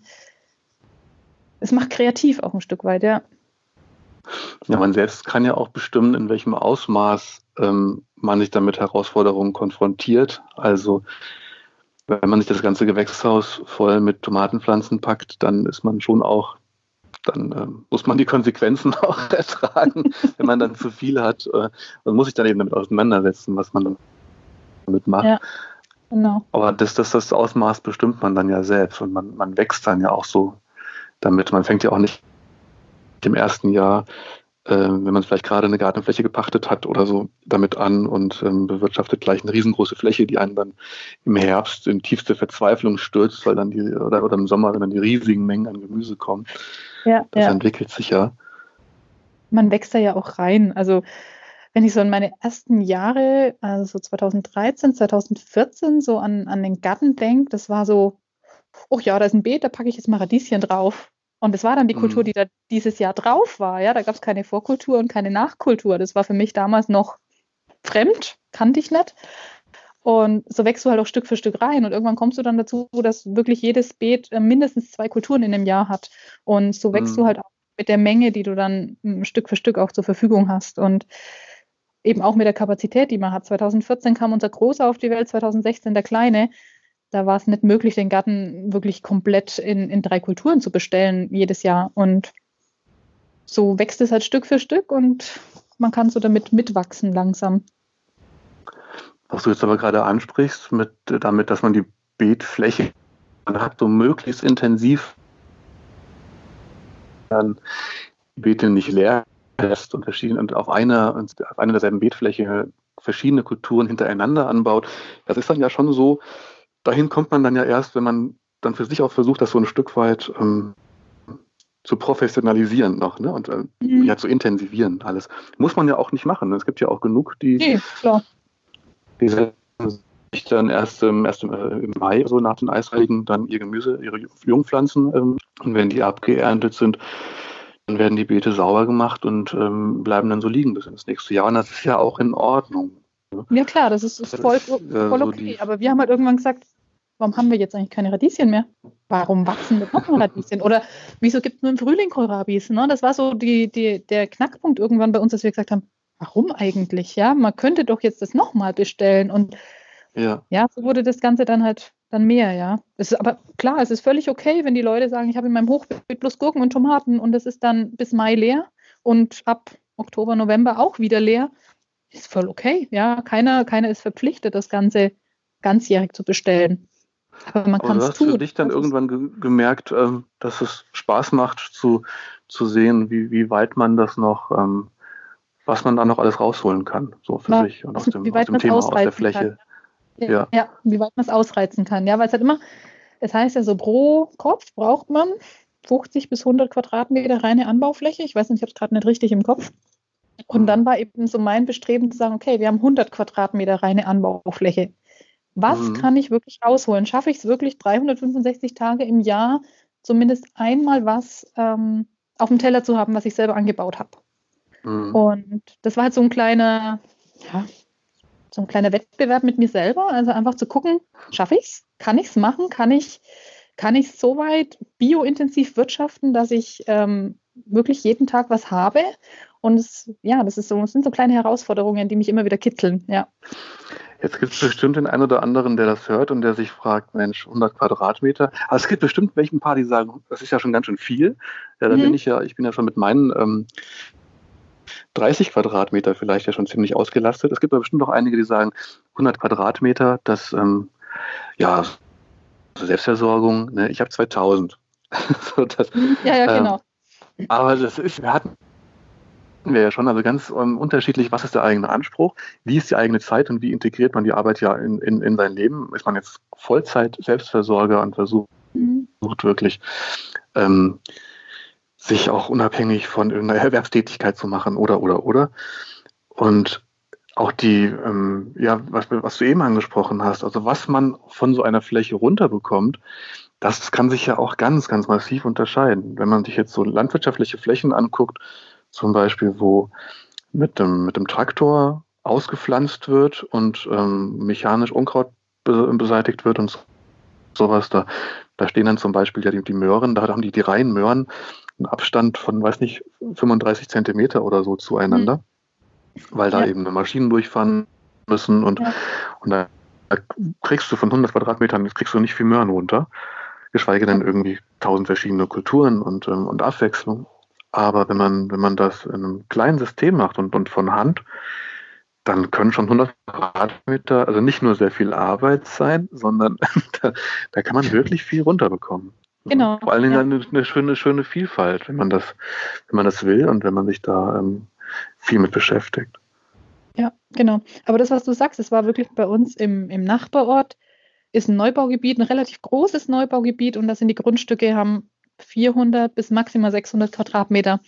es 1.61 1.73
macht 1.73 1.91
kreativ 1.91 2.41
auch 2.41 2.55
ein 2.55 2.61
Stück 2.61 2.85
weit, 2.85 3.03
ja. 3.03 3.23
Ja, 4.67 4.79
man 4.79 4.93
selbst 4.93 5.27
kann 5.27 5.45
ja 5.45 5.55
auch 5.55 5.69
bestimmen, 5.69 6.15
in 6.15 6.29
welchem 6.29 6.55
Ausmaß 6.55 7.43
ähm, 7.59 8.05
man 8.17 8.41
sich 8.41 8.51
dann 8.51 8.65
mit 8.65 8.81
Herausforderungen 8.81 9.53
konfrontiert. 9.53 10.43
Also 10.57 11.03
wenn 12.07 12.29
man 12.29 12.41
sich 12.41 12.49
das 12.49 12.63
ganze 12.63 12.87
Gewächshaus 12.87 13.63
voll 13.65 14.01
mit 14.01 14.23
Tomatenpflanzen 14.23 15.01
packt, 15.01 15.43
dann 15.43 15.67
ist 15.67 15.85
man 15.85 16.01
schon 16.01 16.23
auch, 16.23 16.57
dann 17.25 17.53
äh, 17.53 17.67
muss 17.91 18.07
man 18.07 18.19
die 18.19 18.25
Konsequenzen 18.25 18.95
auch 19.03 19.19
ertragen, 19.31 20.15
wenn 20.37 20.47
man 20.47 20.59
dann 20.59 20.75
zu 20.75 20.91
viel 20.91 21.21
hat. 21.21 21.47
Äh, 21.53 21.69
man 22.05 22.17
muss 22.17 22.27
sich 22.27 22.35
dann 22.35 22.47
eben 22.47 22.59
damit 22.59 22.75
auseinandersetzen, 22.75 23.57
was 23.57 23.73
man 23.73 23.97
damit 24.87 25.07
macht. 25.07 25.25
Ja, 25.25 25.41
genau. 26.11 26.45
Aber 26.53 26.73
das, 26.73 26.95
das, 26.95 27.11
das 27.11 27.33
Ausmaß 27.33 27.81
bestimmt 27.81 28.23
man 28.23 28.35
dann 28.35 28.49
ja 28.49 28.63
selbst 28.63 29.01
und 29.01 29.13
man, 29.13 29.37
man 29.37 29.57
wächst 29.57 29.87
dann 29.87 30.01
ja 30.01 30.11
auch 30.11 30.25
so 30.25 30.55
damit. 31.25 31.53
Man 31.53 31.65
fängt 31.65 31.83
ja 31.85 31.93
auch 31.93 31.99
nicht 31.99 32.23
im 33.25 33.35
ersten 33.35 33.71
Jahr, 33.71 34.05
äh, 34.65 34.75
wenn 34.75 35.13
man 35.13 35.23
vielleicht 35.23 35.45
gerade 35.45 35.67
eine 35.67 35.79
Gartenfläche 35.79 36.23
gepachtet 36.23 36.71
hat 36.71 36.87
oder 36.87 37.07
so, 37.07 37.29
damit 37.47 37.77
an 37.77 38.07
und 38.07 38.43
ähm, 38.47 38.67
bewirtschaftet 38.67 39.21
gleich 39.21 39.43
eine 39.43 39.53
riesengroße 39.53 39.97
Fläche, 39.97 40.27
die 40.27 40.39
einen 40.39 40.55
dann 40.55 40.73
im 41.25 41.37
Herbst 41.37 41.87
in 41.87 42.03
tiefste 42.03 42.35
Verzweiflung 42.35 42.99
stürzt, 42.99 43.45
weil 43.47 43.55
dann 43.55 43.71
die, 43.71 43.81
oder, 43.81 44.23
oder 44.23 44.35
im 44.35 44.47
Sommer, 44.47 44.73
wenn 44.73 44.81
dann 44.81 44.91
die 44.91 44.99
riesigen 44.99 45.47
Mengen 45.47 45.67
an 45.67 45.81
Gemüse 45.81 46.17
kommen. 46.17 46.47
Ja, 47.05 47.27
das 47.31 47.45
ja. 47.45 47.51
entwickelt 47.51 47.91
sich 47.91 48.11
ja. 48.11 48.33
Man 49.51 49.71
wächst 49.71 49.95
da 49.95 49.99
ja 49.99 50.17
auch 50.17 50.39
rein. 50.39 50.73
Also 50.75 51.03
wenn 51.75 51.85
ich 51.85 51.93
so 51.93 52.01
an 52.01 52.09
meine 52.09 52.33
ersten 52.41 52.81
Jahre, 52.81 53.57
also 53.61 53.99
2013, 53.99 54.95
2014, 54.95 56.01
so 56.01 56.19
an, 56.19 56.49
an 56.49 56.63
den 56.63 56.81
Garten 56.81 57.17
denke, 57.17 57.51
das 57.51 57.69
war 57.69 57.85
so, 57.85 58.19
oh 58.89 59.01
ja, 59.01 59.19
da 59.19 59.27
ist 59.27 59.35
ein 59.35 59.43
Beet, 59.43 59.65
da 59.65 59.69
packe 59.69 59.89
ich 59.89 59.97
jetzt 59.97 60.09
mal 60.09 60.19
Radieschen 60.19 60.61
drauf. 60.61 61.11
Und 61.45 61.53
das 61.53 61.63
war 61.63 61.77
dann 61.77 61.89
die 61.89 61.95
Kultur, 61.95 62.23
mhm. 62.23 62.25
die 62.25 62.33
da 62.33 62.47
dieses 62.71 62.99
Jahr 62.99 63.13
drauf 63.13 63.61
war. 63.61 63.79
Ja, 63.79 63.93
da 63.93 64.01
gab 64.01 64.15
es 64.15 64.23
keine 64.23 64.45
Vorkultur 64.45 64.99
und 64.99 65.09
keine 65.09 65.31
Nachkultur. 65.31 65.99
Das 65.99 66.15
war 66.15 66.25
für 66.25 66.33
mich 66.33 66.55
damals 66.55 66.89
noch 66.89 67.19
fremd, 67.83 68.37
kannte 68.51 68.81
ich 68.81 68.91
nicht. 68.91 69.15
Und 70.01 70.51
so 70.51 70.65
wächst 70.65 70.87
du 70.87 70.91
halt 70.91 70.99
auch 71.01 71.07
Stück 71.07 71.27
für 71.27 71.37
Stück 71.37 71.61
rein. 71.61 71.85
Und 71.85 71.93
irgendwann 71.93 72.17
kommst 72.17 72.39
du 72.39 72.43
dann 72.43 72.57
dazu, 72.57 72.89
dass 72.95 73.27
wirklich 73.27 73.61
jedes 73.61 73.93
Beet 73.93 74.33
äh, 74.33 74.41
mindestens 74.41 74.91
zwei 74.93 75.11
Kulturen 75.11 75.43
in 75.43 75.53
einem 75.53 75.67
Jahr 75.67 75.91
hat. 75.91 76.11
Und 76.45 76.75
so 76.75 76.95
wächst 76.95 77.13
mhm. 77.13 77.21
du 77.21 77.27
halt 77.27 77.39
auch 77.41 77.51
mit 77.77 77.91
der 77.91 77.99
Menge, 77.99 78.33
die 78.33 78.43
du 78.43 78.55
dann 78.55 78.97
hm, 79.03 79.27
Stück 79.27 79.51
für 79.51 79.57
Stück 79.57 79.77
auch 79.77 79.93
zur 79.93 80.05
Verfügung 80.05 80.49
hast. 80.49 80.79
Und 80.79 81.05
eben 82.05 82.23
auch 82.23 82.37
mit 82.37 82.47
der 82.47 82.55
Kapazität, 82.55 83.11
die 83.11 83.19
man 83.19 83.33
hat. 83.33 83.45
2014 83.45 84.15
kam 84.15 84.33
unser 84.33 84.49
Großer 84.49 84.89
auf 84.89 84.97
die 84.97 85.11
Welt, 85.11 85.29
2016 85.29 85.93
der 85.93 86.03
Kleine 86.03 86.49
da 87.11 87.27
war 87.27 87.37
es 87.37 87.47
nicht 87.47 87.63
möglich, 87.63 87.95
den 87.95 88.09
Garten 88.09 88.73
wirklich 88.73 89.03
komplett 89.03 89.59
in, 89.59 89.91
in 89.91 90.03
drei 90.03 90.21
Kulturen 90.21 90.61
zu 90.61 90.71
bestellen 90.71 91.29
jedes 91.33 91.63
Jahr. 91.63 91.91
Und 91.95 92.33
so 93.47 93.79
wächst 93.79 94.01
es 94.01 94.11
halt 94.11 94.25
Stück 94.25 94.47
für 94.47 94.59
Stück 94.59 94.91
und 94.91 95.41
man 95.79 95.91
kann 95.91 96.11
so 96.11 96.21
damit 96.21 96.53
mitwachsen 96.53 97.13
langsam. 97.13 97.65
Was 99.29 99.45
du 99.45 99.51
jetzt 99.51 99.65
aber 99.65 99.77
gerade 99.77 100.03
ansprichst, 100.05 100.73
mit, 100.73 100.93
damit, 101.07 101.51
dass 101.51 101.63
man 101.63 101.73
die 101.73 101.85
Beetfläche 102.19 102.93
hat, 103.47 103.79
so 103.79 103.89
möglichst 103.89 104.43
intensiv 104.43 105.17
dann 107.31 107.59
die 108.37 108.41
Beete 108.43 108.71
nicht 108.71 108.89
leer 108.89 109.25
lässt 109.61 109.95
und, 109.95 110.07
und 110.07 110.55
auf 110.55 110.69
einer, 110.69 111.17
auf 111.17 111.59
einer 111.59 111.73
derselben 111.73 112.01
Beetfläche 112.01 112.69
verschiedene 112.99 113.43
Kulturen 113.43 113.87
hintereinander 113.87 114.49
anbaut. 114.49 114.89
Das 115.27 115.37
ist 115.37 115.51
dann 115.51 115.61
ja 115.61 115.71
schon 115.71 115.93
so, 115.93 116.21
dahin 116.85 117.09
kommt 117.09 117.31
man 117.31 117.43
dann 117.43 117.57
ja 117.57 117.65
erst, 117.65 117.95
wenn 117.95 118.05
man 118.05 118.37
dann 118.61 118.75
für 118.75 118.85
sich 118.85 119.03
auch 119.03 119.13
versucht, 119.13 119.41
das 119.41 119.51
so 119.51 119.59
ein 119.59 119.67
Stück 119.67 119.97
weit 119.97 120.33
ähm, 120.39 120.75
zu 121.83 121.97
professionalisieren 121.97 122.99
noch 122.99 123.19
ne? 123.19 123.33
und 123.33 123.49
äh, 123.49 123.65
mhm. 123.81 124.05
ja 124.05 124.17
zu 124.17 124.27
intensivieren 124.27 125.03
alles. 125.03 125.29
Muss 125.59 125.77
man 125.77 125.87
ja 125.89 125.99
auch 125.99 126.13
nicht 126.13 126.25
machen. 126.25 126.53
Es 126.53 126.65
gibt 126.65 126.81
ja 126.81 126.89
auch 126.89 127.01
genug, 127.01 127.35
die, 127.41 127.57
nee, 127.57 127.81
die 129.21 129.29
sich 129.29 130.45
dann 130.45 130.71
erst, 130.71 131.03
ähm, 131.03 131.25
erst 131.27 131.45
im, 131.45 131.53
äh, 131.53 131.69
im, 131.79 131.93
Mai, 131.99 132.25
so 132.27 132.41
nach 132.41 132.57
den 132.57 132.71
Eisheiligen, 132.71 133.25
dann 133.25 133.47
ihr 133.49 133.59
Gemüse, 133.59 134.01
ihre 134.03 134.19
Jungpflanzen 134.45 135.15
ähm, 135.15 135.39
und 135.63 135.75
wenn 135.75 135.91
die 135.91 136.03
abgeerntet 136.03 136.75
sind, 136.75 136.99
dann 137.87 137.99
werden 137.99 138.17
die 138.17 138.25
Beete 138.25 138.53
sauber 138.53 138.87
gemacht 138.87 139.25
und 139.25 139.53
ähm, 139.55 140.03
bleiben 140.03 140.31
dann 140.31 140.41
so 140.41 140.49
liegen 140.49 140.75
bis 140.75 140.87
ins 140.87 141.07
nächste 141.07 141.35
Jahr. 141.35 141.47
Und 141.47 141.55
das 141.55 141.71
ist 141.71 141.85
ja 141.85 141.99
auch 141.99 142.19
in 142.19 142.33
Ordnung. 142.33 142.93
Ne? 143.33 143.45
Ja 143.51 143.65
klar, 143.65 143.91
das 143.91 144.03
ist, 144.03 144.21
ist 144.21 144.37
voll, 144.37 144.59
voll 144.59 145.23
okay. 145.23 145.59
Aber 145.61 145.81
wir 145.81 145.91
haben 145.91 146.01
halt 146.01 146.11
irgendwann 146.11 146.37
gesagt, 146.37 146.65
warum 147.19 147.37
haben 147.37 147.51
wir 147.51 147.59
jetzt 147.59 147.75
eigentlich 147.75 147.91
keine 147.91 148.13
Radieschen 148.13 148.51
mehr? 148.51 148.67
Warum 149.09 149.47
wachsen 149.47 149.81
wir 149.81 149.89
noch 149.93 150.09
Radieschen? 150.21 150.61
Oder 150.61 150.83
wieso 151.21 151.41
gibt 151.41 151.57
es 151.57 151.63
nur 151.63 151.71
im 151.71 151.79
Frühling 151.79 152.11
Kohlrabis? 152.11 152.71
Ne? 152.71 152.87
Das 152.89 153.03
war 153.03 153.15
so 153.15 153.35
die, 153.35 153.71
die, 153.71 154.05
der 154.07 154.27
Knackpunkt 154.27 154.79
irgendwann 154.79 155.13
bei 155.13 155.21
uns, 155.21 155.33
dass 155.33 155.43
wir 155.43 155.51
gesagt 155.51 155.71
haben, 155.71 155.89
warum 156.19 156.53
eigentlich? 156.53 157.17
Ja, 157.17 157.35
man 157.35 157.57
könnte 157.57 157.85
doch 157.85 158.03
jetzt 158.03 158.23
das 158.23 158.35
nochmal 158.35 158.73
bestellen. 158.73 159.31
Und 159.31 159.57
ja. 160.15 160.43
ja, 160.51 160.67
so 160.71 160.83
wurde 160.83 161.03
das 161.03 161.21
Ganze 161.21 161.45
dann 161.45 161.63
halt 161.63 161.93
dann 162.11 162.25
mehr, 162.25 162.53
ja. 162.53 162.79
Es 162.97 163.13
ist 163.13 163.19
aber 163.19 163.41
klar, 163.59 163.79
es 163.81 163.91
ist 163.91 164.01
völlig 164.01 164.31
okay, 164.31 164.65
wenn 164.65 164.75
die 164.75 164.83
Leute 164.83 165.09
sagen, 165.09 165.29
ich 165.29 165.37
habe 165.37 165.49
in 165.49 165.53
meinem 165.53 165.69
Hochbeet 165.69 166.21
bloß 166.21 166.39
Gurken 166.39 166.63
und 166.63 166.73
Tomaten 166.73 167.19
und 167.19 167.33
das 167.33 167.45
ist 167.47 167.65
dann 167.65 167.97
bis 167.97 168.13
Mai 168.13 168.35
leer 168.37 168.67
und 169.03 169.43
ab 169.47 169.71
Oktober, 169.97 170.37
November 170.37 170.79
auch 170.79 170.99
wieder 170.99 171.21
leer. 171.21 171.51
Ist 172.11 172.29
voll 172.29 172.49
okay, 172.49 172.87
ja. 172.93 173.23
Keiner, 173.23 173.65
keiner 173.65 173.91
ist 173.91 174.01
verpflichtet, 174.01 174.55
das 174.55 174.69
Ganze 174.69 175.13
ganzjährig 175.61 176.13
zu 176.13 176.23
bestellen. 176.23 176.89
Aber 177.53 177.69
man 177.69 177.81
kann 177.81 177.99
es 177.99 178.11
tun. 178.15 178.29
Hast 178.29 178.35
du 178.35 178.39
dich 178.39 178.55
dann 178.55 178.69
das 178.69 178.77
irgendwann 178.77 179.09
ge 179.09 179.29
gemerkt, 179.41 179.93
ähm, 179.93 180.25
dass 180.39 180.61
es 180.61 180.85
Spaß 180.93 181.33
macht 181.33 181.59
zu, 181.59 182.03
zu 182.49 182.67
sehen, 182.67 183.11
wie, 183.11 183.31
wie 183.31 183.51
weit 183.51 183.77
man 183.77 183.97
das 183.97 184.17
noch, 184.17 184.51
ähm, 184.51 184.89
was 185.65 185.85
man 185.85 185.97
da 185.97 186.05
noch 186.05 186.19
alles 186.19 186.41
rausholen 186.41 186.85
kann, 186.85 187.15
so 187.23 187.39
für 187.39 187.51
Na, 187.51 187.65
sich 187.65 187.85
und 187.85 187.97
aus 187.97 188.05
dem, 188.05 188.35
aus 188.35 188.47
dem 188.47 188.59
Thema, 188.59 188.75
aus 188.77 188.91
der 188.91 189.13
Fläche. 189.13 189.59
Ja, 190.19 190.31
ja. 190.31 190.49
ja, 190.53 190.69
wie 190.85 191.01
weit 191.01 191.13
man 191.17 191.25
es 191.25 191.31
ausreizen 191.31 191.85
kann. 191.85 192.07
Ja, 192.07 192.19
weil 192.19 192.27
es 192.27 192.33
halt 192.33 192.43
immer, 192.43 192.59
es 193.21 193.35
heißt 193.35 193.57
ja 193.57 193.63
so, 193.63 193.77
pro 193.77 194.31
Kopf 194.37 194.75
braucht 194.75 195.11
man 195.11 195.29
50 195.87 196.31
bis 196.31 196.41
100 196.41 196.71
Quadratmeter 196.71 197.43
reine 197.43 197.67
Anbaufläche. 197.67 198.23
Ich 198.23 198.35
weiß 198.35 198.51
nicht, 198.51 198.59
ich 198.59 198.63
habe 198.63 198.71
es 198.71 198.75
gerade 198.75 198.95
nicht 198.95 199.07
richtig 199.07 199.33
im 199.33 199.43
Kopf. 199.43 199.73
Und 200.47 200.67
dann 200.67 200.85
war 200.85 200.99
eben 200.99 201.27
so 201.27 201.39
mein 201.39 201.65
Bestreben 201.67 202.11
zu 202.11 202.19
sagen, 202.19 202.35
okay, 202.35 202.59
wir 202.59 202.67
haben 202.67 202.77
100 202.77 203.11
Quadratmeter 203.11 203.83
reine 203.83 204.07
Anbaufläche. 204.07 204.93
Was 205.55 205.79
mhm. 205.79 205.95
kann 205.95 206.17
ich 206.17 206.31
wirklich 206.31 206.59
rausholen? 206.65 207.07
Schaffe 207.07 207.31
ich 207.31 207.39
es 207.39 207.45
wirklich 207.45 207.79
365 207.79 208.75
Tage 208.75 209.05
im 209.05 209.21
Jahr, 209.21 209.63
zumindest 210.03 210.47
einmal 210.55 211.05
was 211.05 211.47
ähm, 211.57 212.07
auf 212.39 212.49
dem 212.49 212.59
Teller 212.59 212.83
zu 212.83 212.99
haben, 212.99 213.15
was 213.15 213.25
ich 213.25 213.35
selber 213.35 213.57
angebaut 213.57 213.99
habe? 213.99 214.11
Mhm. 214.83 215.15
Und 215.15 215.63
das 215.83 215.97
war 215.97 216.05
halt 216.05 216.15
so 216.15 216.21
ein 216.21 216.31
kleiner, 216.31 217.01
ja, 217.53 217.65
so 218.51 218.63
ein 218.63 218.67
kleiner 218.67 218.93
Wettbewerb 218.93 219.45
mit 219.45 219.59
mir 219.59 219.69
selber. 219.69 220.11
Also 220.11 220.33
einfach 220.33 220.55
zu 220.55 220.67
gucken, 220.67 221.01
schaffe 221.31 221.55
ich 221.55 221.65
es? 221.65 221.85
Kann 221.99 222.19
ich 222.19 222.27
es 222.27 222.37
machen? 222.37 222.69
Kann 222.69 222.91
ich 222.91 223.21
kann 223.77 223.97
ich 223.97 224.13
so 224.13 224.37
weit 224.37 224.79
biointensiv 224.99 225.77
wirtschaften, 225.77 226.33
dass 226.33 226.51
ich 226.51 226.85
ähm, 226.87 227.39
wirklich 227.55 228.05
jeden 228.05 228.27
Tag 228.27 228.51
was 228.51 228.71
habe? 228.71 229.03
Und 229.61 229.79
es, 229.79 230.11
ja, 230.23 230.45
das, 230.45 230.59
ist 230.59 230.69
so, 230.69 230.81
das 230.81 230.93
sind 230.93 231.05
so 231.05 231.11
kleine 231.11 231.33
Herausforderungen, 231.33 232.09
die 232.09 232.17
mich 232.17 232.29
immer 232.29 232.45
wieder 232.45 232.59
kitzeln, 232.59 233.05
ja. 233.09 233.29
Jetzt 234.25 234.41
gibt 234.41 234.55
es 234.55 234.61
bestimmt 234.61 234.97
den 234.97 235.07
einen 235.07 235.23
oder 235.23 235.43
anderen, 235.43 235.77
der 235.77 235.85
das 235.85 236.09
hört 236.09 236.31
und 236.31 236.41
der 236.41 236.55
sich 236.55 236.71
fragt, 236.71 237.15
Mensch, 237.15 237.47
100 237.47 237.75
Quadratmeter. 237.79 238.51
Aber 238.69 238.77
es 238.77 238.89
gibt 238.89 239.03
bestimmt 239.03 239.37
welchen 239.37 239.61
paar, 239.61 239.75
die 239.75 239.85
sagen, 239.85 240.25
das 240.31 240.41
ist 240.41 240.51
ja 240.51 240.59
schon 240.59 240.73
ganz 240.73 240.87
schön 240.87 240.97
viel. 240.97 241.37
Ja, 241.79 241.91
da 241.91 241.97
mhm. 241.99 242.01
bin 242.01 242.15
ich 242.15 242.25
ja, 242.25 242.41
ich 242.41 242.55
bin 242.55 242.65
ja 242.65 242.73
schon 242.73 242.87
mit 242.87 242.97
meinen 242.97 243.35
ähm, 243.37 243.67
30 245.13 245.51
Quadratmeter 245.51 246.15
vielleicht 246.15 246.47
ja 246.47 246.55
schon 246.55 246.67
ziemlich 246.67 246.97
ausgelastet. 246.97 247.53
Es 247.53 247.61
gibt 247.61 247.75
aber 247.75 247.81
bestimmt 247.81 248.01
noch 248.01 248.09
einige, 248.09 248.39
die 248.39 248.45
sagen, 248.45 248.71
100 249.13 249.39
Quadratmeter, 249.39 250.21
das, 250.25 250.55
ähm, 250.55 250.89
ja, 251.59 251.85
Selbstversorgung, 252.79 253.75
ne? 253.75 253.91
ich 253.91 254.01
habe 254.01 254.09
2000. 254.09 254.79
so, 255.55 255.67
das, 255.67 255.91
ja, 256.25 256.35
ja, 256.35 256.59
genau. 256.59 256.81
Ähm, 257.37 257.47
aber 257.51 257.77
das 257.77 257.99
ist, 257.99 258.23
wir 258.23 258.33
hatten 258.33 258.57
wir 259.73 259.81
ja 259.81 259.91
schon, 259.91 260.09
also 260.09 260.23
ganz 260.23 260.51
um, 260.51 260.77
unterschiedlich, 260.77 261.33
was 261.33 261.45
ist 261.45 261.55
der 261.55 261.63
eigene 261.63 261.89
Anspruch, 261.89 262.35
wie 262.65 262.77
ist 262.77 262.91
die 262.91 262.97
eigene 262.97 263.21
Zeit 263.21 263.49
und 263.49 263.63
wie 263.63 263.73
integriert 263.73 264.15
man 264.15 264.25
die 264.25 264.33
Arbeit 264.33 264.61
ja 264.61 264.75
in, 264.75 264.99
in, 264.99 265.23
in 265.23 265.37
sein 265.37 265.55
Leben? 265.55 265.91
Ist 265.95 266.05
man 266.05 266.17
jetzt 266.17 266.41
Vollzeit 266.57 267.17
Selbstversorger 267.21 268.03
und 268.03 268.15
versucht 268.15 268.49
mhm. 268.75 269.09
wirklich 269.43 269.81
ähm, 270.55 270.99
sich 271.97 272.29
auch 272.29 272.51
unabhängig 272.51 273.09
von 273.09 273.31
irgendeiner 273.31 273.61
Erwerbstätigkeit 273.61 274.37
zu 274.37 274.47
machen 274.47 274.77
oder 274.77 275.01
oder 275.01 275.25
oder. 275.25 275.51
Und 276.29 276.85
auch 277.37 277.53
die, 277.53 277.85
ähm, 277.85 278.55
ja, 278.59 278.81
was, 278.91 279.07
was 279.11 279.39
du 279.39 279.47
eben 279.47 279.63
angesprochen 279.63 280.23
hast, 280.23 280.45
also 280.45 280.65
was 280.65 280.87
man 280.87 281.17
von 281.29 281.55
so 281.55 281.63
einer 281.63 281.81
Fläche 281.81 282.15
runterbekommt, 282.15 283.01
das 283.61 283.91
kann 283.91 284.11
sich 284.11 284.27
ja 284.27 284.39
auch 284.39 284.57
ganz, 284.57 284.89
ganz 284.89 285.09
massiv 285.09 285.45
unterscheiden. 285.45 286.19
Wenn 286.19 286.29
man 286.29 286.45
sich 286.45 286.57
jetzt 286.57 286.73
so 286.73 286.85
landwirtschaftliche 286.85 287.59
Flächen 287.59 287.93
anguckt, 287.93 288.39
zum 288.95 289.13
Beispiel, 289.13 289.55
wo 289.59 289.91
mit 290.53 290.79
dem, 290.79 291.05
mit 291.05 291.17
dem 291.17 291.27
Traktor 291.27 292.05
ausgepflanzt 292.23 293.09
wird 293.09 293.43
und 293.43 293.89
ähm, 293.91 294.39
mechanisch 294.39 294.93
Unkraut 294.93 295.31
be 295.65 295.93
beseitigt 295.95 296.45
wird 296.45 296.59
und 296.59 296.85
sowas. 297.55 297.91
Da, 297.91 298.07
da 298.57 298.69
stehen 298.69 298.87
dann 298.87 298.99
zum 298.99 299.13
Beispiel 299.13 299.45
ja 299.45 299.51
die, 299.51 299.63
die 299.63 299.73
Möhren, 299.73 300.15
da 300.15 300.29
haben 300.29 300.43
die, 300.43 300.53
die 300.53 300.61
reinen 300.61 300.93
Möhren 300.93 301.27
einen 301.79 301.87
Abstand 301.87 302.39
von, 302.39 302.63
weiß 302.63 302.81
nicht, 302.81 303.05
35 303.21 303.89
Zentimeter 303.89 304.43
oder 304.45 304.63
so 304.63 304.77
zueinander, 304.77 305.37
mhm. 306.15 306.23
weil 306.31 306.51
da 306.51 306.61
ja. 306.61 306.67
eben 306.67 306.85
Maschinen 306.85 307.31
durchfahren 307.31 307.87
müssen 308.29 308.65
und, 308.65 308.81
ja. 308.81 308.95
und 309.41 309.51
da 309.51 309.67
kriegst 310.63 310.91
du 310.93 310.97
von 310.97 311.11
100 311.11 311.33
Quadratmetern, 311.33 311.89
kriegst 311.93 312.15
du 312.15 312.21
nicht 312.21 312.35
viel 312.35 312.47
Möhren 312.47 312.71
runter, 312.71 313.09
geschweige 313.73 314.07
denn 314.07 314.23
irgendwie 314.23 314.59
tausend 314.81 315.09
verschiedene 315.09 315.47
Kulturen 315.47 316.01
und, 316.01 316.29
ähm, 316.29 316.47
und 316.47 316.63
Abwechslung. 316.63 317.27
Aber 317.75 318.09
wenn 318.09 318.17
man, 318.17 318.49
wenn 318.53 318.61
man 318.61 318.77
das 318.77 319.05
in 319.05 319.15
einem 319.15 319.49
kleinen 319.49 319.79
System 319.79 320.17
macht 320.17 320.39
und, 320.39 320.55
und 320.55 320.69
von 320.69 320.93
Hand, 320.93 321.25
dann 322.23 322.53
können 322.53 322.71
schon 322.71 322.85
100 322.85 323.13
Quadratmeter, 323.27 324.29
also 324.29 324.41
nicht 324.41 324.63
nur 324.63 324.77
sehr 324.77 324.93
viel 324.93 325.13
Arbeit 325.13 325.67
sein, 325.67 326.09
sondern 326.13 326.57
da, 327.03 327.13
da 327.51 327.63
kann 327.63 327.75
man 327.75 327.91
wirklich 327.91 328.23
viel 328.23 328.43
runterbekommen. 328.43 329.13
Genau. 329.47 329.79
Vor 329.79 329.93
allen 329.93 330.03
Dingen 330.03 330.15
ja. 330.15 330.21
eine, 330.21 330.41
eine, 330.49 330.65
schöne, 330.65 330.95
schöne 330.95 331.25
Vielfalt, 331.25 331.89
wenn 331.89 331.97
man 331.97 332.11
das, 332.11 332.37
wenn 332.89 332.97
man 332.97 333.07
das 333.07 333.25
will 333.27 333.49
und 333.49 333.65
wenn 333.65 333.75
man 333.75 333.87
sich 333.87 334.01
da 334.01 334.39
ähm, 334.39 334.69
viel 335.19 335.41
mit 335.41 335.51
beschäftigt. 335.51 336.17
Ja, 336.97 337.13
genau. 337.33 337.61
Aber 337.87 337.99
das, 337.99 338.13
was 338.13 338.23
du 338.23 338.33
sagst, 338.35 338.61
es 338.61 338.71
war 338.71 338.87
wirklich 338.87 339.09
bei 339.17 339.27
uns 339.27 339.57
im, 339.57 339.91
im 339.91 340.05
Nachbarort, 340.05 340.77
ist 341.33 341.49
ein 341.49 341.57
Neubaugebiet, 341.57 342.21
ein 342.21 342.23
relativ 342.23 342.63
großes 342.63 343.09
Neubaugebiet 343.09 343.77
und 343.77 343.89
da 343.89 343.97
sind 343.97 344.07
die 344.07 344.15
Grundstücke, 344.15 344.77
haben 344.77 345.11
400 345.39 346.15
bis 346.15 346.31
maximal 346.31 346.71
600 346.71 347.13
Quadratmeter. 347.13 347.81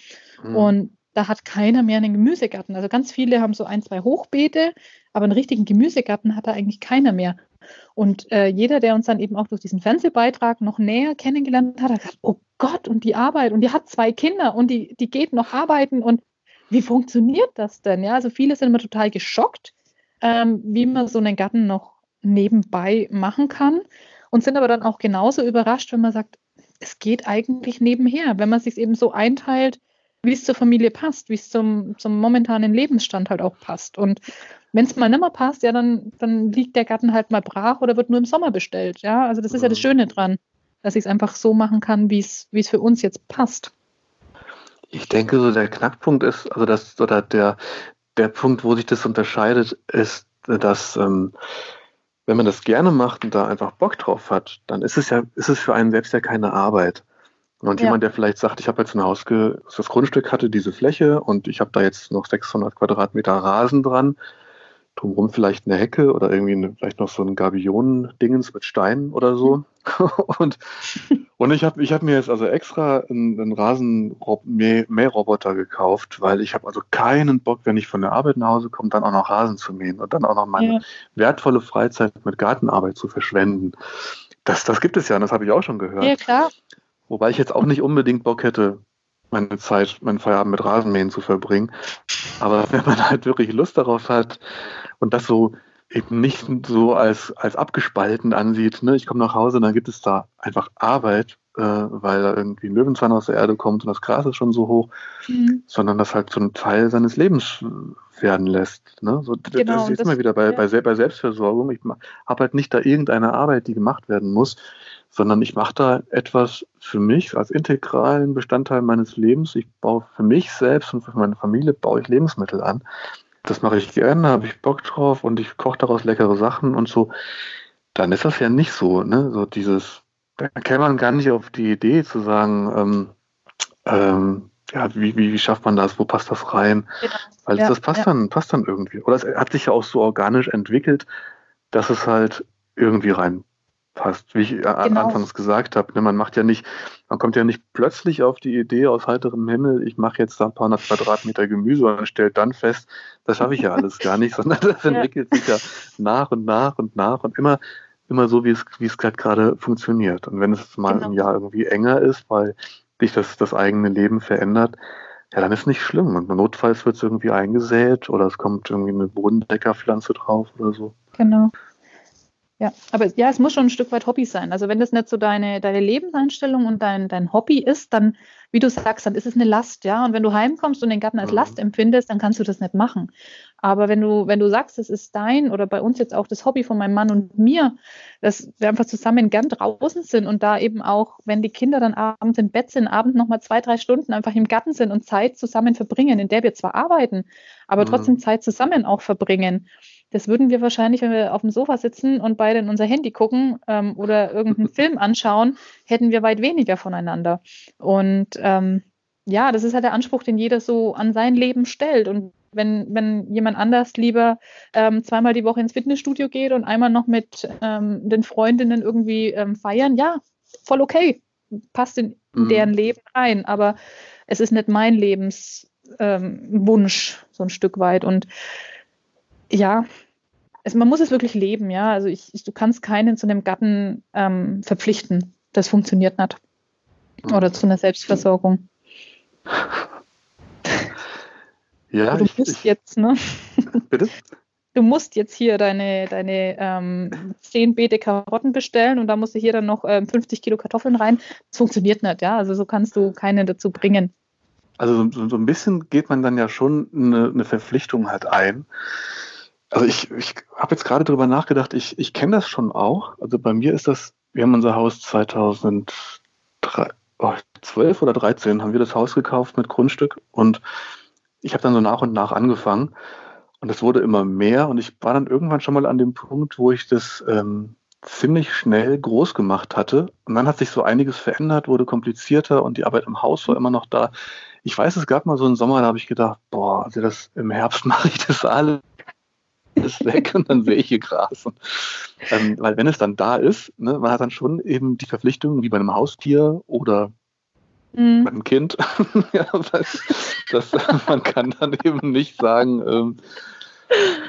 Mhm. 0.43 0.57
Und 0.57 0.97
da 1.15 1.29
hat 1.29 1.45
keiner 1.45 1.83
mehr 1.83 1.97
einen 1.97 2.13
Gemüsegarten. 2.13 2.77
Also 2.77 2.89
ganz 2.89 3.11
viele 3.11 3.41
haben 3.41 3.55
so 3.55 3.65
ein, 3.65 3.83
zwei 3.83 4.01
Hochbeete, 4.01 4.73
aber 5.13 5.25
einen 5.25 5.33
richtigen 5.33 5.65
Gemüsegarten 5.65 6.37
hat 6.37 6.47
da 6.47 6.53
eigentlich 6.53 6.81
keiner 6.81 7.13
mehr. 7.13 7.37
Und 7.95 8.31
äh, 8.31 8.47
jeder, 8.47 8.81
der 8.81 8.95
uns 8.95 9.07
dann 9.07 9.19
eben 9.19 9.37
auch 9.37 9.49
durch 9.49 9.61
diesen 9.61 9.81
Fernsehbeitrag 9.81 10.61
noch 10.61 10.79
näher 10.79 11.15
kennengelernt 11.15 11.81
hat, 11.81 11.91
hat 11.91 12.01
gesagt, 12.01 12.19
oh 12.23 12.37
Gott, 12.59 12.87
und 12.87 13.05
die 13.05 13.15
Arbeit, 13.15 13.53
und 13.53 13.63
die 13.63 13.71
hat 13.71 13.89
zwei 13.89 14.13
Kinder 14.13 14.55
und 14.55 14.71
die, 14.71 14.95
die 15.01 15.11
geht 15.11 15.33
noch 15.33 15.53
arbeiten 15.53 16.03
und 16.03 16.23
wie 16.69 16.83
funktioniert 16.83 17.51
das 17.55 17.81
denn? 17.81 18.03
Ja, 18.03 18.15
also 18.15 18.29
viele 18.29 18.57
sind 18.57 18.69
immer 18.69 18.79
total 18.79 19.11
geschockt, 19.11 19.73
ähm, 20.21 20.61
wie 20.65 20.87
man 20.87 21.09
so 21.09 21.19
einen 21.19 21.37
Garten 21.37 21.67
noch 21.67 21.95
nebenbei 22.23 23.09
machen 23.11 23.49
kann 23.49 23.81
und 24.31 24.43
sind 24.43 24.57
aber 24.57 24.69
dann 24.69 24.83
auch 24.83 24.99
genauso 24.99 25.43
überrascht, 25.43 25.93
wenn 25.93 26.01
man 26.01 26.13
sagt, 26.13 26.39
es 26.81 26.99
geht 26.99 27.27
eigentlich 27.27 27.81
nebenher, 27.81 28.39
wenn 28.39 28.49
man 28.49 28.61
sich 28.61 28.79
eben 28.79 28.95
so 28.95 29.13
einteilt, 29.13 29.81
wie 30.23 30.33
es 30.33 30.45
zur 30.45 30.55
Familie 30.55 30.91
passt, 30.91 31.29
wie 31.29 31.35
es 31.35 31.51
zum, 31.51 31.97
zum 31.99 32.19
momentanen 32.21 32.75
Lebensstand 32.75 33.31
halt 33.31 33.41
auch 33.41 33.59
passt. 33.59 33.97
Und 33.97 34.21
wenn 34.73 34.85
es 34.85 34.97
mal 34.97 35.09
nicht 35.09 35.21
mehr 35.21 35.31
passt, 35.31 35.63
ja, 35.63 35.73
dann, 35.73 36.13
dann 36.19 36.53
liegt 36.53 36.77
der 36.77 36.85
Garten 36.85 37.13
halt 37.13 37.31
mal 37.31 37.43
brach 37.43 37.81
oder 37.81 37.97
wird 37.97 38.11
nur 38.11 38.19
im 38.19 38.25
Sommer 38.25 38.51
bestellt. 38.51 39.01
Ja, 39.03 39.27
also 39.27 39.41
das 39.41 39.53
ist 39.53 39.63
ja 39.63 39.69
das 39.69 39.79
mhm. 39.79 39.83
Schöne 39.83 40.07
dran, 40.07 40.37
dass 40.83 40.97
ich 40.97 41.05
es 41.05 41.07
einfach 41.07 41.35
so 41.35 41.55
machen 41.55 41.81
kann, 41.81 42.11
wie 42.11 42.19
es 42.19 42.69
für 42.69 42.81
uns 42.81 43.03
jetzt 43.03 43.27
passt. 43.29 43.73
Ich 44.91 45.09
denke, 45.09 45.39
so 45.39 45.51
der 45.51 45.69
Knackpunkt 45.69 46.23
ist, 46.23 46.47
also 46.53 46.65
das, 46.65 47.01
oder 47.01 47.23
der, 47.23 47.57
der 48.17 48.29
Punkt, 48.29 48.65
wo 48.65 48.75
sich 48.77 48.87
das 48.87 49.05
unterscheidet, 49.05 49.79
ist, 49.93 50.27
dass 50.47 50.97
ähm, 50.97 51.33
wenn 52.27 52.37
man 52.37 52.47
das 52.47 52.63
gerne 52.63 52.91
macht 52.91 53.25
und 53.25 53.35
da 53.35 53.47
einfach 53.47 53.73
Bock 53.73 53.99
drauf 53.99 54.31
hat, 54.31 54.61
dann 54.67 54.83
ist 54.83 54.97
es 54.99 55.11
ja, 55.11 55.23
ist 55.37 55.49
es 55.49 55.59
für 55.59 55.75
einen 55.75 55.93
selbst 55.93 56.13
ja 56.13 56.21
keine 56.21 56.53
Arbeit. 56.53 57.05
Und 57.61 57.81
ja. 57.81 57.87
jemand, 57.87 58.03
der 58.03 58.11
vielleicht 58.11 58.39
sagt, 58.39 58.61
ich 58.61 58.69
habe 58.69 58.83
jetzt 58.83 58.95
ein 58.95 59.03
Haus, 59.03 59.25
das 59.25 59.89
Grundstück 59.89 60.31
hatte 60.31 60.51
diese 60.51 60.73
Fläche 60.73 61.21
und 61.21 61.49
ich 61.49 61.61
habe 61.61 61.71
da 61.73 61.81
jetzt 61.81 62.13
noch 62.13 62.27
600 62.27 62.75
Quadratmeter 62.75 63.33
Rasen 63.33 63.83
dran, 63.83 64.17
drumherum 64.97 65.31
vielleicht 65.31 65.67
eine 65.67 65.77
Hecke 65.77 66.13
oder 66.13 66.31
irgendwie 66.31 66.53
eine, 66.53 66.73
vielleicht 66.73 66.99
noch 66.99 67.09
so 67.09 67.23
ein 67.23 67.37
Gabionen-Dingens 67.37 68.55
mit 68.55 68.65
Steinen 68.65 69.13
oder 69.13 69.37
so. 69.37 69.65
und, 70.39 70.59
und 71.37 71.51
ich 71.53 71.63
habe 71.63 71.83
ich 71.83 71.93
hab 71.93 72.03
mir 72.03 72.15
jetzt 72.15 72.31
also 72.31 72.47
extra 72.47 73.05
einen, 73.09 73.39
einen 73.39 73.53
Rasenmähroboter 73.53 75.55
gekauft, 75.55 76.21
weil 76.21 76.41
ich 76.41 76.55
habe 76.55 76.67
also 76.67 76.81
keinen 76.91 77.41
Bock, 77.41 77.61
wenn 77.65 77.77
ich 77.77 77.87
von 77.87 78.01
der 78.01 78.13
Arbeit 78.13 78.39
nach 78.39 78.49
Hause 78.49 78.71
komme, 78.71 78.89
dann 78.89 79.05
auch 79.05 79.13
noch 79.13 79.31
Rasen 79.31 79.59
zu 79.59 79.73
mähen 79.73 80.01
und 80.01 80.13
dann 80.13 80.25
auch 80.25 80.35
noch 80.35 80.47
meine 80.47 80.75
ja. 80.75 80.81
wertvolle 81.15 81.61
Freizeit 81.61 82.13
mit 82.25 82.39
Gartenarbeit 82.39 82.97
zu 82.97 83.07
verschwenden. 83.07 83.73
Das, 84.45 84.65
das 84.65 84.81
gibt 84.81 84.97
es 84.97 85.09
ja, 85.09 85.17
und 85.17 85.23
das 85.23 85.33
habe 85.33 85.45
ich 85.45 85.51
auch 85.51 85.63
schon 85.63 85.79
gehört. 85.79 86.05
Ja, 86.05 86.17
klar. 86.17 86.49
Wobei 87.09 87.31
ich 87.31 87.39
jetzt 87.39 87.55
auch 87.55 87.65
nicht 87.65 87.83
unbedingt 87.83 88.25
Bock 88.25 88.43
hätte, 88.43 88.79
meine 89.31 89.59
Zeit, 89.59 89.99
meinen 90.01 90.19
Feierabend 90.19 90.53
mit 90.53 90.65
Rasenmähen 90.65 91.11
zu 91.11 91.21
verbringen. 91.21 91.73
Aber 92.41 92.65
wenn 92.71 92.85
man 92.85 93.09
halt 93.09 93.27
wirklich 93.27 93.53
Lust 93.53 93.79
darauf 93.79 94.09
hat 94.09 94.39
und 94.99 95.15
das 95.15 95.27
so 95.27 95.53
eben 95.91 96.21
nicht 96.21 96.47
so 96.67 96.95
als, 96.95 97.33
als 97.37 97.57
abgespalten 97.57 98.33
ansieht, 98.33 98.83
ne? 98.83 98.97
ich 98.97 99.07
komme 99.07 99.25
nach 99.25 99.35
Hause, 99.35 99.61
dann 99.61 99.73
gibt 99.73 99.89
es 99.89 100.01
da 100.01 100.29
einfach 100.39 100.69
Arbeit, 100.75 101.39
äh, 101.57 101.63
weil 101.63 102.23
da 102.23 102.35
irgendwie 102.35 102.69
ein 102.69 102.75
Löwenzahn 102.75 103.13
aus 103.13 103.27
der 103.27 103.37
Erde 103.37 103.57
kommt 103.57 103.85
und 103.85 103.89
das 103.89 104.01
Gras 104.01 104.27
ist 104.27 104.37
schon 104.37 104.53
so 104.53 104.69
hoch, 104.69 104.89
mhm. 105.27 105.63
sondern 105.67 105.97
das 105.97 106.15
halt 106.15 106.31
so 106.31 106.41
ein 106.41 106.53
Teil 106.53 106.91
seines 106.91 107.17
Lebens 107.17 107.65
werden 108.21 108.47
lässt. 108.47 109.03
Ne? 109.03 109.21
So, 109.23 109.37
genau, 109.51 109.77
das 109.77 109.91
ist 109.91 110.01
immer 110.01 110.19
wieder 110.19 110.33
bei, 110.33 110.47
ja. 110.47 110.53
bei, 110.53 110.69
bei 110.69 110.95
Selbstversorgung. 110.95 111.71
Ich 111.71 111.81
habe 112.27 112.41
halt 112.41 112.55
nicht 112.55 112.73
da 112.75 112.81
irgendeine 112.81 113.33
Arbeit, 113.33 113.67
die 113.67 113.75
gemacht 113.75 114.09
werden 114.09 114.33
muss, 114.33 114.57
sondern 115.11 115.41
ich 115.41 115.55
mache 115.55 115.75
da 115.75 116.03
etwas 116.11 116.67
für 116.79 117.01
mich 117.01 117.37
als 117.37 117.51
integralen 117.51 118.35
Bestandteil 118.35 118.83
meines 118.83 119.17
Lebens. 119.17 119.55
Ich 119.55 119.67
baue 119.81 120.05
für 120.15 120.23
mich 120.23 120.53
selbst 120.53 120.93
und 120.93 121.03
für 121.03 121.17
meine 121.19 121.37
Familie 121.37 121.73
baue 121.73 122.01
ich 122.01 122.09
Lebensmittel 122.09 122.63
an. 122.63 122.83
Das 123.45 123.63
mache 123.63 123.79
ich 123.79 123.93
gerne, 123.93 124.29
habe 124.29 124.47
ich 124.47 124.61
Bock 124.61 124.83
drauf 124.83 125.25
und 125.25 125.41
ich 125.41 125.57
koche 125.57 125.79
daraus 125.79 126.05
leckere 126.05 126.37
Sachen 126.37 126.75
und 126.75 126.89
so. 126.89 127.11
Dann 127.95 128.13
ist 128.13 128.25
das 128.25 128.39
ja 128.41 128.51
nicht 128.51 128.73
so, 128.73 129.03
ne? 129.03 129.31
So 129.31 129.47
dieses, 129.47 130.03
da 130.37 130.49
käme 130.49 130.81
man 130.81 130.97
gar 130.97 131.13
nicht 131.13 131.31
auf 131.31 131.51
die 131.51 131.73
Idee 131.73 132.05
zu 132.05 132.21
sagen, 132.21 132.73
ähm, 132.77 133.09
ähm, 133.87 134.51
ja, 134.73 134.95
wie, 134.95 135.17
wie, 135.17 135.33
wie 135.33 135.39
schafft 135.39 135.65
man 135.65 135.77
das? 135.77 135.99
Wo 135.99 136.05
passt 136.05 136.31
das 136.31 136.53
rein? 136.53 136.87
Genau. 137.01 137.15
Weil 137.45 137.59
ja, 137.59 137.69
das 137.69 137.81
passt 137.81 138.01
ja. 138.01 138.05
dann, 138.07 138.29
passt 138.29 138.53
dann 138.53 138.65
irgendwie. 138.65 139.01
Oder 139.01 139.17
es 139.17 139.25
hat 139.25 139.53
sich 139.53 139.67
ja 139.67 139.73
auch 139.73 139.85
so 139.85 140.01
organisch 140.01 140.49
entwickelt, 140.49 141.07
dass 141.71 141.91
es 141.91 142.07
halt 142.07 142.45
irgendwie 142.75 143.11
rein 143.11 143.45
passt, 143.97 144.35
wie 144.35 144.43
ich 144.43 144.51
genau. 144.51 144.71
anfangs 144.77 145.35
gesagt 145.35 145.75
habe. 145.75 145.93
Ne, 145.95 146.03
man 146.03 146.15
macht 146.15 146.37
ja 146.37 146.45
nicht, 146.45 146.65
man 147.09 147.19
kommt 147.19 147.35
ja 147.35 147.43
nicht 147.43 147.63
plötzlich 147.73 148.23
auf 148.23 148.39
die 148.39 148.57
Idee 148.57 148.87
aus 148.87 149.09
heiterem 149.09 149.49
Himmel, 149.49 149.87
ich 149.89 149.97
mache 149.97 150.19
jetzt 150.19 150.39
da 150.39 150.47
ein 150.47 150.55
paar 150.55 150.67
hundert 150.67 150.83
Quadratmeter 150.83 151.49
Gemüse 151.49 151.87
und 151.87 152.07
stellt 152.07 152.37
dann 152.37 152.53
fest, 152.53 152.89
das 153.25 153.39
schaffe 153.39 153.55
ich 153.55 153.63
ja 153.63 153.75
alles 153.75 153.99
gar 153.99 154.19
nicht, 154.19 154.35
sondern 154.37 154.61
das 154.61 154.85
entwickelt 154.85 155.35
sich 155.35 155.49
ja 155.49 155.57
nach 155.99 156.31
und 156.31 156.45
nach 156.45 156.79
und 156.79 156.95
nach 156.95 157.25
und 157.25 157.37
immer, 157.39 157.59
immer 158.09 158.29
so, 158.29 158.45
wie 158.45 158.51
es, 158.51 158.65
wie 158.79 158.87
es 158.87 158.99
gerade 158.99 159.57
funktioniert. 159.57 160.29
Und 160.29 160.41
wenn 160.41 160.53
es 160.53 160.77
mal 160.77 160.95
genau. 160.95 161.07
im 161.07 161.13
Jahr 161.13 161.35
irgendwie 161.35 161.67
enger 161.67 162.01
ist, 162.01 162.25
weil 162.29 162.55
sich 163.01 163.13
das, 163.13 163.37
das 163.37 163.53
eigene 163.53 163.89
Leben 163.89 164.21
verändert, 164.21 164.77
ja, 165.33 165.41
dann 165.41 165.53
ist 165.53 165.67
nicht 165.67 165.81
schlimm. 165.81 166.17
Und 166.17 166.29
notfalls 166.29 166.87
wird 166.87 166.97
es 166.97 167.03
irgendwie 167.03 167.31
eingesät 167.31 168.09
oder 168.09 168.27
es 168.27 168.39
kommt 168.39 168.71
irgendwie 168.71 168.93
eine 168.93 169.09
Bodendeckerpflanze 169.09 170.13
drauf 170.13 170.49
oder 170.59 170.73
so. 170.73 170.95
Genau. 171.17 171.51
Ja, 172.59 172.73
aber 172.91 173.07
ja, 173.17 173.29
es 173.29 173.39
muss 173.39 173.53
schon 173.53 173.67
ein 173.67 173.71
Stück 173.71 173.93
weit 173.93 174.07
Hobby 174.07 174.25
sein. 174.25 174.51
Also 174.51 174.69
wenn 174.69 174.81
das 174.81 174.93
nicht 174.93 175.09
so 175.09 175.19
deine, 175.19 175.61
deine 175.61 175.81
Lebenseinstellung 175.81 176.65
und 176.65 176.81
dein, 176.81 177.09
dein 177.09 177.33
Hobby 177.33 177.59
ist, 177.59 177.93
dann, 177.93 178.17
wie 178.53 178.59
du 178.59 178.71
sagst, 178.71 179.07
dann 179.07 179.15
ist 179.15 179.27
es 179.27 179.35
eine 179.35 179.45
Last, 179.45 179.85
ja. 179.85 180.05
Und 180.05 180.13
wenn 180.13 180.23
du 180.23 180.33
heimkommst 180.33 180.83
und 180.83 180.91
den 180.91 181.01
Garten 181.01 181.19
als 181.19 181.31
mhm. 181.31 181.37
Last 181.37 181.59
empfindest, 181.59 182.11
dann 182.11 182.19
kannst 182.19 182.39
du 182.39 182.45
das 182.45 182.61
nicht 182.61 182.75
machen. 182.75 183.13
Aber 183.59 183.89
wenn 183.89 184.01
du, 184.01 184.27
wenn 184.27 184.39
du 184.39 184.49
sagst, 184.49 184.79
es 184.79 184.91
ist 184.91 185.15
dein 185.15 185.51
oder 185.51 185.67
bei 185.67 185.81
uns 185.81 185.99
jetzt 185.99 186.15
auch 186.15 186.27
das 186.27 186.45
Hobby 186.45 186.63
von 186.63 186.79
meinem 186.79 186.95
Mann 186.95 187.11
und 187.11 187.39
mir, 187.39 187.77
dass 188.21 188.53
wir 188.59 188.69
einfach 188.69 188.85
zusammen 188.85 189.31
gern 189.31 189.49
draußen 189.49 190.03
sind 190.03 190.27
und 190.27 190.43
da 190.43 190.59
eben 190.59 190.83
auch, 190.83 191.19
wenn 191.25 191.43
die 191.43 191.51
Kinder 191.51 191.81
dann 191.81 191.95
abends 191.95 192.39
im 192.39 192.51
Bett 192.51 192.71
sind, 192.71 192.87
abends 192.87 193.17
nochmal 193.17 193.41
zwei, 193.41 193.61
drei 193.61 193.77
Stunden 193.79 194.13
einfach 194.13 194.35
im 194.35 194.45
Garten 194.45 194.73
sind 194.73 194.93
und 194.93 195.07
Zeit 195.07 195.39
zusammen 195.39 195.75
verbringen, 195.75 196.19
in 196.19 196.29
der 196.29 196.43
wir 196.43 196.55
zwar 196.55 196.75
arbeiten, 196.75 197.25
aber 197.67 197.83
mhm. 197.83 197.89
trotzdem 197.89 198.19
Zeit 198.19 198.43
zusammen 198.43 198.85
auch 198.85 199.01
verbringen 199.01 199.69
das 200.11 200.29
würden 200.29 200.51
wir 200.51 200.61
wahrscheinlich, 200.61 201.03
wenn 201.03 201.13
wir 201.13 201.35
auf 201.35 201.41
dem 201.41 201.51
Sofa 201.51 201.77
sitzen 201.77 202.21
und 202.21 202.37
beide 202.37 202.61
in 202.61 202.69
unser 202.69 202.85
Handy 202.85 203.11
gucken 203.11 203.59
ähm, 203.67 203.95
oder 203.97 204.33
irgendeinen 204.33 204.69
Film 204.73 204.99
anschauen, 204.99 205.57
hätten 205.85 206.11
wir 206.11 206.23
weit 206.23 206.41
weniger 206.41 206.77
voneinander. 206.77 207.41
Und 207.79 208.29
ähm, 208.39 208.83
ja, 209.27 209.51
das 209.51 209.65
ist 209.65 209.75
halt 209.75 209.85
der 209.85 209.93
Anspruch, 209.93 210.23
den 210.23 210.39
jeder 210.39 210.61
so 210.61 210.95
an 210.95 211.13
sein 211.13 211.35
Leben 211.35 211.67
stellt. 211.67 212.07
Und 212.07 212.33
wenn, 212.53 212.87
wenn 212.95 213.35
jemand 213.35 213.59
anders 213.59 213.97
lieber 213.97 214.39
ähm, 214.73 215.03
zweimal 215.03 215.33
die 215.33 215.45
Woche 215.45 215.61
ins 215.61 215.73
Fitnessstudio 215.73 216.29
geht 216.29 216.53
und 216.53 216.65
einmal 216.65 216.91
noch 216.91 217.09
mit 217.09 217.49
ähm, 217.61 218.09
den 218.09 218.23
Freundinnen 218.23 218.83
irgendwie 218.83 219.31
ähm, 219.33 219.57
feiern, 219.57 219.97
ja, 219.97 220.19
voll 220.65 220.81
okay. 220.81 221.23
Passt 221.73 221.99
in 221.99 222.17
mhm. 222.33 222.49
deren 222.49 222.73
Leben 222.73 223.01
rein. 223.15 223.45
Aber 223.45 223.75
es 224.27 224.41
ist 224.41 224.53
nicht 224.53 224.69
mein 224.69 224.95
Lebenswunsch, 224.95 225.69
ähm, 225.99 227.27
so 227.33 227.43
ein 227.43 227.51
Stück 227.51 227.79
weit. 227.79 228.05
Und 228.05 228.27
ja, 229.51 229.85
es, 230.65 230.75
man 230.75 230.89
muss 230.89 231.01
es 231.01 231.11
wirklich 231.11 231.35
leben, 231.35 231.71
ja. 231.71 231.93
Also 231.93 232.09
ich, 232.09 232.35
ich, 232.35 232.45
du 232.45 232.53
kannst 232.53 232.83
keinen 232.83 233.17
zu 233.17 233.27
einem 233.27 233.45
Gatten 233.45 234.03
ähm, 234.13 234.63
verpflichten. 234.63 235.35
Das 235.53 235.69
funktioniert 235.69 236.19
nicht. 236.19 236.37
Oder 237.33 237.53
zu 237.53 237.67
einer 237.67 237.79
Selbstversorgung. 237.79 238.69
Ja, 241.91 242.17
du 242.17 242.27
musst 242.37 242.51
ich, 242.51 242.65
jetzt, 242.65 242.99
ne? 242.99 243.17
Bitte? 243.91 244.09
Du 244.75 244.83
musst 244.83 245.17
jetzt 245.17 245.35
hier 245.35 245.57
deine, 245.57 246.07
deine 246.07 246.57
ähm, 246.59 247.35
10 247.41 247.75
Beete 247.75 247.99
Karotten 247.99 248.53
bestellen 248.53 248.99
und 248.99 249.07
da 249.07 249.17
musst 249.17 249.35
du 249.35 249.39
hier 249.39 249.53
dann 249.53 249.65
noch 249.65 249.85
ähm, 249.87 250.07
50 250.07 250.43
Kilo 250.43 250.59
Kartoffeln 250.59 250.97
rein. 250.97 251.19
Das 251.51 251.59
funktioniert 251.59 252.03
nicht, 252.03 252.21
ja. 252.21 252.37
Also 252.37 252.55
so 252.55 252.67
kannst 252.67 252.97
du 252.97 253.13
keinen 253.13 253.47
dazu 253.47 253.71
bringen. 253.71 254.13
Also 254.77 255.11
so, 255.11 255.29
so 255.29 255.37
ein 255.37 255.47
bisschen 255.47 255.89
geht 255.89 256.11
man 256.11 256.23
dann 256.23 256.37
ja 256.37 256.49
schon 256.49 256.91
eine, 256.95 257.31
eine 257.33 257.45
Verpflichtung 257.45 258.11
halt 258.11 258.27
ein. 258.27 258.67
Also 259.71 259.87
ich, 259.87 260.11
ich 260.13 260.35
habe 260.55 260.75
jetzt 260.75 260.85
gerade 260.85 261.05
drüber 261.05 261.27
nachgedacht, 261.27 261.75
ich, 261.75 261.99
ich 261.99 262.13
kenne 262.13 262.37
das 262.37 262.49
schon 262.49 262.71
auch. 262.71 263.19
Also 263.21 263.39
bei 263.39 263.53
mir 263.53 263.73
ist 263.75 263.89
das, 263.89 264.15
wir 264.33 264.45
haben 264.45 264.55
unser 264.55 264.77
Haus 264.77 265.01
2012 265.01 265.89
oh, 267.19 267.35
oder 268.01 268.13
13 268.13 268.63
haben 268.63 268.73
wir 268.73 268.79
das 268.79 268.95
Haus 268.95 269.15
gekauft 269.15 269.57
mit 269.57 269.69
Grundstück 269.69 270.21
und 270.31 270.61
ich 271.41 271.53
habe 271.53 271.63
dann 271.63 271.75
so 271.75 271.81
nach 271.81 272.03
und 272.03 272.13
nach 272.13 272.33
angefangen 272.33 272.95
und 273.61 273.71
es 273.71 273.83
wurde 273.83 274.01
immer 274.01 274.25
mehr 274.25 274.69
und 274.69 274.79
ich 274.79 274.97
war 275.01 275.15
dann 275.15 275.27
irgendwann 275.27 275.61
schon 275.61 275.75
mal 275.75 275.87
an 275.87 275.99
dem 275.99 276.15
Punkt, 276.15 276.59
wo 276.59 276.71
ich 276.71 276.87
das 276.87 277.25
ähm, 277.29 277.77
ziemlich 278.03 278.55
schnell 278.55 278.99
groß 278.99 279.35
gemacht 279.35 279.77
hatte 279.77 280.13
und 280.25 280.37
dann 280.37 280.47
hat 280.47 280.59
sich 280.59 280.71
so 280.71 280.83
einiges 280.83 281.17
verändert, 281.17 281.67
wurde 281.67 281.85
komplizierter 281.85 282.63
und 282.63 282.79
die 282.79 282.85
Arbeit 282.85 283.07
im 283.07 283.21
Haus 283.23 283.49
war 283.49 283.57
immer 283.57 283.71
noch 283.71 283.87
da. 283.87 284.13
Ich 284.63 284.77
weiß, 284.77 284.97
es 284.97 285.07
gab 285.07 285.27
mal 285.27 285.37
so 285.37 285.45
einen 285.47 285.57
Sommer, 285.57 285.81
da 285.81 285.87
habe 285.87 285.99
ich 285.99 286.07
gedacht, 286.07 286.39
boah, 286.51 286.85
also 286.85 287.01
das 287.01 287.31
im 287.35 287.51
Herbst 287.51 287.85
mache 287.87 288.09
ich 288.09 288.19
das 288.27 288.45
alles 288.45 288.81
ist 289.77 290.05
weg 290.05 290.33
und 290.35 290.49
dann 290.51 290.63
sehe 290.65 290.75
ich 290.75 290.89
hier 290.89 290.99
Gras. 290.99 291.47
Und, 291.47 291.59
ähm, 292.31 292.57
weil 292.59 292.77
wenn 292.77 292.87
es 292.87 292.99
dann 292.99 293.17
da 293.17 293.37
ist, 293.37 293.73
ne, 293.79 293.99
man 293.99 294.11
hat 294.11 294.21
dann 294.21 294.31
schon 294.31 294.61
eben 294.61 294.99
die 294.99 295.07
Verpflichtung, 295.07 295.63
wie 295.63 295.69
bei 295.69 295.79
einem 295.79 295.95
Haustier 295.95 296.61
oder 296.67 297.13
mhm. 297.93 298.25
bei 298.25 298.31
einem 298.31 298.45
Kind, 298.45 298.77
ja, 299.33 299.47
das, 299.73 300.03
das, 300.51 300.73
man 301.09 301.23
kann 301.23 301.55
dann 301.59 301.77
eben 301.85 302.11
nicht 302.11 302.41
sagen, 302.41 302.83
ähm, 302.87 303.17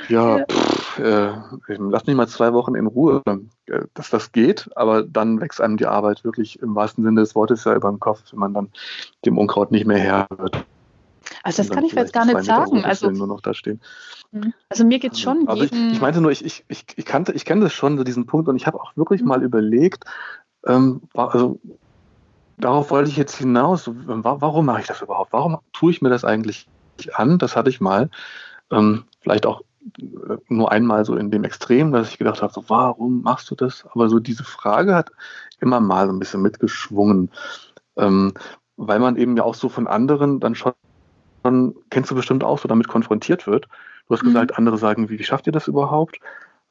ja, 0.07 0.45
pff, 0.45 0.99
äh, 0.99 1.31
lass 1.67 2.05
mich 2.05 2.15
mal 2.15 2.27
zwei 2.27 2.53
Wochen 2.53 2.75
in 2.75 2.85
Ruhe, 2.85 3.23
äh, 3.65 3.81
dass 3.95 4.09
das 4.09 4.31
geht, 4.31 4.69
aber 4.75 5.03
dann 5.03 5.41
wächst 5.41 5.61
einem 5.61 5.77
die 5.77 5.87
Arbeit 5.87 6.23
wirklich 6.23 6.59
im 6.61 6.75
wahrsten 6.75 7.03
Sinne 7.03 7.21
des 7.21 7.33
Wortes 7.33 7.63
ja 7.63 7.73
über 7.73 7.89
den 7.89 7.99
Kopf, 7.99 8.21
wenn 8.31 8.39
man 8.39 8.53
dann 8.53 8.69
dem 9.25 9.37
Unkraut 9.37 9.71
nicht 9.71 9.87
mehr 9.87 9.97
Herr 9.97 10.27
wird. 10.37 10.63
Also 11.43 11.63
das 11.63 11.71
kann 11.71 11.85
ich 11.85 11.93
jetzt 11.93 12.13
gar 12.13 12.25
nicht 12.25 12.43
sagen. 12.43 12.83
Also, 12.83 13.09
nur 13.09 13.27
noch 13.27 13.41
da 13.41 13.53
stehen. 13.53 13.81
Mhm. 14.31 14.53
also 14.69 14.85
mir 14.85 14.99
geht 14.99 15.13
es 15.13 15.21
schon. 15.21 15.47
Also 15.47 15.63
ich, 15.63 15.71
ich, 15.71 16.01
meinte 16.01 16.19
nur, 16.21 16.31
ich, 16.31 16.43
ich, 16.43 16.65
ich, 16.67 17.05
kannte, 17.05 17.31
ich 17.31 17.45
kenne 17.45 17.61
das 17.61 17.73
schon, 17.73 17.97
so 17.97 18.03
diesen 18.03 18.25
Punkt, 18.25 18.49
und 18.49 18.55
ich 18.55 18.67
habe 18.67 18.79
auch 18.79 18.95
wirklich 18.95 19.21
mhm. 19.21 19.27
mal 19.29 19.43
überlegt, 19.43 20.03
ähm, 20.65 21.01
also 21.13 21.59
darauf 22.57 22.91
wollte 22.91 23.09
ich 23.09 23.17
jetzt 23.17 23.37
hinaus, 23.37 23.89
warum 23.93 24.65
mache 24.65 24.81
ich 24.81 24.87
das 24.87 25.01
überhaupt? 25.01 25.33
Warum 25.33 25.57
tue 25.73 25.91
ich 25.91 26.01
mir 26.01 26.09
das 26.09 26.25
eigentlich 26.25 26.67
an? 27.13 27.37
Das 27.37 27.55
hatte 27.55 27.69
ich 27.69 27.79
mal. 27.79 28.09
Ähm, 28.71 29.05
vielleicht 29.21 29.45
auch 29.45 29.61
äh, 29.99 30.37
nur 30.49 30.71
einmal 30.71 31.05
so 31.05 31.15
in 31.15 31.31
dem 31.31 31.43
Extrem, 31.43 31.91
dass 31.91 32.09
ich 32.09 32.17
gedacht 32.17 32.41
habe, 32.41 32.53
so, 32.53 32.63
warum 32.67 33.21
machst 33.21 33.49
du 33.51 33.55
das? 33.55 33.85
Aber 33.93 34.09
so 34.09 34.19
diese 34.19 34.43
Frage 34.43 34.95
hat 34.95 35.11
immer 35.59 35.79
mal 35.79 36.07
so 36.07 36.13
ein 36.13 36.19
bisschen 36.19 36.41
mitgeschwungen, 36.41 37.31
ähm, 37.95 38.33
weil 38.75 38.99
man 38.99 39.15
eben 39.15 39.37
ja 39.37 39.43
auch 39.43 39.55
so 39.55 39.69
von 39.69 39.87
anderen 39.87 40.39
dann 40.39 40.55
schon 40.55 40.73
dann 41.43 41.75
kennst 41.89 42.11
du 42.11 42.15
bestimmt 42.15 42.43
auch, 42.43 42.59
so 42.59 42.67
damit 42.67 42.87
konfrontiert 42.87 43.47
wird. 43.47 43.67
Du 44.07 44.13
hast 44.13 44.23
mhm. 44.23 44.27
gesagt, 44.27 44.57
andere 44.57 44.77
sagen, 44.77 45.09
wie, 45.09 45.19
wie 45.19 45.23
schafft 45.23 45.47
ihr 45.47 45.53
das 45.53 45.67
überhaupt? 45.67 46.19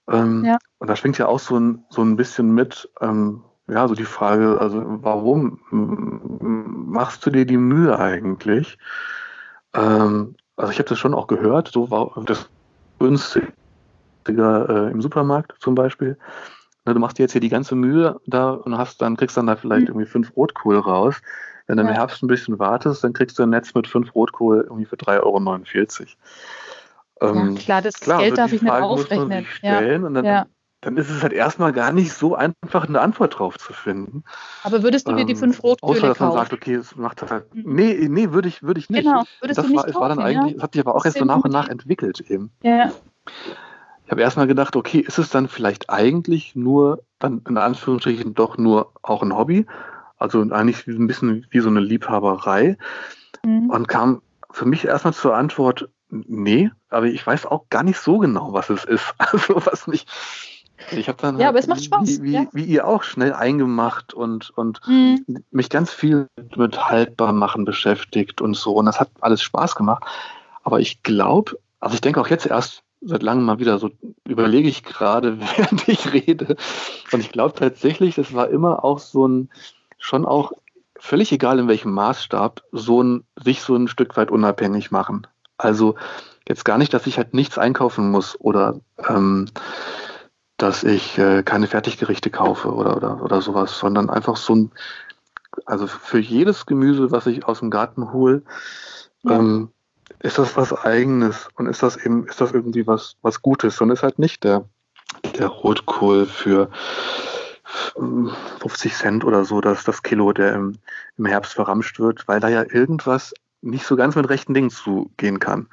Ähm, 0.09 0.45
ja. 0.45 0.59
Und 0.79 0.89
da 0.89 0.97
schwingt 0.97 1.19
ja 1.19 1.27
auch 1.27 1.39
so 1.39 1.59
ein, 1.59 1.85
so 1.91 2.03
ein 2.03 2.17
bisschen 2.17 2.55
mit, 2.55 2.89
ähm, 3.01 3.43
ja, 3.69 3.89
so 3.89 3.95
die 3.95 4.05
Frage, 4.05 4.61
also 4.61 4.83
warum 5.03 5.61
machst 5.71 7.27
du 7.27 7.31
dir 7.31 7.45
die 7.45 7.57
Mühe 7.57 7.99
eigentlich? 7.99 8.79
Ähm, 9.75 10.37
also 10.57 10.73
ich 10.73 10.79
habe 10.79 10.89
das 10.89 10.99
schon 10.99 11.15
auch 11.15 11.27
gehört, 11.27 11.69
so 11.69 11.91
war 11.91 12.13
das 12.25 12.49
günstiger 12.99 13.49
äh, 14.27 14.91
im 14.91 15.03
Supermarkt 15.03 15.55
zum 15.61 15.75
Beispiel. 15.75 16.17
Ne, 16.87 16.95
du 16.95 17.01
machst 17.01 17.19
dir 17.19 17.25
jetzt 17.25 17.33
hier 17.33 17.41
die 17.41 17.49
ganze 17.49 17.75
Mühe 17.75 18.21
da 18.27 18.51
und 18.51 18.79
hast 18.79 19.03
dann 19.03 19.17
kriegst 19.17 19.37
dann 19.37 19.47
da 19.47 19.57
vielleicht 19.57 19.83
mhm. 19.83 19.89
irgendwie 19.89 20.07
fünf 20.07 20.37
Rotkohl 20.37 20.79
raus. 20.79 21.17
Wenn 21.67 21.79
du 21.79 21.83
ja. 21.83 21.89
im 21.89 21.95
Herbst 21.95 22.23
ein 22.23 22.29
bisschen 22.29 22.59
wartest, 22.61 23.03
dann 23.03 23.13
kriegst 23.13 23.39
du 23.39 23.43
ein 23.43 23.51
Netz 23.51 23.75
mit 23.75 23.89
fünf 23.89 24.15
Rotkohl 24.15 24.63
irgendwie 24.63 24.85
für 24.85 24.97
3,49 24.97 25.21
Euro. 27.21 27.39
Ähm, 27.39 27.55
ja, 27.57 27.61
klar, 27.61 27.83
das 27.83 27.95
klar, 27.95 28.21
Geld 28.21 28.39
darf 28.39 28.53
ich 28.53 28.63
nicht 28.63 28.71
aufrechnen. 28.71 29.47
Ja. 29.63 29.81
Und 29.97 30.15
dann, 30.15 30.25
ja. 30.25 30.47
dann 30.83 30.97
ist 30.97 31.11
es 31.11 31.23
halt 31.23 31.33
erstmal 31.33 31.73
gar 31.73 31.91
nicht 31.91 32.13
so 32.13 32.37
einfach, 32.37 32.87
eine 32.87 33.01
Antwort 33.01 33.39
drauf 33.39 33.59
zu 33.59 33.73
finden. 33.73 34.23
Aber 34.63 34.85
würdest 34.85 35.09
du 35.09 35.13
dir 35.15 35.25
die 35.25 35.33
ähm, 35.33 35.39
fünf 35.39 35.63
Rotkohle 35.65 35.99
Außer, 35.99 36.09
dass 36.09 36.21
man 36.21 36.33
sagt, 36.33 36.53
okay, 36.53 36.75
es 36.75 36.95
macht 36.95 37.23
halt. 37.29 37.53
Mhm. 37.53 37.75
Nee, 37.75 38.07
nee, 38.09 38.31
würde 38.31 38.49
ich, 38.49 38.63
würde 38.63 38.79
ich 38.79 38.91
nicht. 38.91 39.03
Genau, 39.03 39.25
würdest 39.41 39.59
das 39.59 39.67
du 39.67 39.73
nicht 39.73 39.79
war, 39.79 39.87
kaufen, 39.87 40.01
war 40.01 40.09
dann 40.11 40.21
eigentlich, 40.21 40.55
das 40.55 40.63
hat 40.63 40.73
sich 40.75 40.81
aber 40.81 40.95
auch 40.95 41.05
erst 41.05 41.19
so 41.19 41.25
nach 41.25 41.43
und 41.43 41.51
nach 41.51 41.69
entwickelt 41.69 42.21
eben. 42.21 42.53
Ja. 42.63 42.93
Ich 44.07 44.13
habe 44.13 44.21
erstmal 44.21 44.47
gedacht, 44.47 44.77
okay, 44.77 45.01
ist 45.01 45.19
es 45.19 45.31
dann 45.31 45.49
vielleicht 45.49 45.91
eigentlich 45.91 46.55
nur, 46.55 47.03
dann 47.19 47.43
in 47.49 47.59
Anführungsstrichen 47.59 48.35
doch 48.35 48.57
nur 48.57 48.93
auch 49.03 49.23
ein 49.23 49.37
Hobby? 49.37 49.67
Also 50.17 50.41
eigentlich 50.41 50.87
ein 50.87 51.09
bisschen 51.09 51.45
wie 51.51 51.59
so 51.59 51.69
eine 51.69 51.81
Liebhaberei. 51.81 52.79
Mhm. 53.45 53.69
Und 53.69 53.89
kam 53.89 54.23
für 54.53 54.65
mich 54.65 54.85
erstmal 54.85 55.13
zur 55.13 55.35
Antwort, 55.35 55.89
nee, 56.09 56.71
aber 56.89 57.07
ich 57.07 57.27
weiß 57.27 57.47
auch 57.47 57.69
gar 57.69 57.83
nicht 57.83 57.99
so 57.99 58.19
genau, 58.19 58.53
was 58.53 58.71
es 58.71 58.85
ist. 58.85 59.13
Also 59.19 59.57
was 59.57 59.89
mich. 59.89 60.07
Ich 60.93 61.09
habe 61.09 61.21
dann 61.21 61.39
ja, 61.39 61.47
halt, 61.47 61.49
aber 61.49 61.59
es 61.59 61.67
macht 61.67 61.83
Spaß. 61.83 62.21
Wie, 62.21 62.23
wie, 62.23 62.33
ja. 62.33 62.47
wie, 62.53 62.65
ihr 62.65 62.87
auch 62.87 63.03
schnell 63.03 63.33
eingemacht 63.33 64.15
und, 64.15 64.51
und 64.51 64.81
mhm. 64.87 65.25
mich 65.51 65.69
ganz 65.69 65.93
viel 65.93 66.29
mit 66.55 66.89
Haltbarmachen 66.89 67.65
beschäftigt 67.65 68.41
und 68.41 68.55
so. 68.55 68.75
Und 68.75 68.87
das 68.87 69.01
hat 69.01 69.11
alles 69.21 69.43
Spaß 69.43 69.75
gemacht. 69.75 70.05
Aber 70.63 70.79
ich 70.79 71.03
glaube, 71.03 71.59
also 71.81 71.95
ich 71.95 72.03
denke 72.03 72.21
auch 72.21 72.29
jetzt 72.29 72.47
erst 72.47 72.85
seit 73.01 73.23
langem 73.23 73.45
mal 73.45 73.59
wieder 73.59 73.79
so, 73.79 73.91
überlege 74.27 74.69
ich 74.69 74.83
gerade, 74.83 75.39
während 75.57 75.89
ich 75.89 76.13
rede. 76.13 76.57
Und 77.13 77.21
ich 77.21 77.33
glaube 77.33 77.55
tatsächlich, 77.55 78.15
das 78.15 78.35
war 78.35 78.49
immer 78.49 78.85
auch 78.85 78.99
so 78.99 79.27
ein, 79.27 79.51
schon 79.99 80.25
auch 80.25 80.53
völlig 80.99 81.33
egal 81.33 81.59
in 81.59 81.69
welchem 81.69 81.93
Maßstab, 81.93 82.63
so 82.73 83.03
ein, 83.03 83.25
sich 83.37 83.63
so 83.63 83.77
ein 83.77 83.89
Stück 83.89 84.17
weit 84.17 84.31
unabhängig 84.31 84.91
machen. 84.91 85.27
Also 85.59 85.95
jetzt 86.49 86.65
gar 86.65 86.79
nicht, 86.79 86.93
dass 86.95 87.07
ich 87.07 87.17
halt 87.17 87.35
nichts 87.35 87.59
einkaufen 87.59 88.11
muss 88.11 88.39
oder 88.41 88.81
ähm, 89.09 89.47
dass 90.57 90.85
ich 90.85 91.19
äh, 91.19 91.43
keine 91.43 91.67
Fertiggerichte 91.67 92.31
kaufe 92.31 92.73
oder, 92.73 92.97
oder, 92.97 93.23
oder 93.23 93.43
sowas, 93.43 93.79
sondern 93.79 94.09
einfach 94.09 94.37
so 94.37 94.55
ein, 94.55 94.73
also 95.67 95.87
für 95.87 96.19
jedes 96.19 96.67
Gemüse, 96.67 97.11
was 97.11 97.27
ich 97.27 97.45
aus 97.45 97.61
dem 97.61 97.71
Garten 97.71 98.13
hole, 98.13 98.43
ja. 99.23 99.39
ähm, 99.39 99.71
ist 100.21 100.39
das 100.39 100.57
was 100.57 100.73
Eigenes 100.73 101.49
und 101.57 101.67
ist 101.67 101.83
das 101.83 101.97
eben, 101.97 102.27
ist 102.27 102.41
das 102.41 102.53
irgendwie 102.53 102.87
was, 102.87 103.17
was 103.23 103.43
Gutes 103.43 103.81
und 103.81 103.91
ist 103.91 104.03
halt 104.03 104.19
nicht 104.19 104.45
der, 104.45 104.69
der 105.39 105.49
Rotkohl 105.49 106.27
für 106.27 106.71
50 108.61 108.95
Cent 108.95 109.25
oder 109.25 109.45
so, 109.45 109.61
dass 109.61 109.85
das 109.85 110.03
Kilo, 110.03 110.33
der 110.33 110.55
im, 110.55 110.79
im 111.19 111.27
Herbst 111.27 111.55
verramscht 111.55 111.99
wird, 111.99 112.27
weil 112.29 112.41
da 112.41 112.49
ja 112.49 112.63
irgendwas 112.63 113.35
nicht 113.63 113.85
so 113.85 113.97
ganz 113.97 114.15
mit 114.15 114.29
rechten 114.29 114.55
Dingen 114.55 114.71
zugehen 114.71 115.41
kann. 115.41 115.67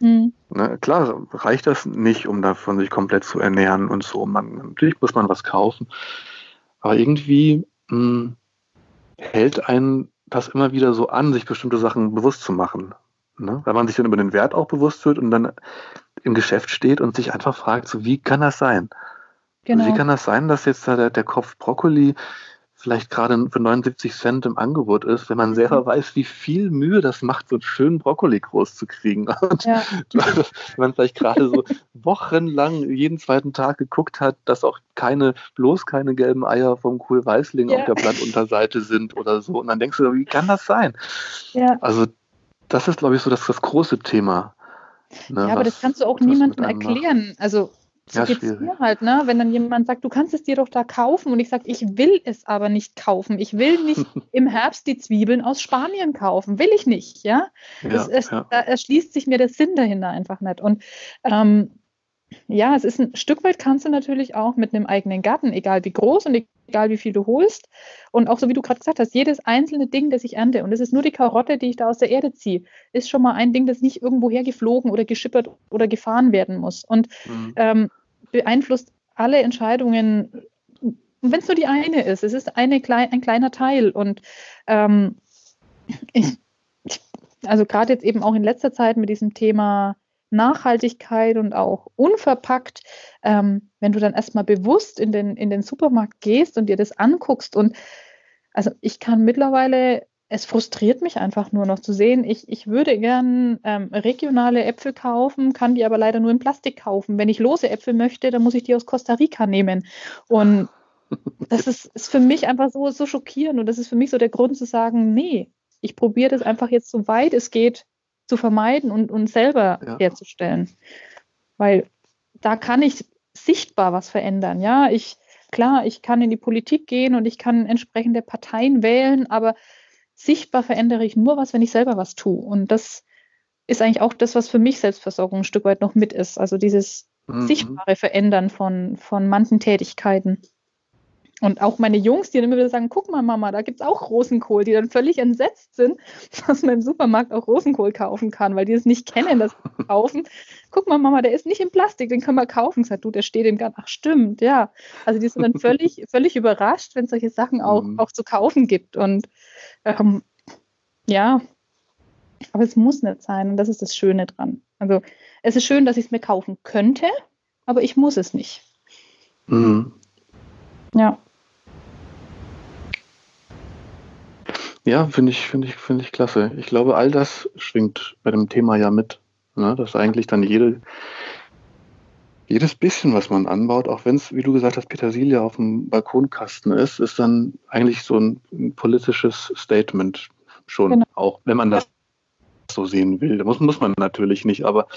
Mhm. 0.00 0.32
Ne, 0.50 0.78
klar, 0.80 1.26
reicht 1.32 1.66
das 1.66 1.86
nicht, 1.86 2.26
um 2.26 2.42
davon 2.42 2.78
sich 2.78 2.90
komplett 2.90 3.24
zu 3.24 3.40
ernähren 3.40 3.88
und 3.88 4.04
so. 4.04 4.26
Man, 4.26 4.56
natürlich 4.56 5.00
muss 5.00 5.14
man 5.14 5.28
was 5.28 5.44
kaufen. 5.44 5.88
Aber 6.80 6.96
irgendwie 6.96 7.66
mh, 7.88 7.96
hm, 7.96 8.36
hält 9.16 9.68
einen 9.68 10.10
das 10.26 10.48
immer 10.48 10.72
wieder 10.72 10.92
so 10.92 11.08
an, 11.08 11.32
sich 11.32 11.46
bestimmte 11.46 11.78
Sachen 11.78 12.14
bewusst 12.14 12.42
zu 12.42 12.52
machen. 12.52 12.94
Ne? 13.38 13.62
Weil 13.64 13.74
man 13.74 13.86
sich 13.86 13.96
dann 13.96 14.06
über 14.06 14.16
den 14.16 14.32
Wert 14.32 14.54
auch 14.54 14.66
bewusst 14.66 15.04
wird 15.06 15.18
und 15.18 15.30
dann 15.30 15.52
im 16.22 16.34
Geschäft 16.34 16.70
steht 16.70 17.00
und 17.00 17.16
sich 17.16 17.32
einfach 17.32 17.56
fragt, 17.56 17.88
so 17.88 18.04
wie 18.04 18.18
kann 18.18 18.40
das 18.40 18.58
sein? 18.58 18.90
Genau. 19.64 19.82
Also 19.82 19.94
wie 19.94 19.98
kann 19.98 20.08
das 20.08 20.24
sein, 20.24 20.48
dass 20.48 20.64
jetzt 20.64 20.86
da 20.88 20.96
der, 20.96 21.10
der 21.10 21.24
Kopf 21.24 21.56
Brokkoli 21.58 22.14
vielleicht 22.78 23.10
gerade 23.10 23.36
für 23.50 23.58
79 23.58 24.14
Cent 24.14 24.46
im 24.46 24.56
Angebot 24.56 25.04
ist, 25.04 25.28
wenn 25.28 25.36
man 25.36 25.56
selber 25.56 25.80
mhm. 25.80 25.86
weiß, 25.86 26.14
wie 26.14 26.22
viel 26.22 26.70
Mühe 26.70 27.00
das 27.00 27.22
macht, 27.22 27.48
so 27.48 27.56
einen 27.56 27.62
schönen 27.62 27.98
Brokkoli 27.98 28.38
groß 28.38 28.76
zu 28.76 28.86
kriegen. 28.86 29.26
Und 29.40 29.64
ja. 29.64 29.82
wenn 30.12 30.44
man 30.76 30.94
vielleicht 30.94 31.16
gerade 31.16 31.48
so 31.48 31.64
wochenlang 31.94 32.88
jeden 32.88 33.18
zweiten 33.18 33.52
Tag 33.52 33.78
geguckt 33.78 34.20
hat, 34.20 34.36
dass 34.44 34.62
auch 34.62 34.78
keine, 34.94 35.34
bloß 35.56 35.86
keine 35.86 36.14
gelben 36.14 36.46
Eier 36.46 36.76
vom 36.76 36.98
Kohl 37.00 37.26
Weißling 37.26 37.68
ja. 37.68 37.78
auf 37.78 37.84
der 37.86 37.94
Blattunterseite 37.94 38.80
sind 38.80 39.16
oder 39.16 39.42
so. 39.42 39.58
Und 39.58 39.66
dann 39.66 39.80
denkst 39.80 39.98
du, 39.98 40.12
wie 40.14 40.24
kann 40.24 40.46
das 40.46 40.64
sein? 40.64 40.96
Ja. 41.52 41.78
Also 41.80 42.06
das 42.68 42.88
ist, 42.88 42.98
glaube 42.98 43.16
ich, 43.16 43.22
so 43.22 43.30
das, 43.30 43.46
das 43.46 43.60
große 43.60 43.98
Thema. 43.98 44.54
Ne, 45.28 45.42
ja, 45.42 45.48
aber 45.48 45.60
was, 45.60 45.68
das 45.68 45.80
kannst 45.80 46.00
du 46.00 46.04
auch 46.04 46.20
niemandem 46.20 46.64
erklären. 46.64 47.34
Also 47.38 47.70
so 48.10 48.20
ja, 48.20 48.24
geht's 48.24 48.42
mir 48.42 48.78
halt, 48.78 49.02
ne? 49.02 49.22
Wenn 49.26 49.38
dann 49.38 49.52
jemand 49.52 49.86
sagt, 49.86 50.04
du 50.04 50.08
kannst 50.08 50.32
es 50.32 50.42
dir 50.42 50.56
doch 50.56 50.68
da 50.68 50.82
kaufen 50.82 51.32
und 51.32 51.40
ich 51.40 51.48
sage, 51.48 51.64
ich 51.66 51.98
will 51.98 52.20
es 52.24 52.46
aber 52.46 52.68
nicht 52.68 52.96
kaufen. 52.96 53.38
Ich 53.38 53.56
will 53.56 53.82
nicht 53.84 54.06
im 54.32 54.46
Herbst 54.46 54.86
die 54.86 54.96
Zwiebeln 54.96 55.42
aus 55.42 55.60
Spanien 55.60 56.12
kaufen. 56.12 56.58
Will 56.58 56.70
ich 56.74 56.86
nicht, 56.86 57.24
ja? 57.24 57.48
ja, 57.82 57.88
das, 57.88 58.08
es, 58.08 58.30
ja. 58.30 58.46
Da 58.50 58.60
erschließt 58.60 59.12
sich 59.12 59.26
mir 59.26 59.38
der 59.38 59.48
Sinn 59.48 59.74
dahinter 59.76 60.08
einfach 60.08 60.40
nicht. 60.40 60.60
Und 60.60 60.82
ähm, 61.24 61.72
ja, 62.46 62.74
es 62.74 62.84
ist 62.84 63.00
ein 63.00 63.16
Stück 63.16 63.42
weit 63.44 63.58
kannst 63.58 63.84
du 63.84 63.90
natürlich 63.90 64.34
auch 64.34 64.56
mit 64.56 64.74
einem 64.74 64.86
eigenen 64.86 65.22
Garten, 65.22 65.52
egal 65.52 65.84
wie 65.84 65.92
groß 65.92 66.26
und 66.26 66.44
egal 66.66 66.90
wie 66.90 66.98
viel 66.98 67.12
du 67.12 67.26
holst. 67.26 67.68
Und 68.12 68.28
auch 68.28 68.38
so 68.38 68.48
wie 68.48 68.52
du 68.52 68.62
gerade 68.62 68.80
gesagt 68.80 69.00
hast, 69.00 69.14
jedes 69.14 69.40
einzelne 69.40 69.86
Ding, 69.86 70.10
das 70.10 70.24
ich 70.24 70.36
ernte, 70.36 70.62
und 70.64 70.72
es 70.72 70.80
ist 70.80 70.92
nur 70.92 71.02
die 71.02 71.10
Karotte, 71.10 71.56
die 71.58 71.70
ich 71.70 71.76
da 71.76 71.88
aus 71.88 71.98
der 71.98 72.10
Erde 72.10 72.32
ziehe, 72.32 72.62
ist 72.92 73.08
schon 73.08 73.22
mal 73.22 73.32
ein 73.32 73.52
Ding, 73.52 73.66
das 73.66 73.80
nicht 73.80 74.02
irgendwo 74.02 74.30
hergeflogen 74.30 74.90
oder 74.90 75.04
geschippert 75.04 75.48
oder 75.70 75.88
gefahren 75.88 76.32
werden 76.32 76.58
muss. 76.58 76.84
Und 76.84 77.08
mhm. 77.26 77.54
ähm, 77.56 77.90
beeinflusst 78.30 78.92
alle 79.14 79.38
Entscheidungen, 79.38 80.42
wenn 81.22 81.40
es 81.40 81.48
nur 81.48 81.54
die 81.54 81.66
eine 81.66 82.02
ist. 82.02 82.24
Es 82.24 82.34
ist 82.34 82.56
eine, 82.56 82.80
ein 82.86 83.20
kleiner 83.20 83.50
Teil. 83.50 83.90
Und 83.90 84.20
ähm, 84.66 85.16
ich, 86.12 86.36
also 87.46 87.64
gerade 87.64 87.92
jetzt 87.92 88.04
eben 88.04 88.22
auch 88.22 88.34
in 88.34 88.44
letzter 88.44 88.72
Zeit 88.72 88.96
mit 88.96 89.08
diesem 89.08 89.34
Thema 89.34 89.96
Nachhaltigkeit 90.30 91.36
und 91.36 91.54
auch 91.54 91.86
unverpackt, 91.96 92.82
ähm, 93.22 93.70
wenn 93.80 93.92
du 93.92 94.00
dann 94.00 94.14
erstmal 94.14 94.44
bewusst 94.44 95.00
in 95.00 95.12
den, 95.12 95.36
in 95.36 95.50
den 95.50 95.62
Supermarkt 95.62 96.20
gehst 96.20 96.58
und 96.58 96.66
dir 96.66 96.76
das 96.76 96.92
anguckst 96.92 97.56
und 97.56 97.76
also 98.52 98.70
ich 98.80 98.98
kann 98.98 99.24
mittlerweile, 99.24 100.06
es 100.28 100.44
frustriert 100.44 101.00
mich 101.00 101.16
einfach 101.16 101.52
nur 101.52 101.64
noch 101.64 101.78
zu 101.78 101.92
sehen, 101.92 102.24
ich, 102.24 102.48
ich 102.48 102.66
würde 102.66 102.98
gern 102.98 103.60
ähm, 103.62 103.88
regionale 103.92 104.64
Äpfel 104.64 104.92
kaufen, 104.92 105.52
kann 105.52 105.74
die 105.74 105.84
aber 105.84 105.96
leider 105.96 106.20
nur 106.20 106.30
in 106.30 106.38
Plastik 106.38 106.82
kaufen. 106.82 107.18
Wenn 107.18 107.28
ich 107.28 107.38
lose 107.38 107.70
Äpfel 107.70 107.94
möchte, 107.94 108.30
dann 108.30 108.42
muss 108.42 108.54
ich 108.54 108.64
die 108.64 108.74
aus 108.74 108.84
Costa 108.84 109.14
Rica 109.14 109.46
nehmen. 109.46 109.86
Und 110.28 110.68
das 111.48 111.66
ist, 111.66 111.86
ist 111.94 112.08
für 112.08 112.20
mich 112.20 112.48
einfach 112.48 112.70
so, 112.70 112.90
so 112.90 113.06
schockierend 113.06 113.60
und 113.60 113.66
das 113.66 113.78
ist 113.78 113.88
für 113.88 113.96
mich 113.96 114.10
so 114.10 114.18
der 114.18 114.28
Grund 114.28 114.56
zu 114.56 114.66
sagen, 114.66 115.14
nee, 115.14 115.50
ich 115.80 115.96
probiere 115.96 116.30
das 116.30 116.42
einfach 116.42 116.70
jetzt 116.70 116.90
so 116.90 117.06
weit 117.06 117.32
es 117.32 117.50
geht 117.50 117.86
zu 118.28 118.36
vermeiden 118.36 118.90
und, 118.90 119.10
und 119.10 119.28
selber 119.28 119.80
ja. 119.84 119.96
herzustellen. 119.98 120.70
Weil 121.56 121.88
da 122.34 122.56
kann 122.56 122.82
ich 122.82 123.04
sichtbar 123.32 123.92
was 123.92 124.10
verändern. 124.10 124.60
Ja, 124.60 124.90
ich, 124.90 125.16
klar, 125.50 125.86
ich 125.86 126.02
kann 126.02 126.22
in 126.22 126.30
die 126.30 126.36
Politik 126.36 126.86
gehen 126.86 127.14
und 127.14 127.24
ich 127.26 127.38
kann 127.38 127.66
entsprechende 127.66 128.22
Parteien 128.22 128.82
wählen, 128.82 129.28
aber 129.30 129.54
sichtbar 130.14 130.62
verändere 130.62 131.04
ich 131.04 131.16
nur 131.16 131.36
was, 131.36 131.52
wenn 131.52 131.62
ich 131.62 131.70
selber 131.70 131.96
was 131.96 132.14
tue. 132.14 132.38
Und 132.38 132.70
das 132.70 133.04
ist 133.66 133.82
eigentlich 133.82 134.00
auch 134.00 134.12
das, 134.12 134.34
was 134.34 134.48
für 134.48 134.58
mich 134.58 134.80
Selbstversorgung 134.80 135.40
ein 135.40 135.44
Stück 135.44 135.64
weit 135.64 135.80
noch 135.80 135.94
mit 135.94 136.12
ist. 136.12 136.38
Also 136.38 136.58
dieses 136.58 137.08
mhm. 137.26 137.46
sichtbare 137.46 137.96
Verändern 137.96 138.50
von, 138.50 138.96
von 138.96 139.28
manchen 139.28 139.60
Tätigkeiten. 139.60 140.42
Und 141.40 141.60
auch 141.60 141.78
meine 141.78 141.96
Jungs, 141.96 142.30
die 142.30 142.38
dann 142.38 142.44
immer 142.44 142.56
wieder 142.56 142.68
sagen, 142.68 142.88
guck 142.88 143.10
mal, 143.10 143.22
Mama, 143.22 143.52
da 143.52 143.62
gibt 143.62 143.80
es 143.80 143.86
auch 143.86 144.10
Rosenkohl, 144.10 144.64
die 144.64 144.72
dann 144.72 144.90
völlig 144.90 145.18
entsetzt 145.18 145.76
sind, 145.76 145.98
dass 146.46 146.62
man 146.62 146.74
im 146.74 146.82
Supermarkt 146.82 147.32
auch 147.32 147.46
Rosenkohl 147.46 147.92
kaufen 147.92 148.30
kann, 148.30 148.56
weil 148.56 148.64
die 148.64 148.72
es 148.72 148.84
nicht 148.84 149.12
kennen, 149.12 149.38
das 149.38 149.54
kaufen. 149.88 150.24
Guck 150.70 150.88
mal, 150.88 150.98
Mama, 150.98 151.22
der 151.22 151.32
ist 151.32 151.46
nicht 151.46 151.60
in 151.60 151.70
Plastik, 151.70 152.08
den 152.08 152.20
können 152.20 152.36
wir 152.36 152.46
kaufen. 152.46 152.82
Sagt 152.82 153.04
du, 153.04 153.10
der 153.10 153.22
steht 153.22 153.46
im 153.46 153.56
Garten. 153.56 153.76
Ach, 153.78 153.88
stimmt, 153.88 154.40
ja. 154.40 154.72
Also 155.04 155.20
die 155.20 155.28
sind 155.28 155.42
dann 155.42 155.54
völlig, 155.60 156.04
völlig 156.10 156.34
überrascht, 156.34 156.96
wenn 156.96 157.04
es 157.04 157.10
solche 157.10 157.30
Sachen 157.30 157.60
auch, 157.60 157.84
mhm. 157.84 157.98
auch 157.98 158.10
zu 158.10 158.24
kaufen 158.24 158.66
gibt. 158.66 158.96
Und 158.96 159.28
ähm, 159.84 160.22
ja, 161.06 161.40
aber 162.52 162.64
es 162.64 162.74
muss 162.74 163.02
nicht 163.02 163.22
sein. 163.22 163.50
Und 163.50 163.56
das 163.56 163.68
ist 163.68 163.82
das 163.82 163.96
Schöne 163.96 164.26
dran. 164.26 164.62
Also 164.80 165.02
es 165.42 165.54
ist 165.54 165.64
schön, 165.64 165.86
dass 165.86 165.96
ich 165.96 166.06
es 166.06 166.10
mir 166.10 166.20
kaufen 166.20 166.58
könnte, 166.64 167.06
aber 167.64 167.82
ich 167.82 167.96
muss 167.96 168.16
es 168.16 168.34
nicht. 168.34 168.62
Mhm. 169.46 169.92
Ja. 170.94 171.18
Ja, 174.88 175.06
finde 175.06 175.32
ich, 175.32 175.40
finde 175.40 175.68
ich, 175.68 175.76
finde 175.76 176.02
ich 176.02 176.12
klasse. 176.12 176.50
Ich 176.56 176.64
glaube, 176.64 176.96
all 176.96 177.10
das 177.10 177.50
schwingt 177.56 178.16
bei 178.22 178.30
dem 178.30 178.48
Thema 178.48 178.76
ja 178.76 178.90
mit. 178.90 179.20
Ne? 179.54 179.76
Dass 179.76 179.94
eigentlich 179.94 180.26
dann 180.26 180.42
jede, 180.42 180.80
jedes 182.46 182.74
bisschen, 182.74 183.12
was 183.12 183.28
man 183.28 183.46
anbaut, 183.46 183.86
auch 183.86 184.06
wenn 184.06 184.16
es, 184.16 184.32
wie 184.32 184.42
du 184.42 184.54
gesagt 184.54 184.78
hast, 184.78 184.88
Petersilie 184.88 185.42
auf 185.42 185.56
dem 185.56 185.90
Balkonkasten 185.90 186.72
ist, 186.72 187.00
ist 187.00 187.18
dann 187.18 187.58
eigentlich 187.68 188.02
so 188.02 188.18
ein, 188.18 188.40
ein 188.50 188.74
politisches 188.74 189.52
Statement 189.56 190.30
schon 190.66 190.92
genau. 190.92 191.06
auch, 191.14 191.40
wenn 191.44 191.58
man 191.58 191.70
das 191.70 191.86
so 192.70 192.86
sehen 192.86 193.20
will. 193.20 193.36
Das 193.36 193.46
muss, 193.46 193.60
muss 193.60 193.80
man 193.80 193.92
natürlich 193.98 194.46
nicht, 194.46 194.64
aber 194.64 194.88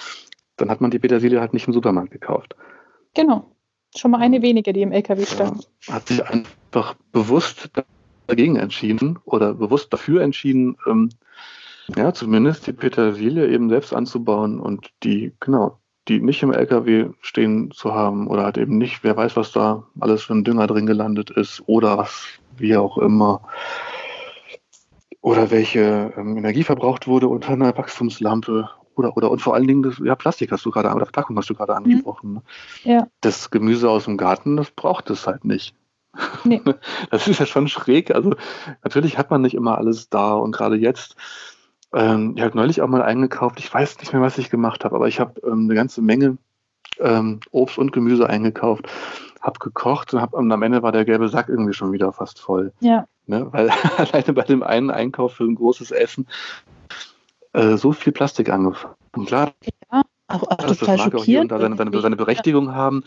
dann 0.55 0.69
hat 0.69 0.79
man 0.79 0.91
die 0.91 0.99
Petersilie 0.99 1.41
halt 1.41 1.53
nicht 1.53 1.67
im 1.67 1.73
Supermarkt 1.73 2.11
gekauft. 2.11 2.55
Genau. 3.13 3.51
Schon 3.93 4.11
mal 4.11 4.21
eine 4.21 4.41
weniger, 4.41 4.71
die 4.71 4.83
im 4.83 4.93
LKW 4.93 5.25
stand. 5.25 5.67
Ja, 5.85 5.95
hat 5.95 6.07
sich 6.07 6.25
einfach 6.25 6.95
bewusst 7.11 7.71
dagegen 8.27 8.55
entschieden 8.55 9.19
oder 9.25 9.53
bewusst 9.53 9.91
dafür 9.93 10.21
entschieden, 10.21 10.77
ähm, 10.87 11.09
ja, 11.95 12.13
zumindest 12.13 12.67
die 12.67 12.73
Petersilie 12.73 13.47
eben 13.47 13.69
selbst 13.69 13.93
anzubauen 13.93 14.59
und 14.59 14.91
die, 15.03 15.33
genau, 15.39 15.79
die 16.07 16.21
nicht 16.21 16.41
im 16.43 16.53
LKW 16.53 17.09
stehen 17.21 17.71
zu 17.71 17.93
haben 17.93 18.27
oder 18.27 18.43
halt 18.43 18.57
eben 18.57 18.77
nicht, 18.77 19.03
wer 19.03 19.17
weiß, 19.17 19.35
was 19.35 19.51
da 19.51 19.83
alles 19.99 20.23
für 20.23 20.33
ein 20.33 20.43
Dünger 20.43 20.67
drin 20.67 20.85
gelandet 20.85 21.29
ist 21.29 21.63
oder 21.67 21.97
was, 21.97 22.25
wie 22.57 22.75
auch 22.75 22.97
immer, 22.97 23.41
oder 25.21 25.51
welche 25.51 26.13
ähm, 26.17 26.37
Energie 26.37 26.63
verbraucht 26.63 27.07
wurde 27.07 27.27
unter 27.27 27.49
einer 27.49 27.77
Wachstumslampe 27.77 28.69
oder, 28.95 29.15
oder 29.15 29.31
und 29.31 29.41
vor 29.41 29.53
allen 29.53 29.67
Dingen 29.67 29.83
das, 29.83 29.99
ja, 30.03 30.15
Plastik 30.15 30.51
hast 30.51 30.65
du 30.65 30.71
gerade, 30.71 30.89
oder 30.89 31.05
Verpackung 31.05 31.37
hast 31.37 31.49
du 31.49 31.53
gerade 31.53 31.73
mhm. 31.73 31.77
angesprochen. 31.77 32.33
Mhm. 32.33 32.41
Ja. 32.91 33.07
Das 33.21 33.51
Gemüse 33.51 33.89
aus 33.89 34.05
dem 34.05 34.17
Garten, 34.17 34.57
das 34.57 34.71
braucht 34.71 35.09
es 35.09 35.27
halt 35.27 35.45
nicht. 35.45 35.75
Nee. 36.43 36.61
Das 37.09 37.27
ist 37.27 37.39
ja 37.39 37.45
schon 37.45 37.67
schräg. 37.67 38.13
Also 38.13 38.35
natürlich 38.83 39.17
hat 39.17 39.31
man 39.31 39.41
nicht 39.41 39.55
immer 39.55 39.77
alles 39.77 40.09
da 40.09 40.33
und 40.33 40.51
gerade 40.51 40.75
jetzt. 40.75 41.15
Ähm, 41.93 42.33
ich 42.37 42.43
habe 42.43 42.55
neulich 42.55 42.81
auch 42.81 42.87
mal 42.87 43.01
eingekauft. 43.01 43.59
Ich 43.59 43.73
weiß 43.73 43.99
nicht 43.99 44.13
mehr, 44.13 44.21
was 44.21 44.37
ich 44.37 44.49
gemacht 44.49 44.85
habe, 44.85 44.95
aber 44.95 45.07
ich 45.07 45.19
habe 45.19 45.41
ähm, 45.45 45.65
eine 45.65 45.75
ganze 45.75 46.01
Menge 46.01 46.37
ähm, 46.99 47.39
Obst 47.51 47.77
und 47.77 47.91
Gemüse 47.91 48.29
eingekauft, 48.29 48.87
habe 49.41 49.59
gekocht 49.59 50.13
und, 50.13 50.21
hab, 50.21 50.33
und 50.33 50.51
am 50.51 50.61
Ende 50.61 50.83
war 50.83 50.91
der 50.91 51.05
gelbe 51.05 51.27
Sack 51.27 51.49
irgendwie 51.49 51.73
schon 51.73 51.91
wieder 51.91 52.13
fast 52.13 52.39
voll. 52.39 52.71
Ja. 52.79 53.07
Ne? 53.25 53.47
Weil 53.51 53.69
alleine 53.97 54.33
bei 54.33 54.43
dem 54.43 54.63
einen 54.63 54.91
Einkauf 54.91 55.33
für 55.33 55.43
ein 55.43 55.55
großes 55.55 55.91
Essen 55.91 56.27
äh, 57.53 57.75
so 57.75 57.91
viel 57.91 58.13
Plastik 58.13 58.49
angefangen. 58.49 58.95
Und 59.13 59.27
klar. 59.27 59.51
Auch, 60.33 60.43
auch 60.43 60.55
das, 60.55 60.77
total 60.77 60.97
das 60.97 61.05
mag 61.05 61.15
auch 61.15 61.23
hier 61.23 61.41
und 61.41 61.51
da 61.51 61.59
seine, 61.59 61.75
seine, 61.75 62.01
seine 62.01 62.15
Berechtigung 62.15 62.67
ja. 62.67 62.73
haben. 62.73 63.03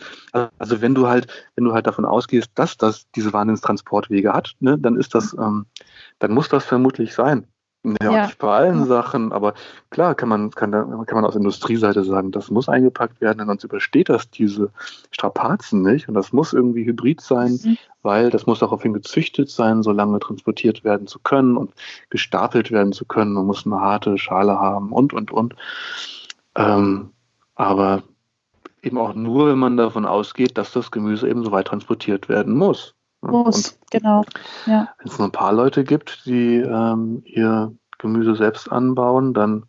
Also 0.57 0.81
wenn 0.81 0.95
du 0.95 1.07
halt, 1.07 1.27
wenn 1.55 1.65
du 1.65 1.73
halt 1.73 1.87
davon 1.87 2.05
ausgehst, 2.05 2.51
dass 2.55 2.77
das 2.77 3.05
diese 3.15 3.33
Wahnsinnstransportwege 3.33 4.33
hat, 4.33 4.53
ne, 4.59 4.77
dann 4.77 4.95
ist 4.95 5.15
das, 5.15 5.33
ähm, 5.33 5.65
dann 6.19 6.31
muss 6.31 6.49
das 6.49 6.65
vermutlich 6.65 7.13
sein. 7.13 7.47
Ja, 8.01 8.11
ja. 8.11 8.25
nicht 8.25 8.39
bei 8.39 8.51
allen 8.51 8.79
ja. 8.79 8.85
Sachen, 8.85 9.31
aber 9.31 9.53
klar 9.91 10.15
kann 10.15 10.29
man, 10.29 10.49
kann, 10.51 10.71
kann 10.71 11.15
man 11.15 11.25
aus 11.25 11.35
Industrieseite 11.35 12.03
sagen, 12.03 12.31
das 12.31 12.49
muss 12.49 12.67
eingepackt 12.67 13.21
werden, 13.21 13.37
denn 13.37 13.47
sonst 13.47 13.63
übersteht 13.63 14.09
das 14.09 14.29
diese 14.29 14.71
Strapazen 15.11 15.83
nicht. 15.83 16.07
Und 16.07 16.15
das 16.15 16.33
muss 16.33 16.53
irgendwie 16.53 16.85
hybrid 16.85 17.21
sein, 17.21 17.59
mhm. 17.63 17.77
weil 18.01 18.31
das 18.31 18.47
muss 18.47 18.59
daraufhin 18.59 18.93
gezüchtet 18.93 19.49
sein, 19.49 19.83
so 19.83 19.91
lange 19.91 20.19
transportiert 20.19 20.83
werden 20.83 21.05
zu 21.05 21.19
können 21.19 21.57
und 21.57 21.73
gestapelt 22.09 22.71
werden 22.71 22.91
zu 22.91 23.05
können. 23.05 23.33
Man 23.33 23.45
muss 23.45 23.65
eine 23.65 23.79
harte 23.79 24.17
Schale 24.17 24.59
haben 24.59 24.91
und, 24.91 25.13
und, 25.13 25.31
und. 25.31 25.55
Ähm, 26.55 27.11
aber 27.55 28.03
eben 28.81 28.97
auch 28.97 29.15
nur, 29.15 29.47
wenn 29.49 29.57
man 29.57 29.77
davon 29.77 30.05
ausgeht, 30.05 30.57
dass 30.57 30.71
das 30.71 30.91
Gemüse 30.91 31.27
eben 31.27 31.43
so 31.43 31.51
weit 31.51 31.67
transportiert 31.67 32.29
werden 32.29 32.55
muss. 32.55 32.93
Muss, 33.21 33.71
und 33.71 33.91
genau. 33.91 34.23
Ja. 34.67 34.89
Wenn 34.99 35.07
es 35.07 35.17
nur 35.17 35.27
ein 35.27 35.31
paar 35.31 35.53
Leute 35.53 35.83
gibt, 35.83 36.25
die 36.25 36.57
ähm, 36.57 37.23
ihr 37.25 37.73
Gemüse 37.97 38.35
selbst 38.35 38.71
anbauen, 38.71 39.33
dann 39.33 39.65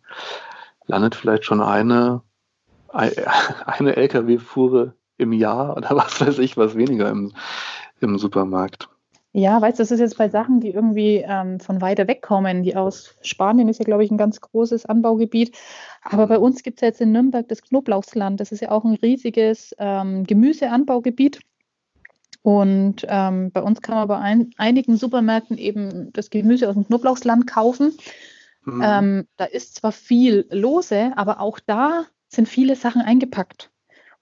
landet 0.85 1.15
vielleicht 1.15 1.45
schon 1.45 1.61
eine, 1.61 2.21
eine 2.91 3.95
Lkw-Fuhre 3.95 4.93
im 5.17 5.33
Jahr 5.33 5.75
oder 5.75 5.95
was 5.95 6.21
weiß 6.21 6.37
ich, 6.39 6.57
was 6.57 6.75
weniger 6.75 7.09
im, 7.09 7.33
im 7.99 8.17
Supermarkt. 8.19 8.89
Ja, 9.37 9.61
weißt 9.61 9.77
du, 9.77 9.83
das 9.83 9.91
ist 9.91 9.99
jetzt 9.99 10.17
bei 10.17 10.29
Sachen, 10.29 10.61
die 10.61 10.71
irgendwie 10.71 11.23
ähm, 11.23 11.59
von 11.59 11.79
weiter 11.79 12.07
weg 12.07 12.23
kommen. 12.23 12.63
Die 12.63 12.75
aus 12.75 13.13
Spanien 13.21 13.69
ist 13.69 13.77
ja, 13.77 13.85
glaube 13.85 14.03
ich, 14.03 14.09
ein 14.09 14.17
ganz 14.17 14.41
großes 14.41 14.87
Anbaugebiet. 14.87 15.55
Aber 16.01 16.25
bei 16.25 16.39
uns 16.39 16.63
gibt 16.63 16.79
es 16.79 16.81
ja 16.81 16.87
jetzt 16.87 17.01
in 17.01 17.11
Nürnberg 17.11 17.47
das 17.47 17.61
Knoblauchsland. 17.61 18.39
Das 18.39 18.51
ist 18.51 18.61
ja 18.61 18.71
auch 18.71 18.83
ein 18.83 18.95
riesiges 18.95 19.75
ähm, 19.77 20.23
Gemüseanbaugebiet. 20.23 21.41
Und 22.41 23.05
ähm, 23.07 23.51
bei 23.51 23.61
uns 23.61 23.83
kann 23.83 23.93
man 23.93 24.07
bei 24.07 24.17
ein, 24.17 24.49
einigen 24.57 24.97
Supermärkten 24.97 25.59
eben 25.59 26.11
das 26.13 26.31
Gemüse 26.31 26.67
aus 26.67 26.73
dem 26.73 26.87
Knoblauchsland 26.87 27.45
kaufen. 27.45 27.95
Mhm. 28.63 28.81
Ähm, 28.83 29.27
da 29.37 29.45
ist 29.45 29.75
zwar 29.75 29.91
viel 29.91 30.47
lose, 30.49 31.11
aber 31.15 31.41
auch 31.41 31.59
da 31.59 32.05
sind 32.27 32.49
viele 32.49 32.75
Sachen 32.75 33.03
eingepackt. 33.03 33.69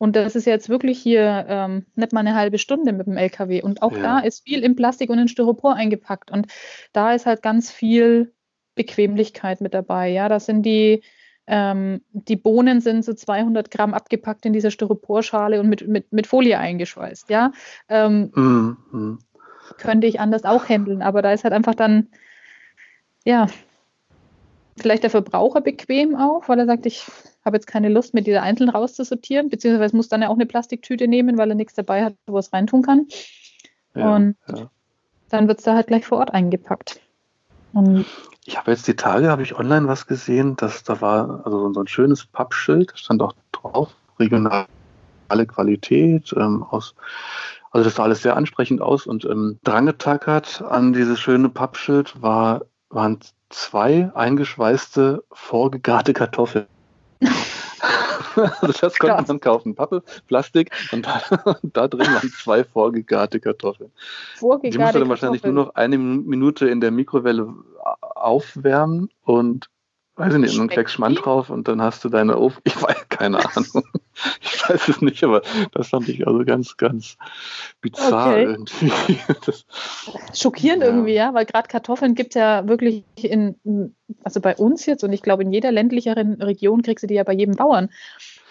Und 0.06 0.16
das 0.16 0.36
ist 0.36 0.46
jetzt 0.46 0.70
wirklich 0.70 1.00
hier 1.00 1.48
ähm, 1.50 1.88
nicht 1.96 2.14
mal 2.14 2.20
eine 2.20 2.36
halbe 2.36 2.60
Stunde 2.60 2.94
mit 2.94 3.08
dem 3.08 3.18
LKW. 3.18 3.64
Und 3.64 3.82
auch 3.82 3.92
ja. 3.92 4.04
da 4.04 4.20
ist 4.20 4.44
viel 4.44 4.64
in 4.64 4.76
Plastik 4.76 5.10
und 5.10 5.18
in 5.18 5.28
Styropor 5.28 5.74
eingepackt. 5.74 6.30
Und 6.30 6.46
da 6.94 7.16
ist 7.16 7.26
halt 7.26 7.42
ganz 7.42 7.72
viel 7.72 8.32
Bequemlichkeit 8.76 9.62
mit 9.62 9.74
dabei. 9.74 10.10
Ja, 10.10 10.30
das 10.30 10.46
sind 10.46 10.62
die, 10.62 11.02
ähm, 11.48 12.02
die 12.12 12.36
Bohnen 12.36 12.82
sind 12.82 13.04
so 13.04 13.16
200 13.16 13.72
Gramm 13.72 13.96
abgepackt 13.96 14.46
in 14.46 14.54
dieser 14.54 14.70
Styroporschale 14.70 15.60
und 15.60 15.70
mit, 15.70 15.88
mit, 15.88 16.14
mit 16.14 16.28
Folie 16.28 16.60
eingeschweißt. 16.60 17.32
Ja, 17.32 17.52
ähm, 17.90 18.32
mhm. 18.36 18.78
mhm. 18.92 19.20
könnte 19.80 20.06
ich 20.06 20.20
anders 20.20 20.44
auch 20.44 20.70
handeln. 20.70 21.02
Aber 21.02 21.24
da 21.24 21.34
ist 21.34 21.44
halt 21.44 21.54
einfach 21.56 21.74
dann, 21.74 22.10
ja, 23.24 23.48
vielleicht 24.78 25.04
der 25.04 25.10
Verbraucher 25.10 25.62
bequem 25.62 26.16
auch, 26.16 26.48
weil 26.48 26.60
er 26.60 26.66
sagt, 26.66 26.86
ich 26.86 27.06
habe 27.44 27.58
jetzt 27.58 27.68
keine 27.68 27.90
Lust, 27.90 28.14
mit 28.14 28.28
dieser 28.28 28.42
einzeln 28.42 28.70
rauszusortieren, 28.70 29.50
beziehungsweise 29.50 29.96
muss 29.96 30.10
dann 30.10 30.22
ja 30.22 30.30
auch 30.30 30.36
eine 30.36 30.46
Plastiktüte 30.46 31.08
nehmen, 31.08 31.38
weil 31.38 31.50
er 31.50 31.56
nichts 31.56 31.76
dabei 31.76 32.04
hat, 32.04 32.16
wo 32.26 32.36
er 32.36 32.40
es 32.40 32.52
reintun 32.52 32.82
kann. 32.82 33.08
Ja, 33.94 34.16
und 34.16 34.36
ja. 34.48 34.70
dann 35.30 35.48
wird 35.48 35.60
es 35.60 35.64
da 35.66 35.76
halt 35.76 35.88
gleich 35.88 36.06
vor 36.06 36.18
Ort 36.18 36.34
eingepackt. 36.34 37.00
Und 37.74 38.06
ich 38.46 38.58
habe 38.58 38.72
jetzt 38.72 38.88
die 38.88 38.96
Tage, 38.96 39.30
habe 39.30 39.44
ich 39.44 39.58
online 39.58 39.88
was 39.88 40.08
gesehen, 40.08 40.56
dass 40.56 40.84
da 40.84 41.02
war 41.02 41.42
also 41.46 41.74
so 41.74 41.80
ein 41.82 41.88
schönes 41.88 42.26
Pappschild, 42.26 42.94
stand 42.96 43.22
auch 43.22 43.34
drauf, 43.52 43.96
regionale 44.20 44.68
Qualität, 45.48 46.34
ähm, 46.38 46.64
aus, 46.64 46.96
also 47.72 47.84
das 47.84 47.96
sah 47.96 48.04
alles 48.04 48.22
sehr 48.22 48.36
ansprechend 48.36 48.82
aus 48.82 49.08
und 49.08 49.26
ähm, 49.26 49.60
drangetackert 49.64 50.62
an 50.62 50.94
dieses 50.94 51.20
schöne 51.20 51.50
Pappschild 51.50 52.22
war, 52.22 52.66
waren 52.90 53.20
zwei 53.56 54.12
eingeschweißte, 54.14 55.24
vorgegarte 55.32 56.14
Kartoffeln. 56.14 56.68
also 58.36 58.74
das 58.82 58.98
konnte 58.98 59.24
man 59.28 59.40
kaufen. 59.40 59.76
Pappe, 59.76 60.04
Plastik 60.28 60.72
und 60.92 61.06
da, 61.06 61.22
und 61.62 61.76
da, 61.76 61.88
drin 61.88 62.08
waren 62.08 62.30
zwei 62.32 62.64
vorgegarte 62.64 63.40
Kartoffeln. 63.40 63.92
Vorgegarte 64.36 64.78
Die 64.78 64.84
musste 64.84 65.00
dann 65.00 65.10
wahrscheinlich 65.10 65.44
nur 65.44 65.54
noch 65.54 65.76
eine 65.76 65.98
Minute 65.98 66.68
in 66.68 66.82
der 66.82 66.92
Mikrowelle 66.92 67.54
aufwärmen 68.02 69.10
und 69.24 69.70
weiß 70.16 70.34
ich 70.34 70.40
nicht, 70.40 70.60
einen 70.60 70.70
Klecks 70.70 70.94
Schmand 70.94 71.24
drauf 71.24 71.50
und 71.50 71.68
dann 71.68 71.82
hast 71.82 72.04
du 72.04 72.10
deine 72.10 72.38
Ofen. 72.38 72.62
Ich 72.66 72.82
weiß 72.82 73.10
keine 73.10 73.38
Ahnung. 73.38 73.84
Ich 74.42 74.70
weiß 74.70 74.88
es 74.88 75.02
nicht, 75.02 75.24
aber 75.24 75.42
das 75.74 75.90
fand 75.90 76.10
ich 76.10 76.26
also 76.26 76.44
ganz, 76.44 76.78
ganz 76.78 77.18
bizarr 77.82 78.32
okay. 78.32 78.44
irgendwie. 78.44 79.20
Das, 79.46 79.66
Schockierend 80.34 80.82
ja. 80.82 80.90
irgendwie, 80.90 81.14
ja, 81.14 81.34
weil 81.34 81.46
gerade 81.46 81.68
Kartoffeln 81.68 82.16
gibt 82.16 82.30
es 82.32 82.36
ja 82.36 82.68
wirklich 82.68 83.04
in, 83.22 83.56
also 84.24 84.40
bei 84.42 84.56
uns 84.56 84.86
jetzt 84.86 85.04
und 85.04 85.14
ich 85.14 85.22
glaube 85.22 85.44
in 85.44 85.52
jeder 85.52 85.72
ländlicheren 85.72 86.42
Region 86.42 86.82
kriegst 86.82 87.04
du 87.04 87.08
die 87.08 87.16
ja 87.16 87.24
bei 87.24 87.34
jedem 87.34 87.56
Bauern. 87.56 87.90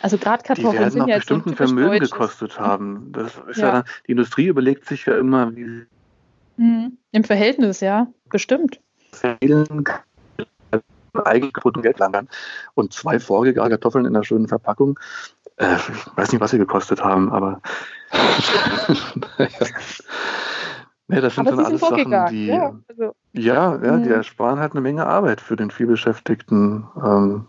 Also 0.02 0.18
gerade 0.18 0.44
Kartoffeln 0.44 0.72
die 0.72 0.78
werden 0.78 0.90
sind 0.90 1.08
ja 1.08 1.16
bestimmt 1.16 1.46
ein 1.46 1.56
Vermögen 1.56 1.98
gekostet 1.98 2.60
haben. 2.60 3.10
Das 3.12 3.32
ist 3.48 3.58
ja. 3.58 3.78
ja. 3.78 3.84
die 4.06 4.12
Industrie 4.12 4.46
überlegt 4.46 4.86
sich 4.86 5.06
ja 5.06 5.16
immer, 5.18 5.54
wie. 5.56 5.86
Mhm. 6.56 6.98
Im 7.10 7.24
Verhältnis, 7.24 7.80
ja, 7.80 8.06
bestimmt 8.28 8.80
Eigenprodukt 11.24 11.84
Geld 11.84 11.98
langern. 11.98 12.28
Und 12.74 12.92
zwei 12.92 13.20
vorgegarte 13.20 13.70
Kartoffeln 13.70 14.04
in 14.04 14.14
einer 14.14 14.24
schönen 14.24 14.48
Verpackung. 14.48 14.98
Äh, 15.57 15.76
ich 15.76 16.16
weiß 16.16 16.32
nicht, 16.32 16.40
was 16.40 16.50
sie 16.50 16.59
gekostet 16.59 17.02
haben, 17.02 17.32
aber. 17.32 17.61
ja, 21.09 21.20
das 21.20 21.34
sind 21.34 21.46
aber 21.46 21.57
dann 21.57 21.66
alles 21.66 21.80
Sachen, 21.80 22.26
die. 22.30 22.46
Ja, 22.46 22.74
also, 22.88 23.14
ja, 23.32 23.76
ja, 23.82 23.96
die 23.98 24.09
mhm. 24.09 24.14
ersparen 24.14 24.59
halt 24.59 24.72
eine 24.72 24.80
Menge 24.80 25.07
Arbeit 25.07 25.40
für 25.40 25.57
den 25.57 25.70
vielbeschäftigten 25.70 26.86
ähm, 27.05 27.46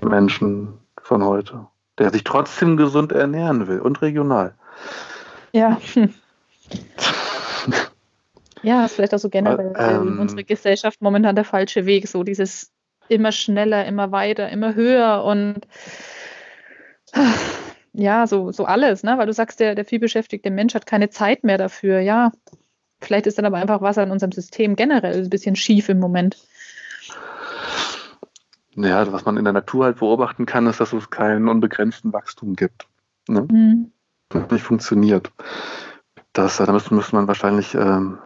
Menschen 0.00 0.78
von 1.02 1.24
heute, 1.24 1.66
der 1.98 2.10
sich 2.10 2.24
trotzdem 2.24 2.76
gesund 2.76 3.12
ernähren 3.12 3.68
will 3.68 3.80
und 3.80 4.02
regional. 4.02 4.54
Ja. 5.52 5.80
Ja, 8.62 8.84
ist 8.84 8.94
vielleicht 8.94 9.14
auch 9.14 9.18
so 9.18 9.30
generell 9.30 9.72
ähm, 9.78 10.18
unsere 10.20 10.44
Gesellschaft 10.44 11.00
momentan 11.00 11.34
der 11.34 11.46
falsche 11.46 11.86
Weg, 11.86 12.06
so 12.08 12.24
dieses 12.24 12.70
immer 13.08 13.32
schneller, 13.32 13.86
immer 13.86 14.12
weiter, 14.12 14.50
immer 14.50 14.74
höher 14.74 15.24
und 15.24 15.66
ja, 17.92 18.26
so, 18.26 18.52
so 18.52 18.64
alles, 18.64 19.02
ne? 19.02 19.18
Weil 19.18 19.26
du 19.26 19.32
sagst, 19.32 19.60
der, 19.60 19.74
der 19.74 19.84
vielbeschäftigte 19.84 20.50
Mensch 20.50 20.74
hat 20.74 20.86
keine 20.86 21.10
Zeit 21.10 21.44
mehr 21.44 21.58
dafür. 21.58 22.00
Ja, 22.00 22.32
vielleicht 23.00 23.26
ist 23.26 23.38
dann 23.38 23.44
aber 23.44 23.58
einfach 23.58 23.80
was 23.80 23.98
an 23.98 24.10
unserem 24.10 24.32
System 24.32 24.76
generell 24.76 25.22
ein 25.22 25.30
bisschen 25.30 25.56
schief 25.56 25.88
im 25.88 25.98
Moment. 25.98 26.36
Ja, 28.76 29.10
was 29.12 29.24
man 29.24 29.36
in 29.36 29.44
der 29.44 29.52
Natur 29.52 29.86
halt 29.86 29.98
beobachten 29.98 30.46
kann, 30.46 30.66
ist, 30.66 30.80
dass 30.80 30.92
es 30.92 31.10
keinen 31.10 31.48
unbegrenzten 31.48 32.12
Wachstum 32.12 32.54
gibt. 32.54 32.86
Ne? 33.28 33.46
Mhm. 33.50 33.92
Das 34.28 34.50
nicht 34.50 34.62
funktioniert. 34.62 35.32
Das, 36.32 36.58
da 36.58 36.70
müsste, 36.70 36.94
müsste 36.94 37.16
man 37.16 37.26
wahrscheinlich 37.26 37.74
ähm, 37.74 38.18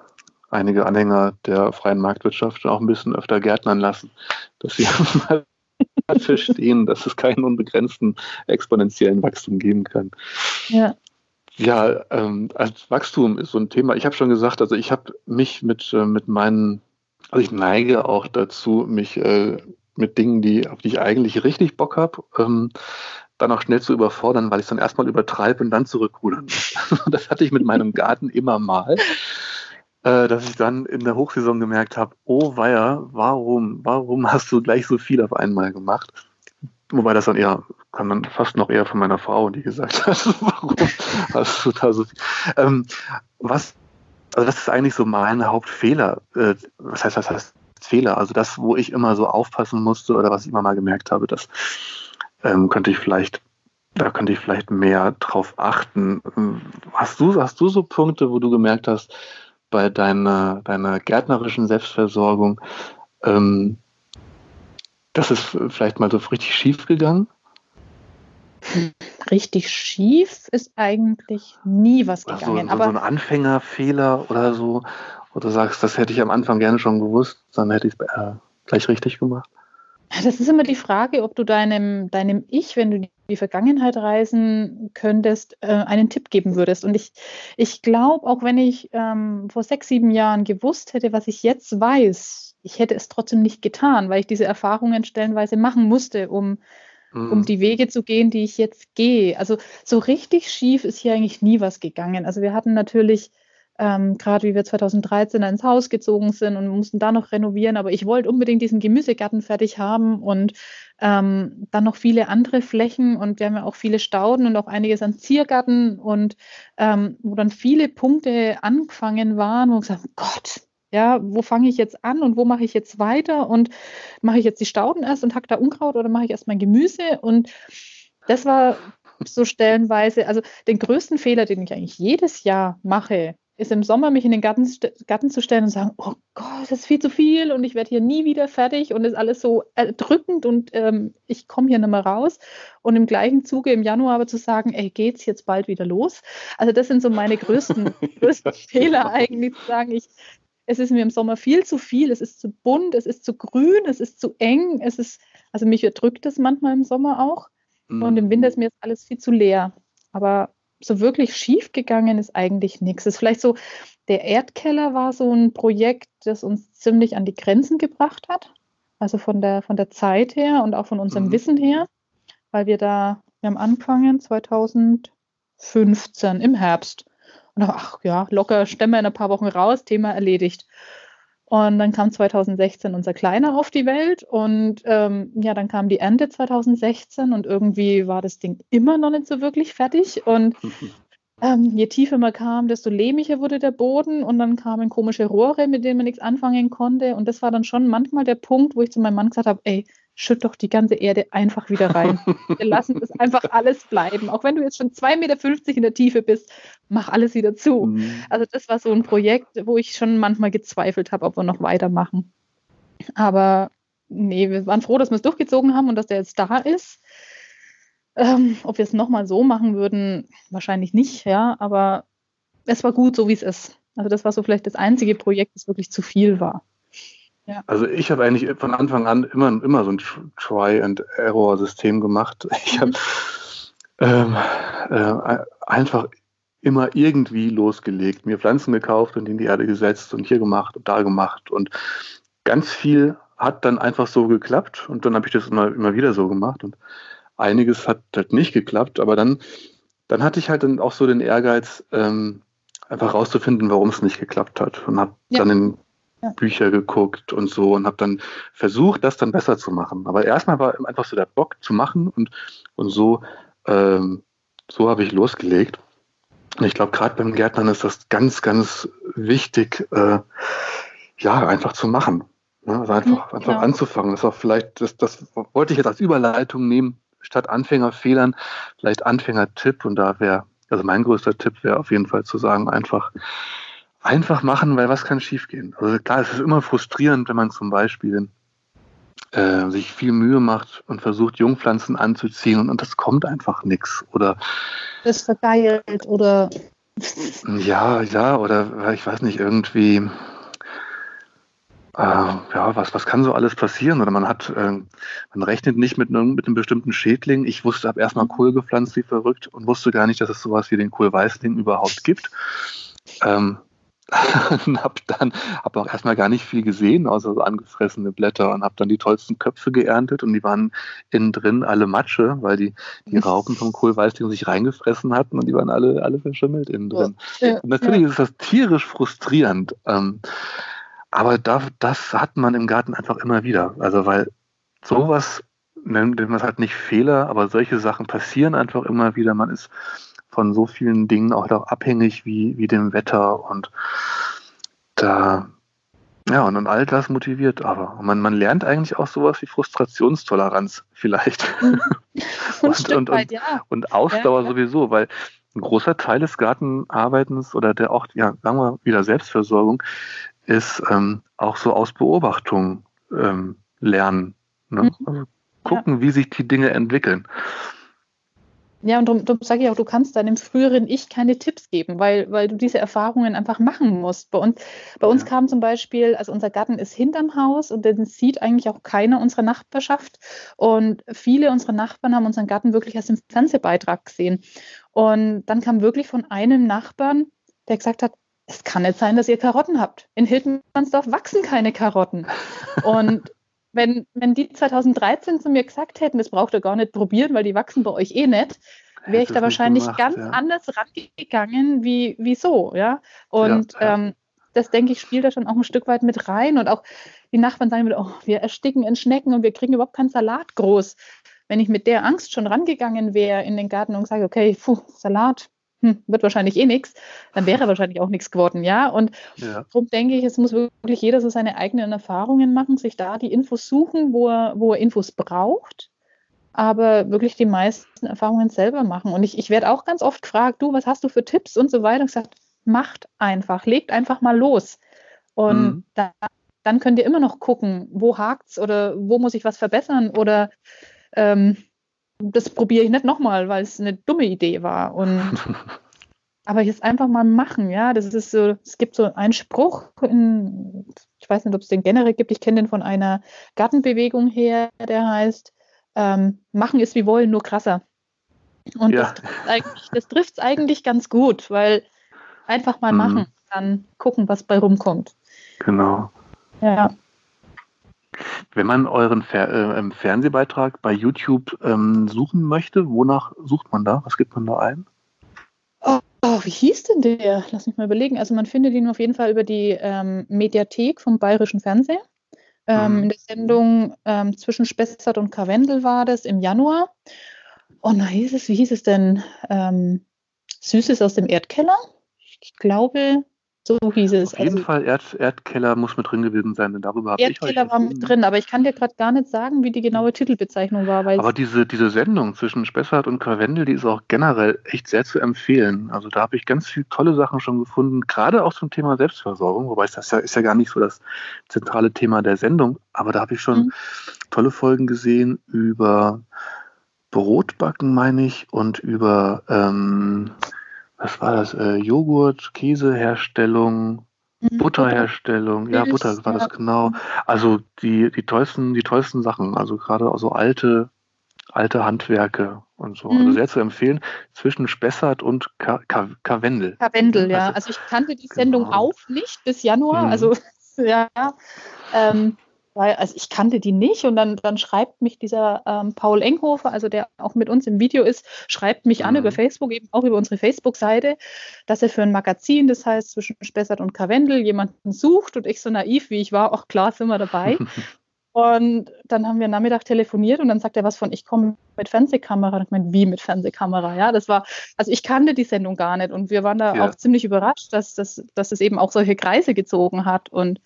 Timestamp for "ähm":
12.10-12.48, 22.38-22.70, 42.56-42.86, 52.42-52.68, 63.24-63.76, 88.92-89.48, 103.78-104.18, 111.00-111.66, 116.76-117.18, 140.72-141.14, 184.86-185.30, 191.40-191.62, 218.16-218.56, 234.00-234.36, 251.92-252.42, 263.66-264.22, 313.22-313.58, 329.86-330.20, 360.90-361.22, 363.16-363.56, 403.94-404.14, 441.14-441.56, 455.96-456.40, 469.78-469.92, 471.62-472.08, 479.78-480.26, 482.66-482.96, 484.04-484.36, 489.50-490.06, 519.48-520.32, 541.92-542.38, 545.64-545.94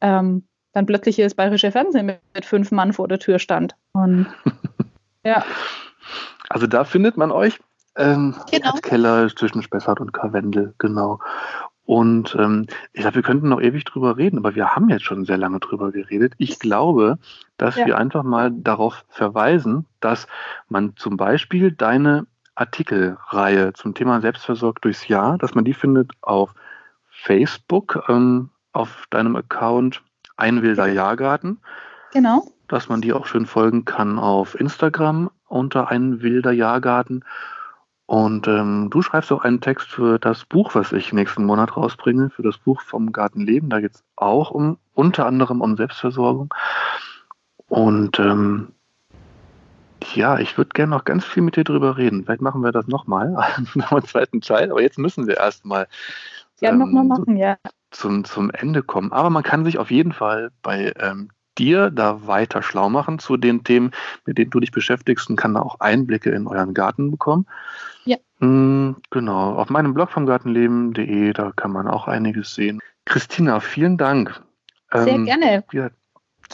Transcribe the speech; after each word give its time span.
ähm, 0.00 0.46
dann 0.72 0.86
plötzlich 0.86 1.16
hier 1.16 1.26
das 1.26 1.34
bayerische 1.34 1.72
Fernsehen 1.72 2.06
mit, 2.06 2.20
mit 2.34 2.44
fünf 2.44 2.70
Mann 2.70 2.92
vor 2.92 3.08
der 3.08 3.18
Tür 3.18 3.38
stand. 3.38 3.74
Und 3.92 4.26
ja. 5.24 5.44
Also 6.48 6.66
da 6.66 6.84
findet 6.84 7.16
man 7.16 7.30
euch. 7.30 7.58
Ähm, 7.96 8.34
genau. 8.50 8.72
Keller 8.82 9.28
zwischen 9.34 9.62
Spessart 9.62 10.00
und 10.00 10.12
Karwendel, 10.12 10.74
genau. 10.78 11.20
Und 11.84 12.36
ähm, 12.38 12.66
ich 12.92 13.00
glaube, 13.00 13.16
wir 13.16 13.22
könnten 13.22 13.48
noch 13.48 13.60
ewig 13.60 13.84
drüber 13.84 14.16
reden, 14.16 14.38
aber 14.38 14.54
wir 14.54 14.76
haben 14.76 14.88
jetzt 14.90 15.04
schon 15.04 15.24
sehr 15.24 15.38
lange 15.38 15.58
drüber 15.58 15.90
geredet. 15.90 16.34
Ich 16.38 16.60
glaube, 16.60 17.18
dass 17.56 17.74
ja. 17.74 17.86
wir 17.86 17.98
einfach 17.98 18.22
mal 18.22 18.52
darauf 18.52 19.04
verweisen, 19.08 19.86
dass 19.98 20.28
man 20.68 20.94
zum 20.94 21.16
Beispiel 21.16 21.72
deine 21.72 22.26
Artikelreihe 22.54 23.72
zum 23.72 23.94
Thema 23.94 24.20
Selbstversorgt 24.20 24.84
durchs 24.84 25.08
Jahr, 25.08 25.36
dass 25.38 25.56
man 25.56 25.64
die 25.64 25.74
findet 25.74 26.12
auf 26.20 26.54
Facebook, 27.08 28.04
ähm, 28.08 28.50
auf 28.72 29.06
deinem 29.10 29.34
Account 29.34 30.00
ein 30.40 30.62
wilder 30.62 30.86
Jahrgarten. 30.86 31.58
Genau. 32.12 32.46
Dass 32.68 32.88
man 32.88 33.00
die 33.00 33.12
auch 33.12 33.26
schön 33.26 33.46
folgen 33.46 33.84
kann 33.84 34.18
auf 34.18 34.58
Instagram 34.58 35.30
unter 35.48 35.88
ein 35.88 36.22
wilder 36.22 36.52
Jahrgarten. 36.52 37.24
Und 38.06 38.48
ähm, 38.48 38.88
du 38.90 39.02
schreibst 39.02 39.30
auch 39.30 39.44
einen 39.44 39.60
Text 39.60 39.88
für 39.88 40.18
das 40.18 40.44
Buch, 40.44 40.74
was 40.74 40.92
ich 40.92 41.12
nächsten 41.12 41.44
Monat 41.44 41.76
rausbringe, 41.76 42.30
für 42.30 42.42
das 42.42 42.58
Buch 42.58 42.80
vom 42.80 43.12
Gartenleben. 43.12 43.70
Da 43.70 43.80
geht 43.80 43.94
es 43.94 44.04
auch 44.16 44.50
um 44.50 44.78
unter 44.94 45.26
anderem 45.26 45.60
um 45.60 45.76
Selbstversorgung. 45.76 46.52
Und 47.68 48.18
ähm, 48.18 48.72
ja, 50.14 50.38
ich 50.40 50.58
würde 50.58 50.70
gerne 50.70 50.90
noch 50.90 51.04
ganz 51.04 51.24
viel 51.24 51.44
mit 51.44 51.54
dir 51.54 51.62
drüber 51.62 51.96
reden. 51.96 52.24
Vielleicht 52.24 52.42
machen 52.42 52.64
wir 52.64 52.72
das 52.72 52.88
nochmal, 52.88 53.30
noch 53.74 53.92
einen 53.92 54.04
zweiten 54.04 54.40
Teil. 54.40 54.72
Aber 54.72 54.82
jetzt 54.82 54.98
müssen 54.98 55.28
wir 55.28 55.36
erstmal 55.36 55.86
ja, 56.60 56.70
ähm, 56.70 56.78
nochmal 56.78 57.04
machen, 57.04 57.36
ja 57.36 57.56
zum, 57.90 58.24
zum 58.24 58.50
Ende 58.50 58.82
kommen. 58.82 59.12
Aber 59.12 59.30
man 59.30 59.42
kann 59.42 59.64
sich 59.64 59.78
auf 59.78 59.90
jeden 59.90 60.12
Fall 60.12 60.50
bei 60.62 60.92
ähm, 60.98 61.30
dir 61.58 61.90
da 61.90 62.26
weiter 62.26 62.62
schlau 62.62 62.88
machen 62.88 63.18
zu 63.18 63.36
den 63.36 63.64
Themen, 63.64 63.90
mit 64.24 64.38
denen 64.38 64.50
du 64.50 64.60
dich 64.60 64.72
beschäftigst 64.72 65.28
und 65.28 65.36
kann 65.36 65.54
da 65.54 65.60
auch 65.60 65.80
Einblicke 65.80 66.30
in 66.30 66.46
euren 66.46 66.74
Garten 66.74 67.10
bekommen. 67.10 67.46
Ja. 68.04 68.16
Mm, 68.38 68.96
genau, 69.10 69.54
auf 69.54 69.70
meinem 69.70 69.94
Blog 69.94 70.10
vom 70.10 70.26
Gartenleben.de, 70.26 71.32
da 71.32 71.52
kann 71.54 71.72
man 71.72 71.86
auch 71.86 72.08
einiges 72.08 72.54
sehen. 72.54 72.80
Christina, 73.04 73.60
vielen 73.60 73.98
Dank. 73.98 74.40
Sehr 74.92 75.08
ähm, 75.08 75.24
gerne. 75.26 75.64
Ja, 75.72 75.90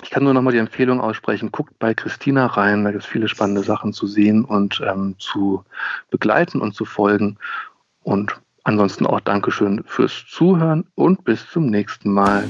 ich 0.03 0.11
kann 0.11 0.24
nur 0.24 0.34
noch 0.34 0.43
mal 0.43 0.51
die 0.51 0.59
Empfehlung 0.59 1.01
aussprechen, 1.01 1.53
guckt 1.53 1.78
bei 1.78 1.95
Christina 1.95 2.47
rein, 2.47 2.84
da 2.84 2.91
gibt 2.91 3.05
es 3.05 3.09
viele 3.09 3.28
spannende 3.28 3.62
Sachen 3.62 3.93
zu 3.93 4.07
sehen 4.07 4.45
und 4.45 4.82
ähm, 4.87 5.14
zu 5.18 5.64
begleiten 6.11 6.61
und 6.61 6.74
zu 6.74 6.84
folgen. 6.84 7.39
Und 8.03 8.41
Ansonsten 8.67 9.07
auch 9.07 9.21
Dankeschön 9.21 9.85
fürs 9.87 10.25
Zuhören 10.29 10.87
und 10.97 11.23
bis 11.23 11.49
zum 11.49 11.67
nächsten 11.67 12.11
Mal. 12.11 12.49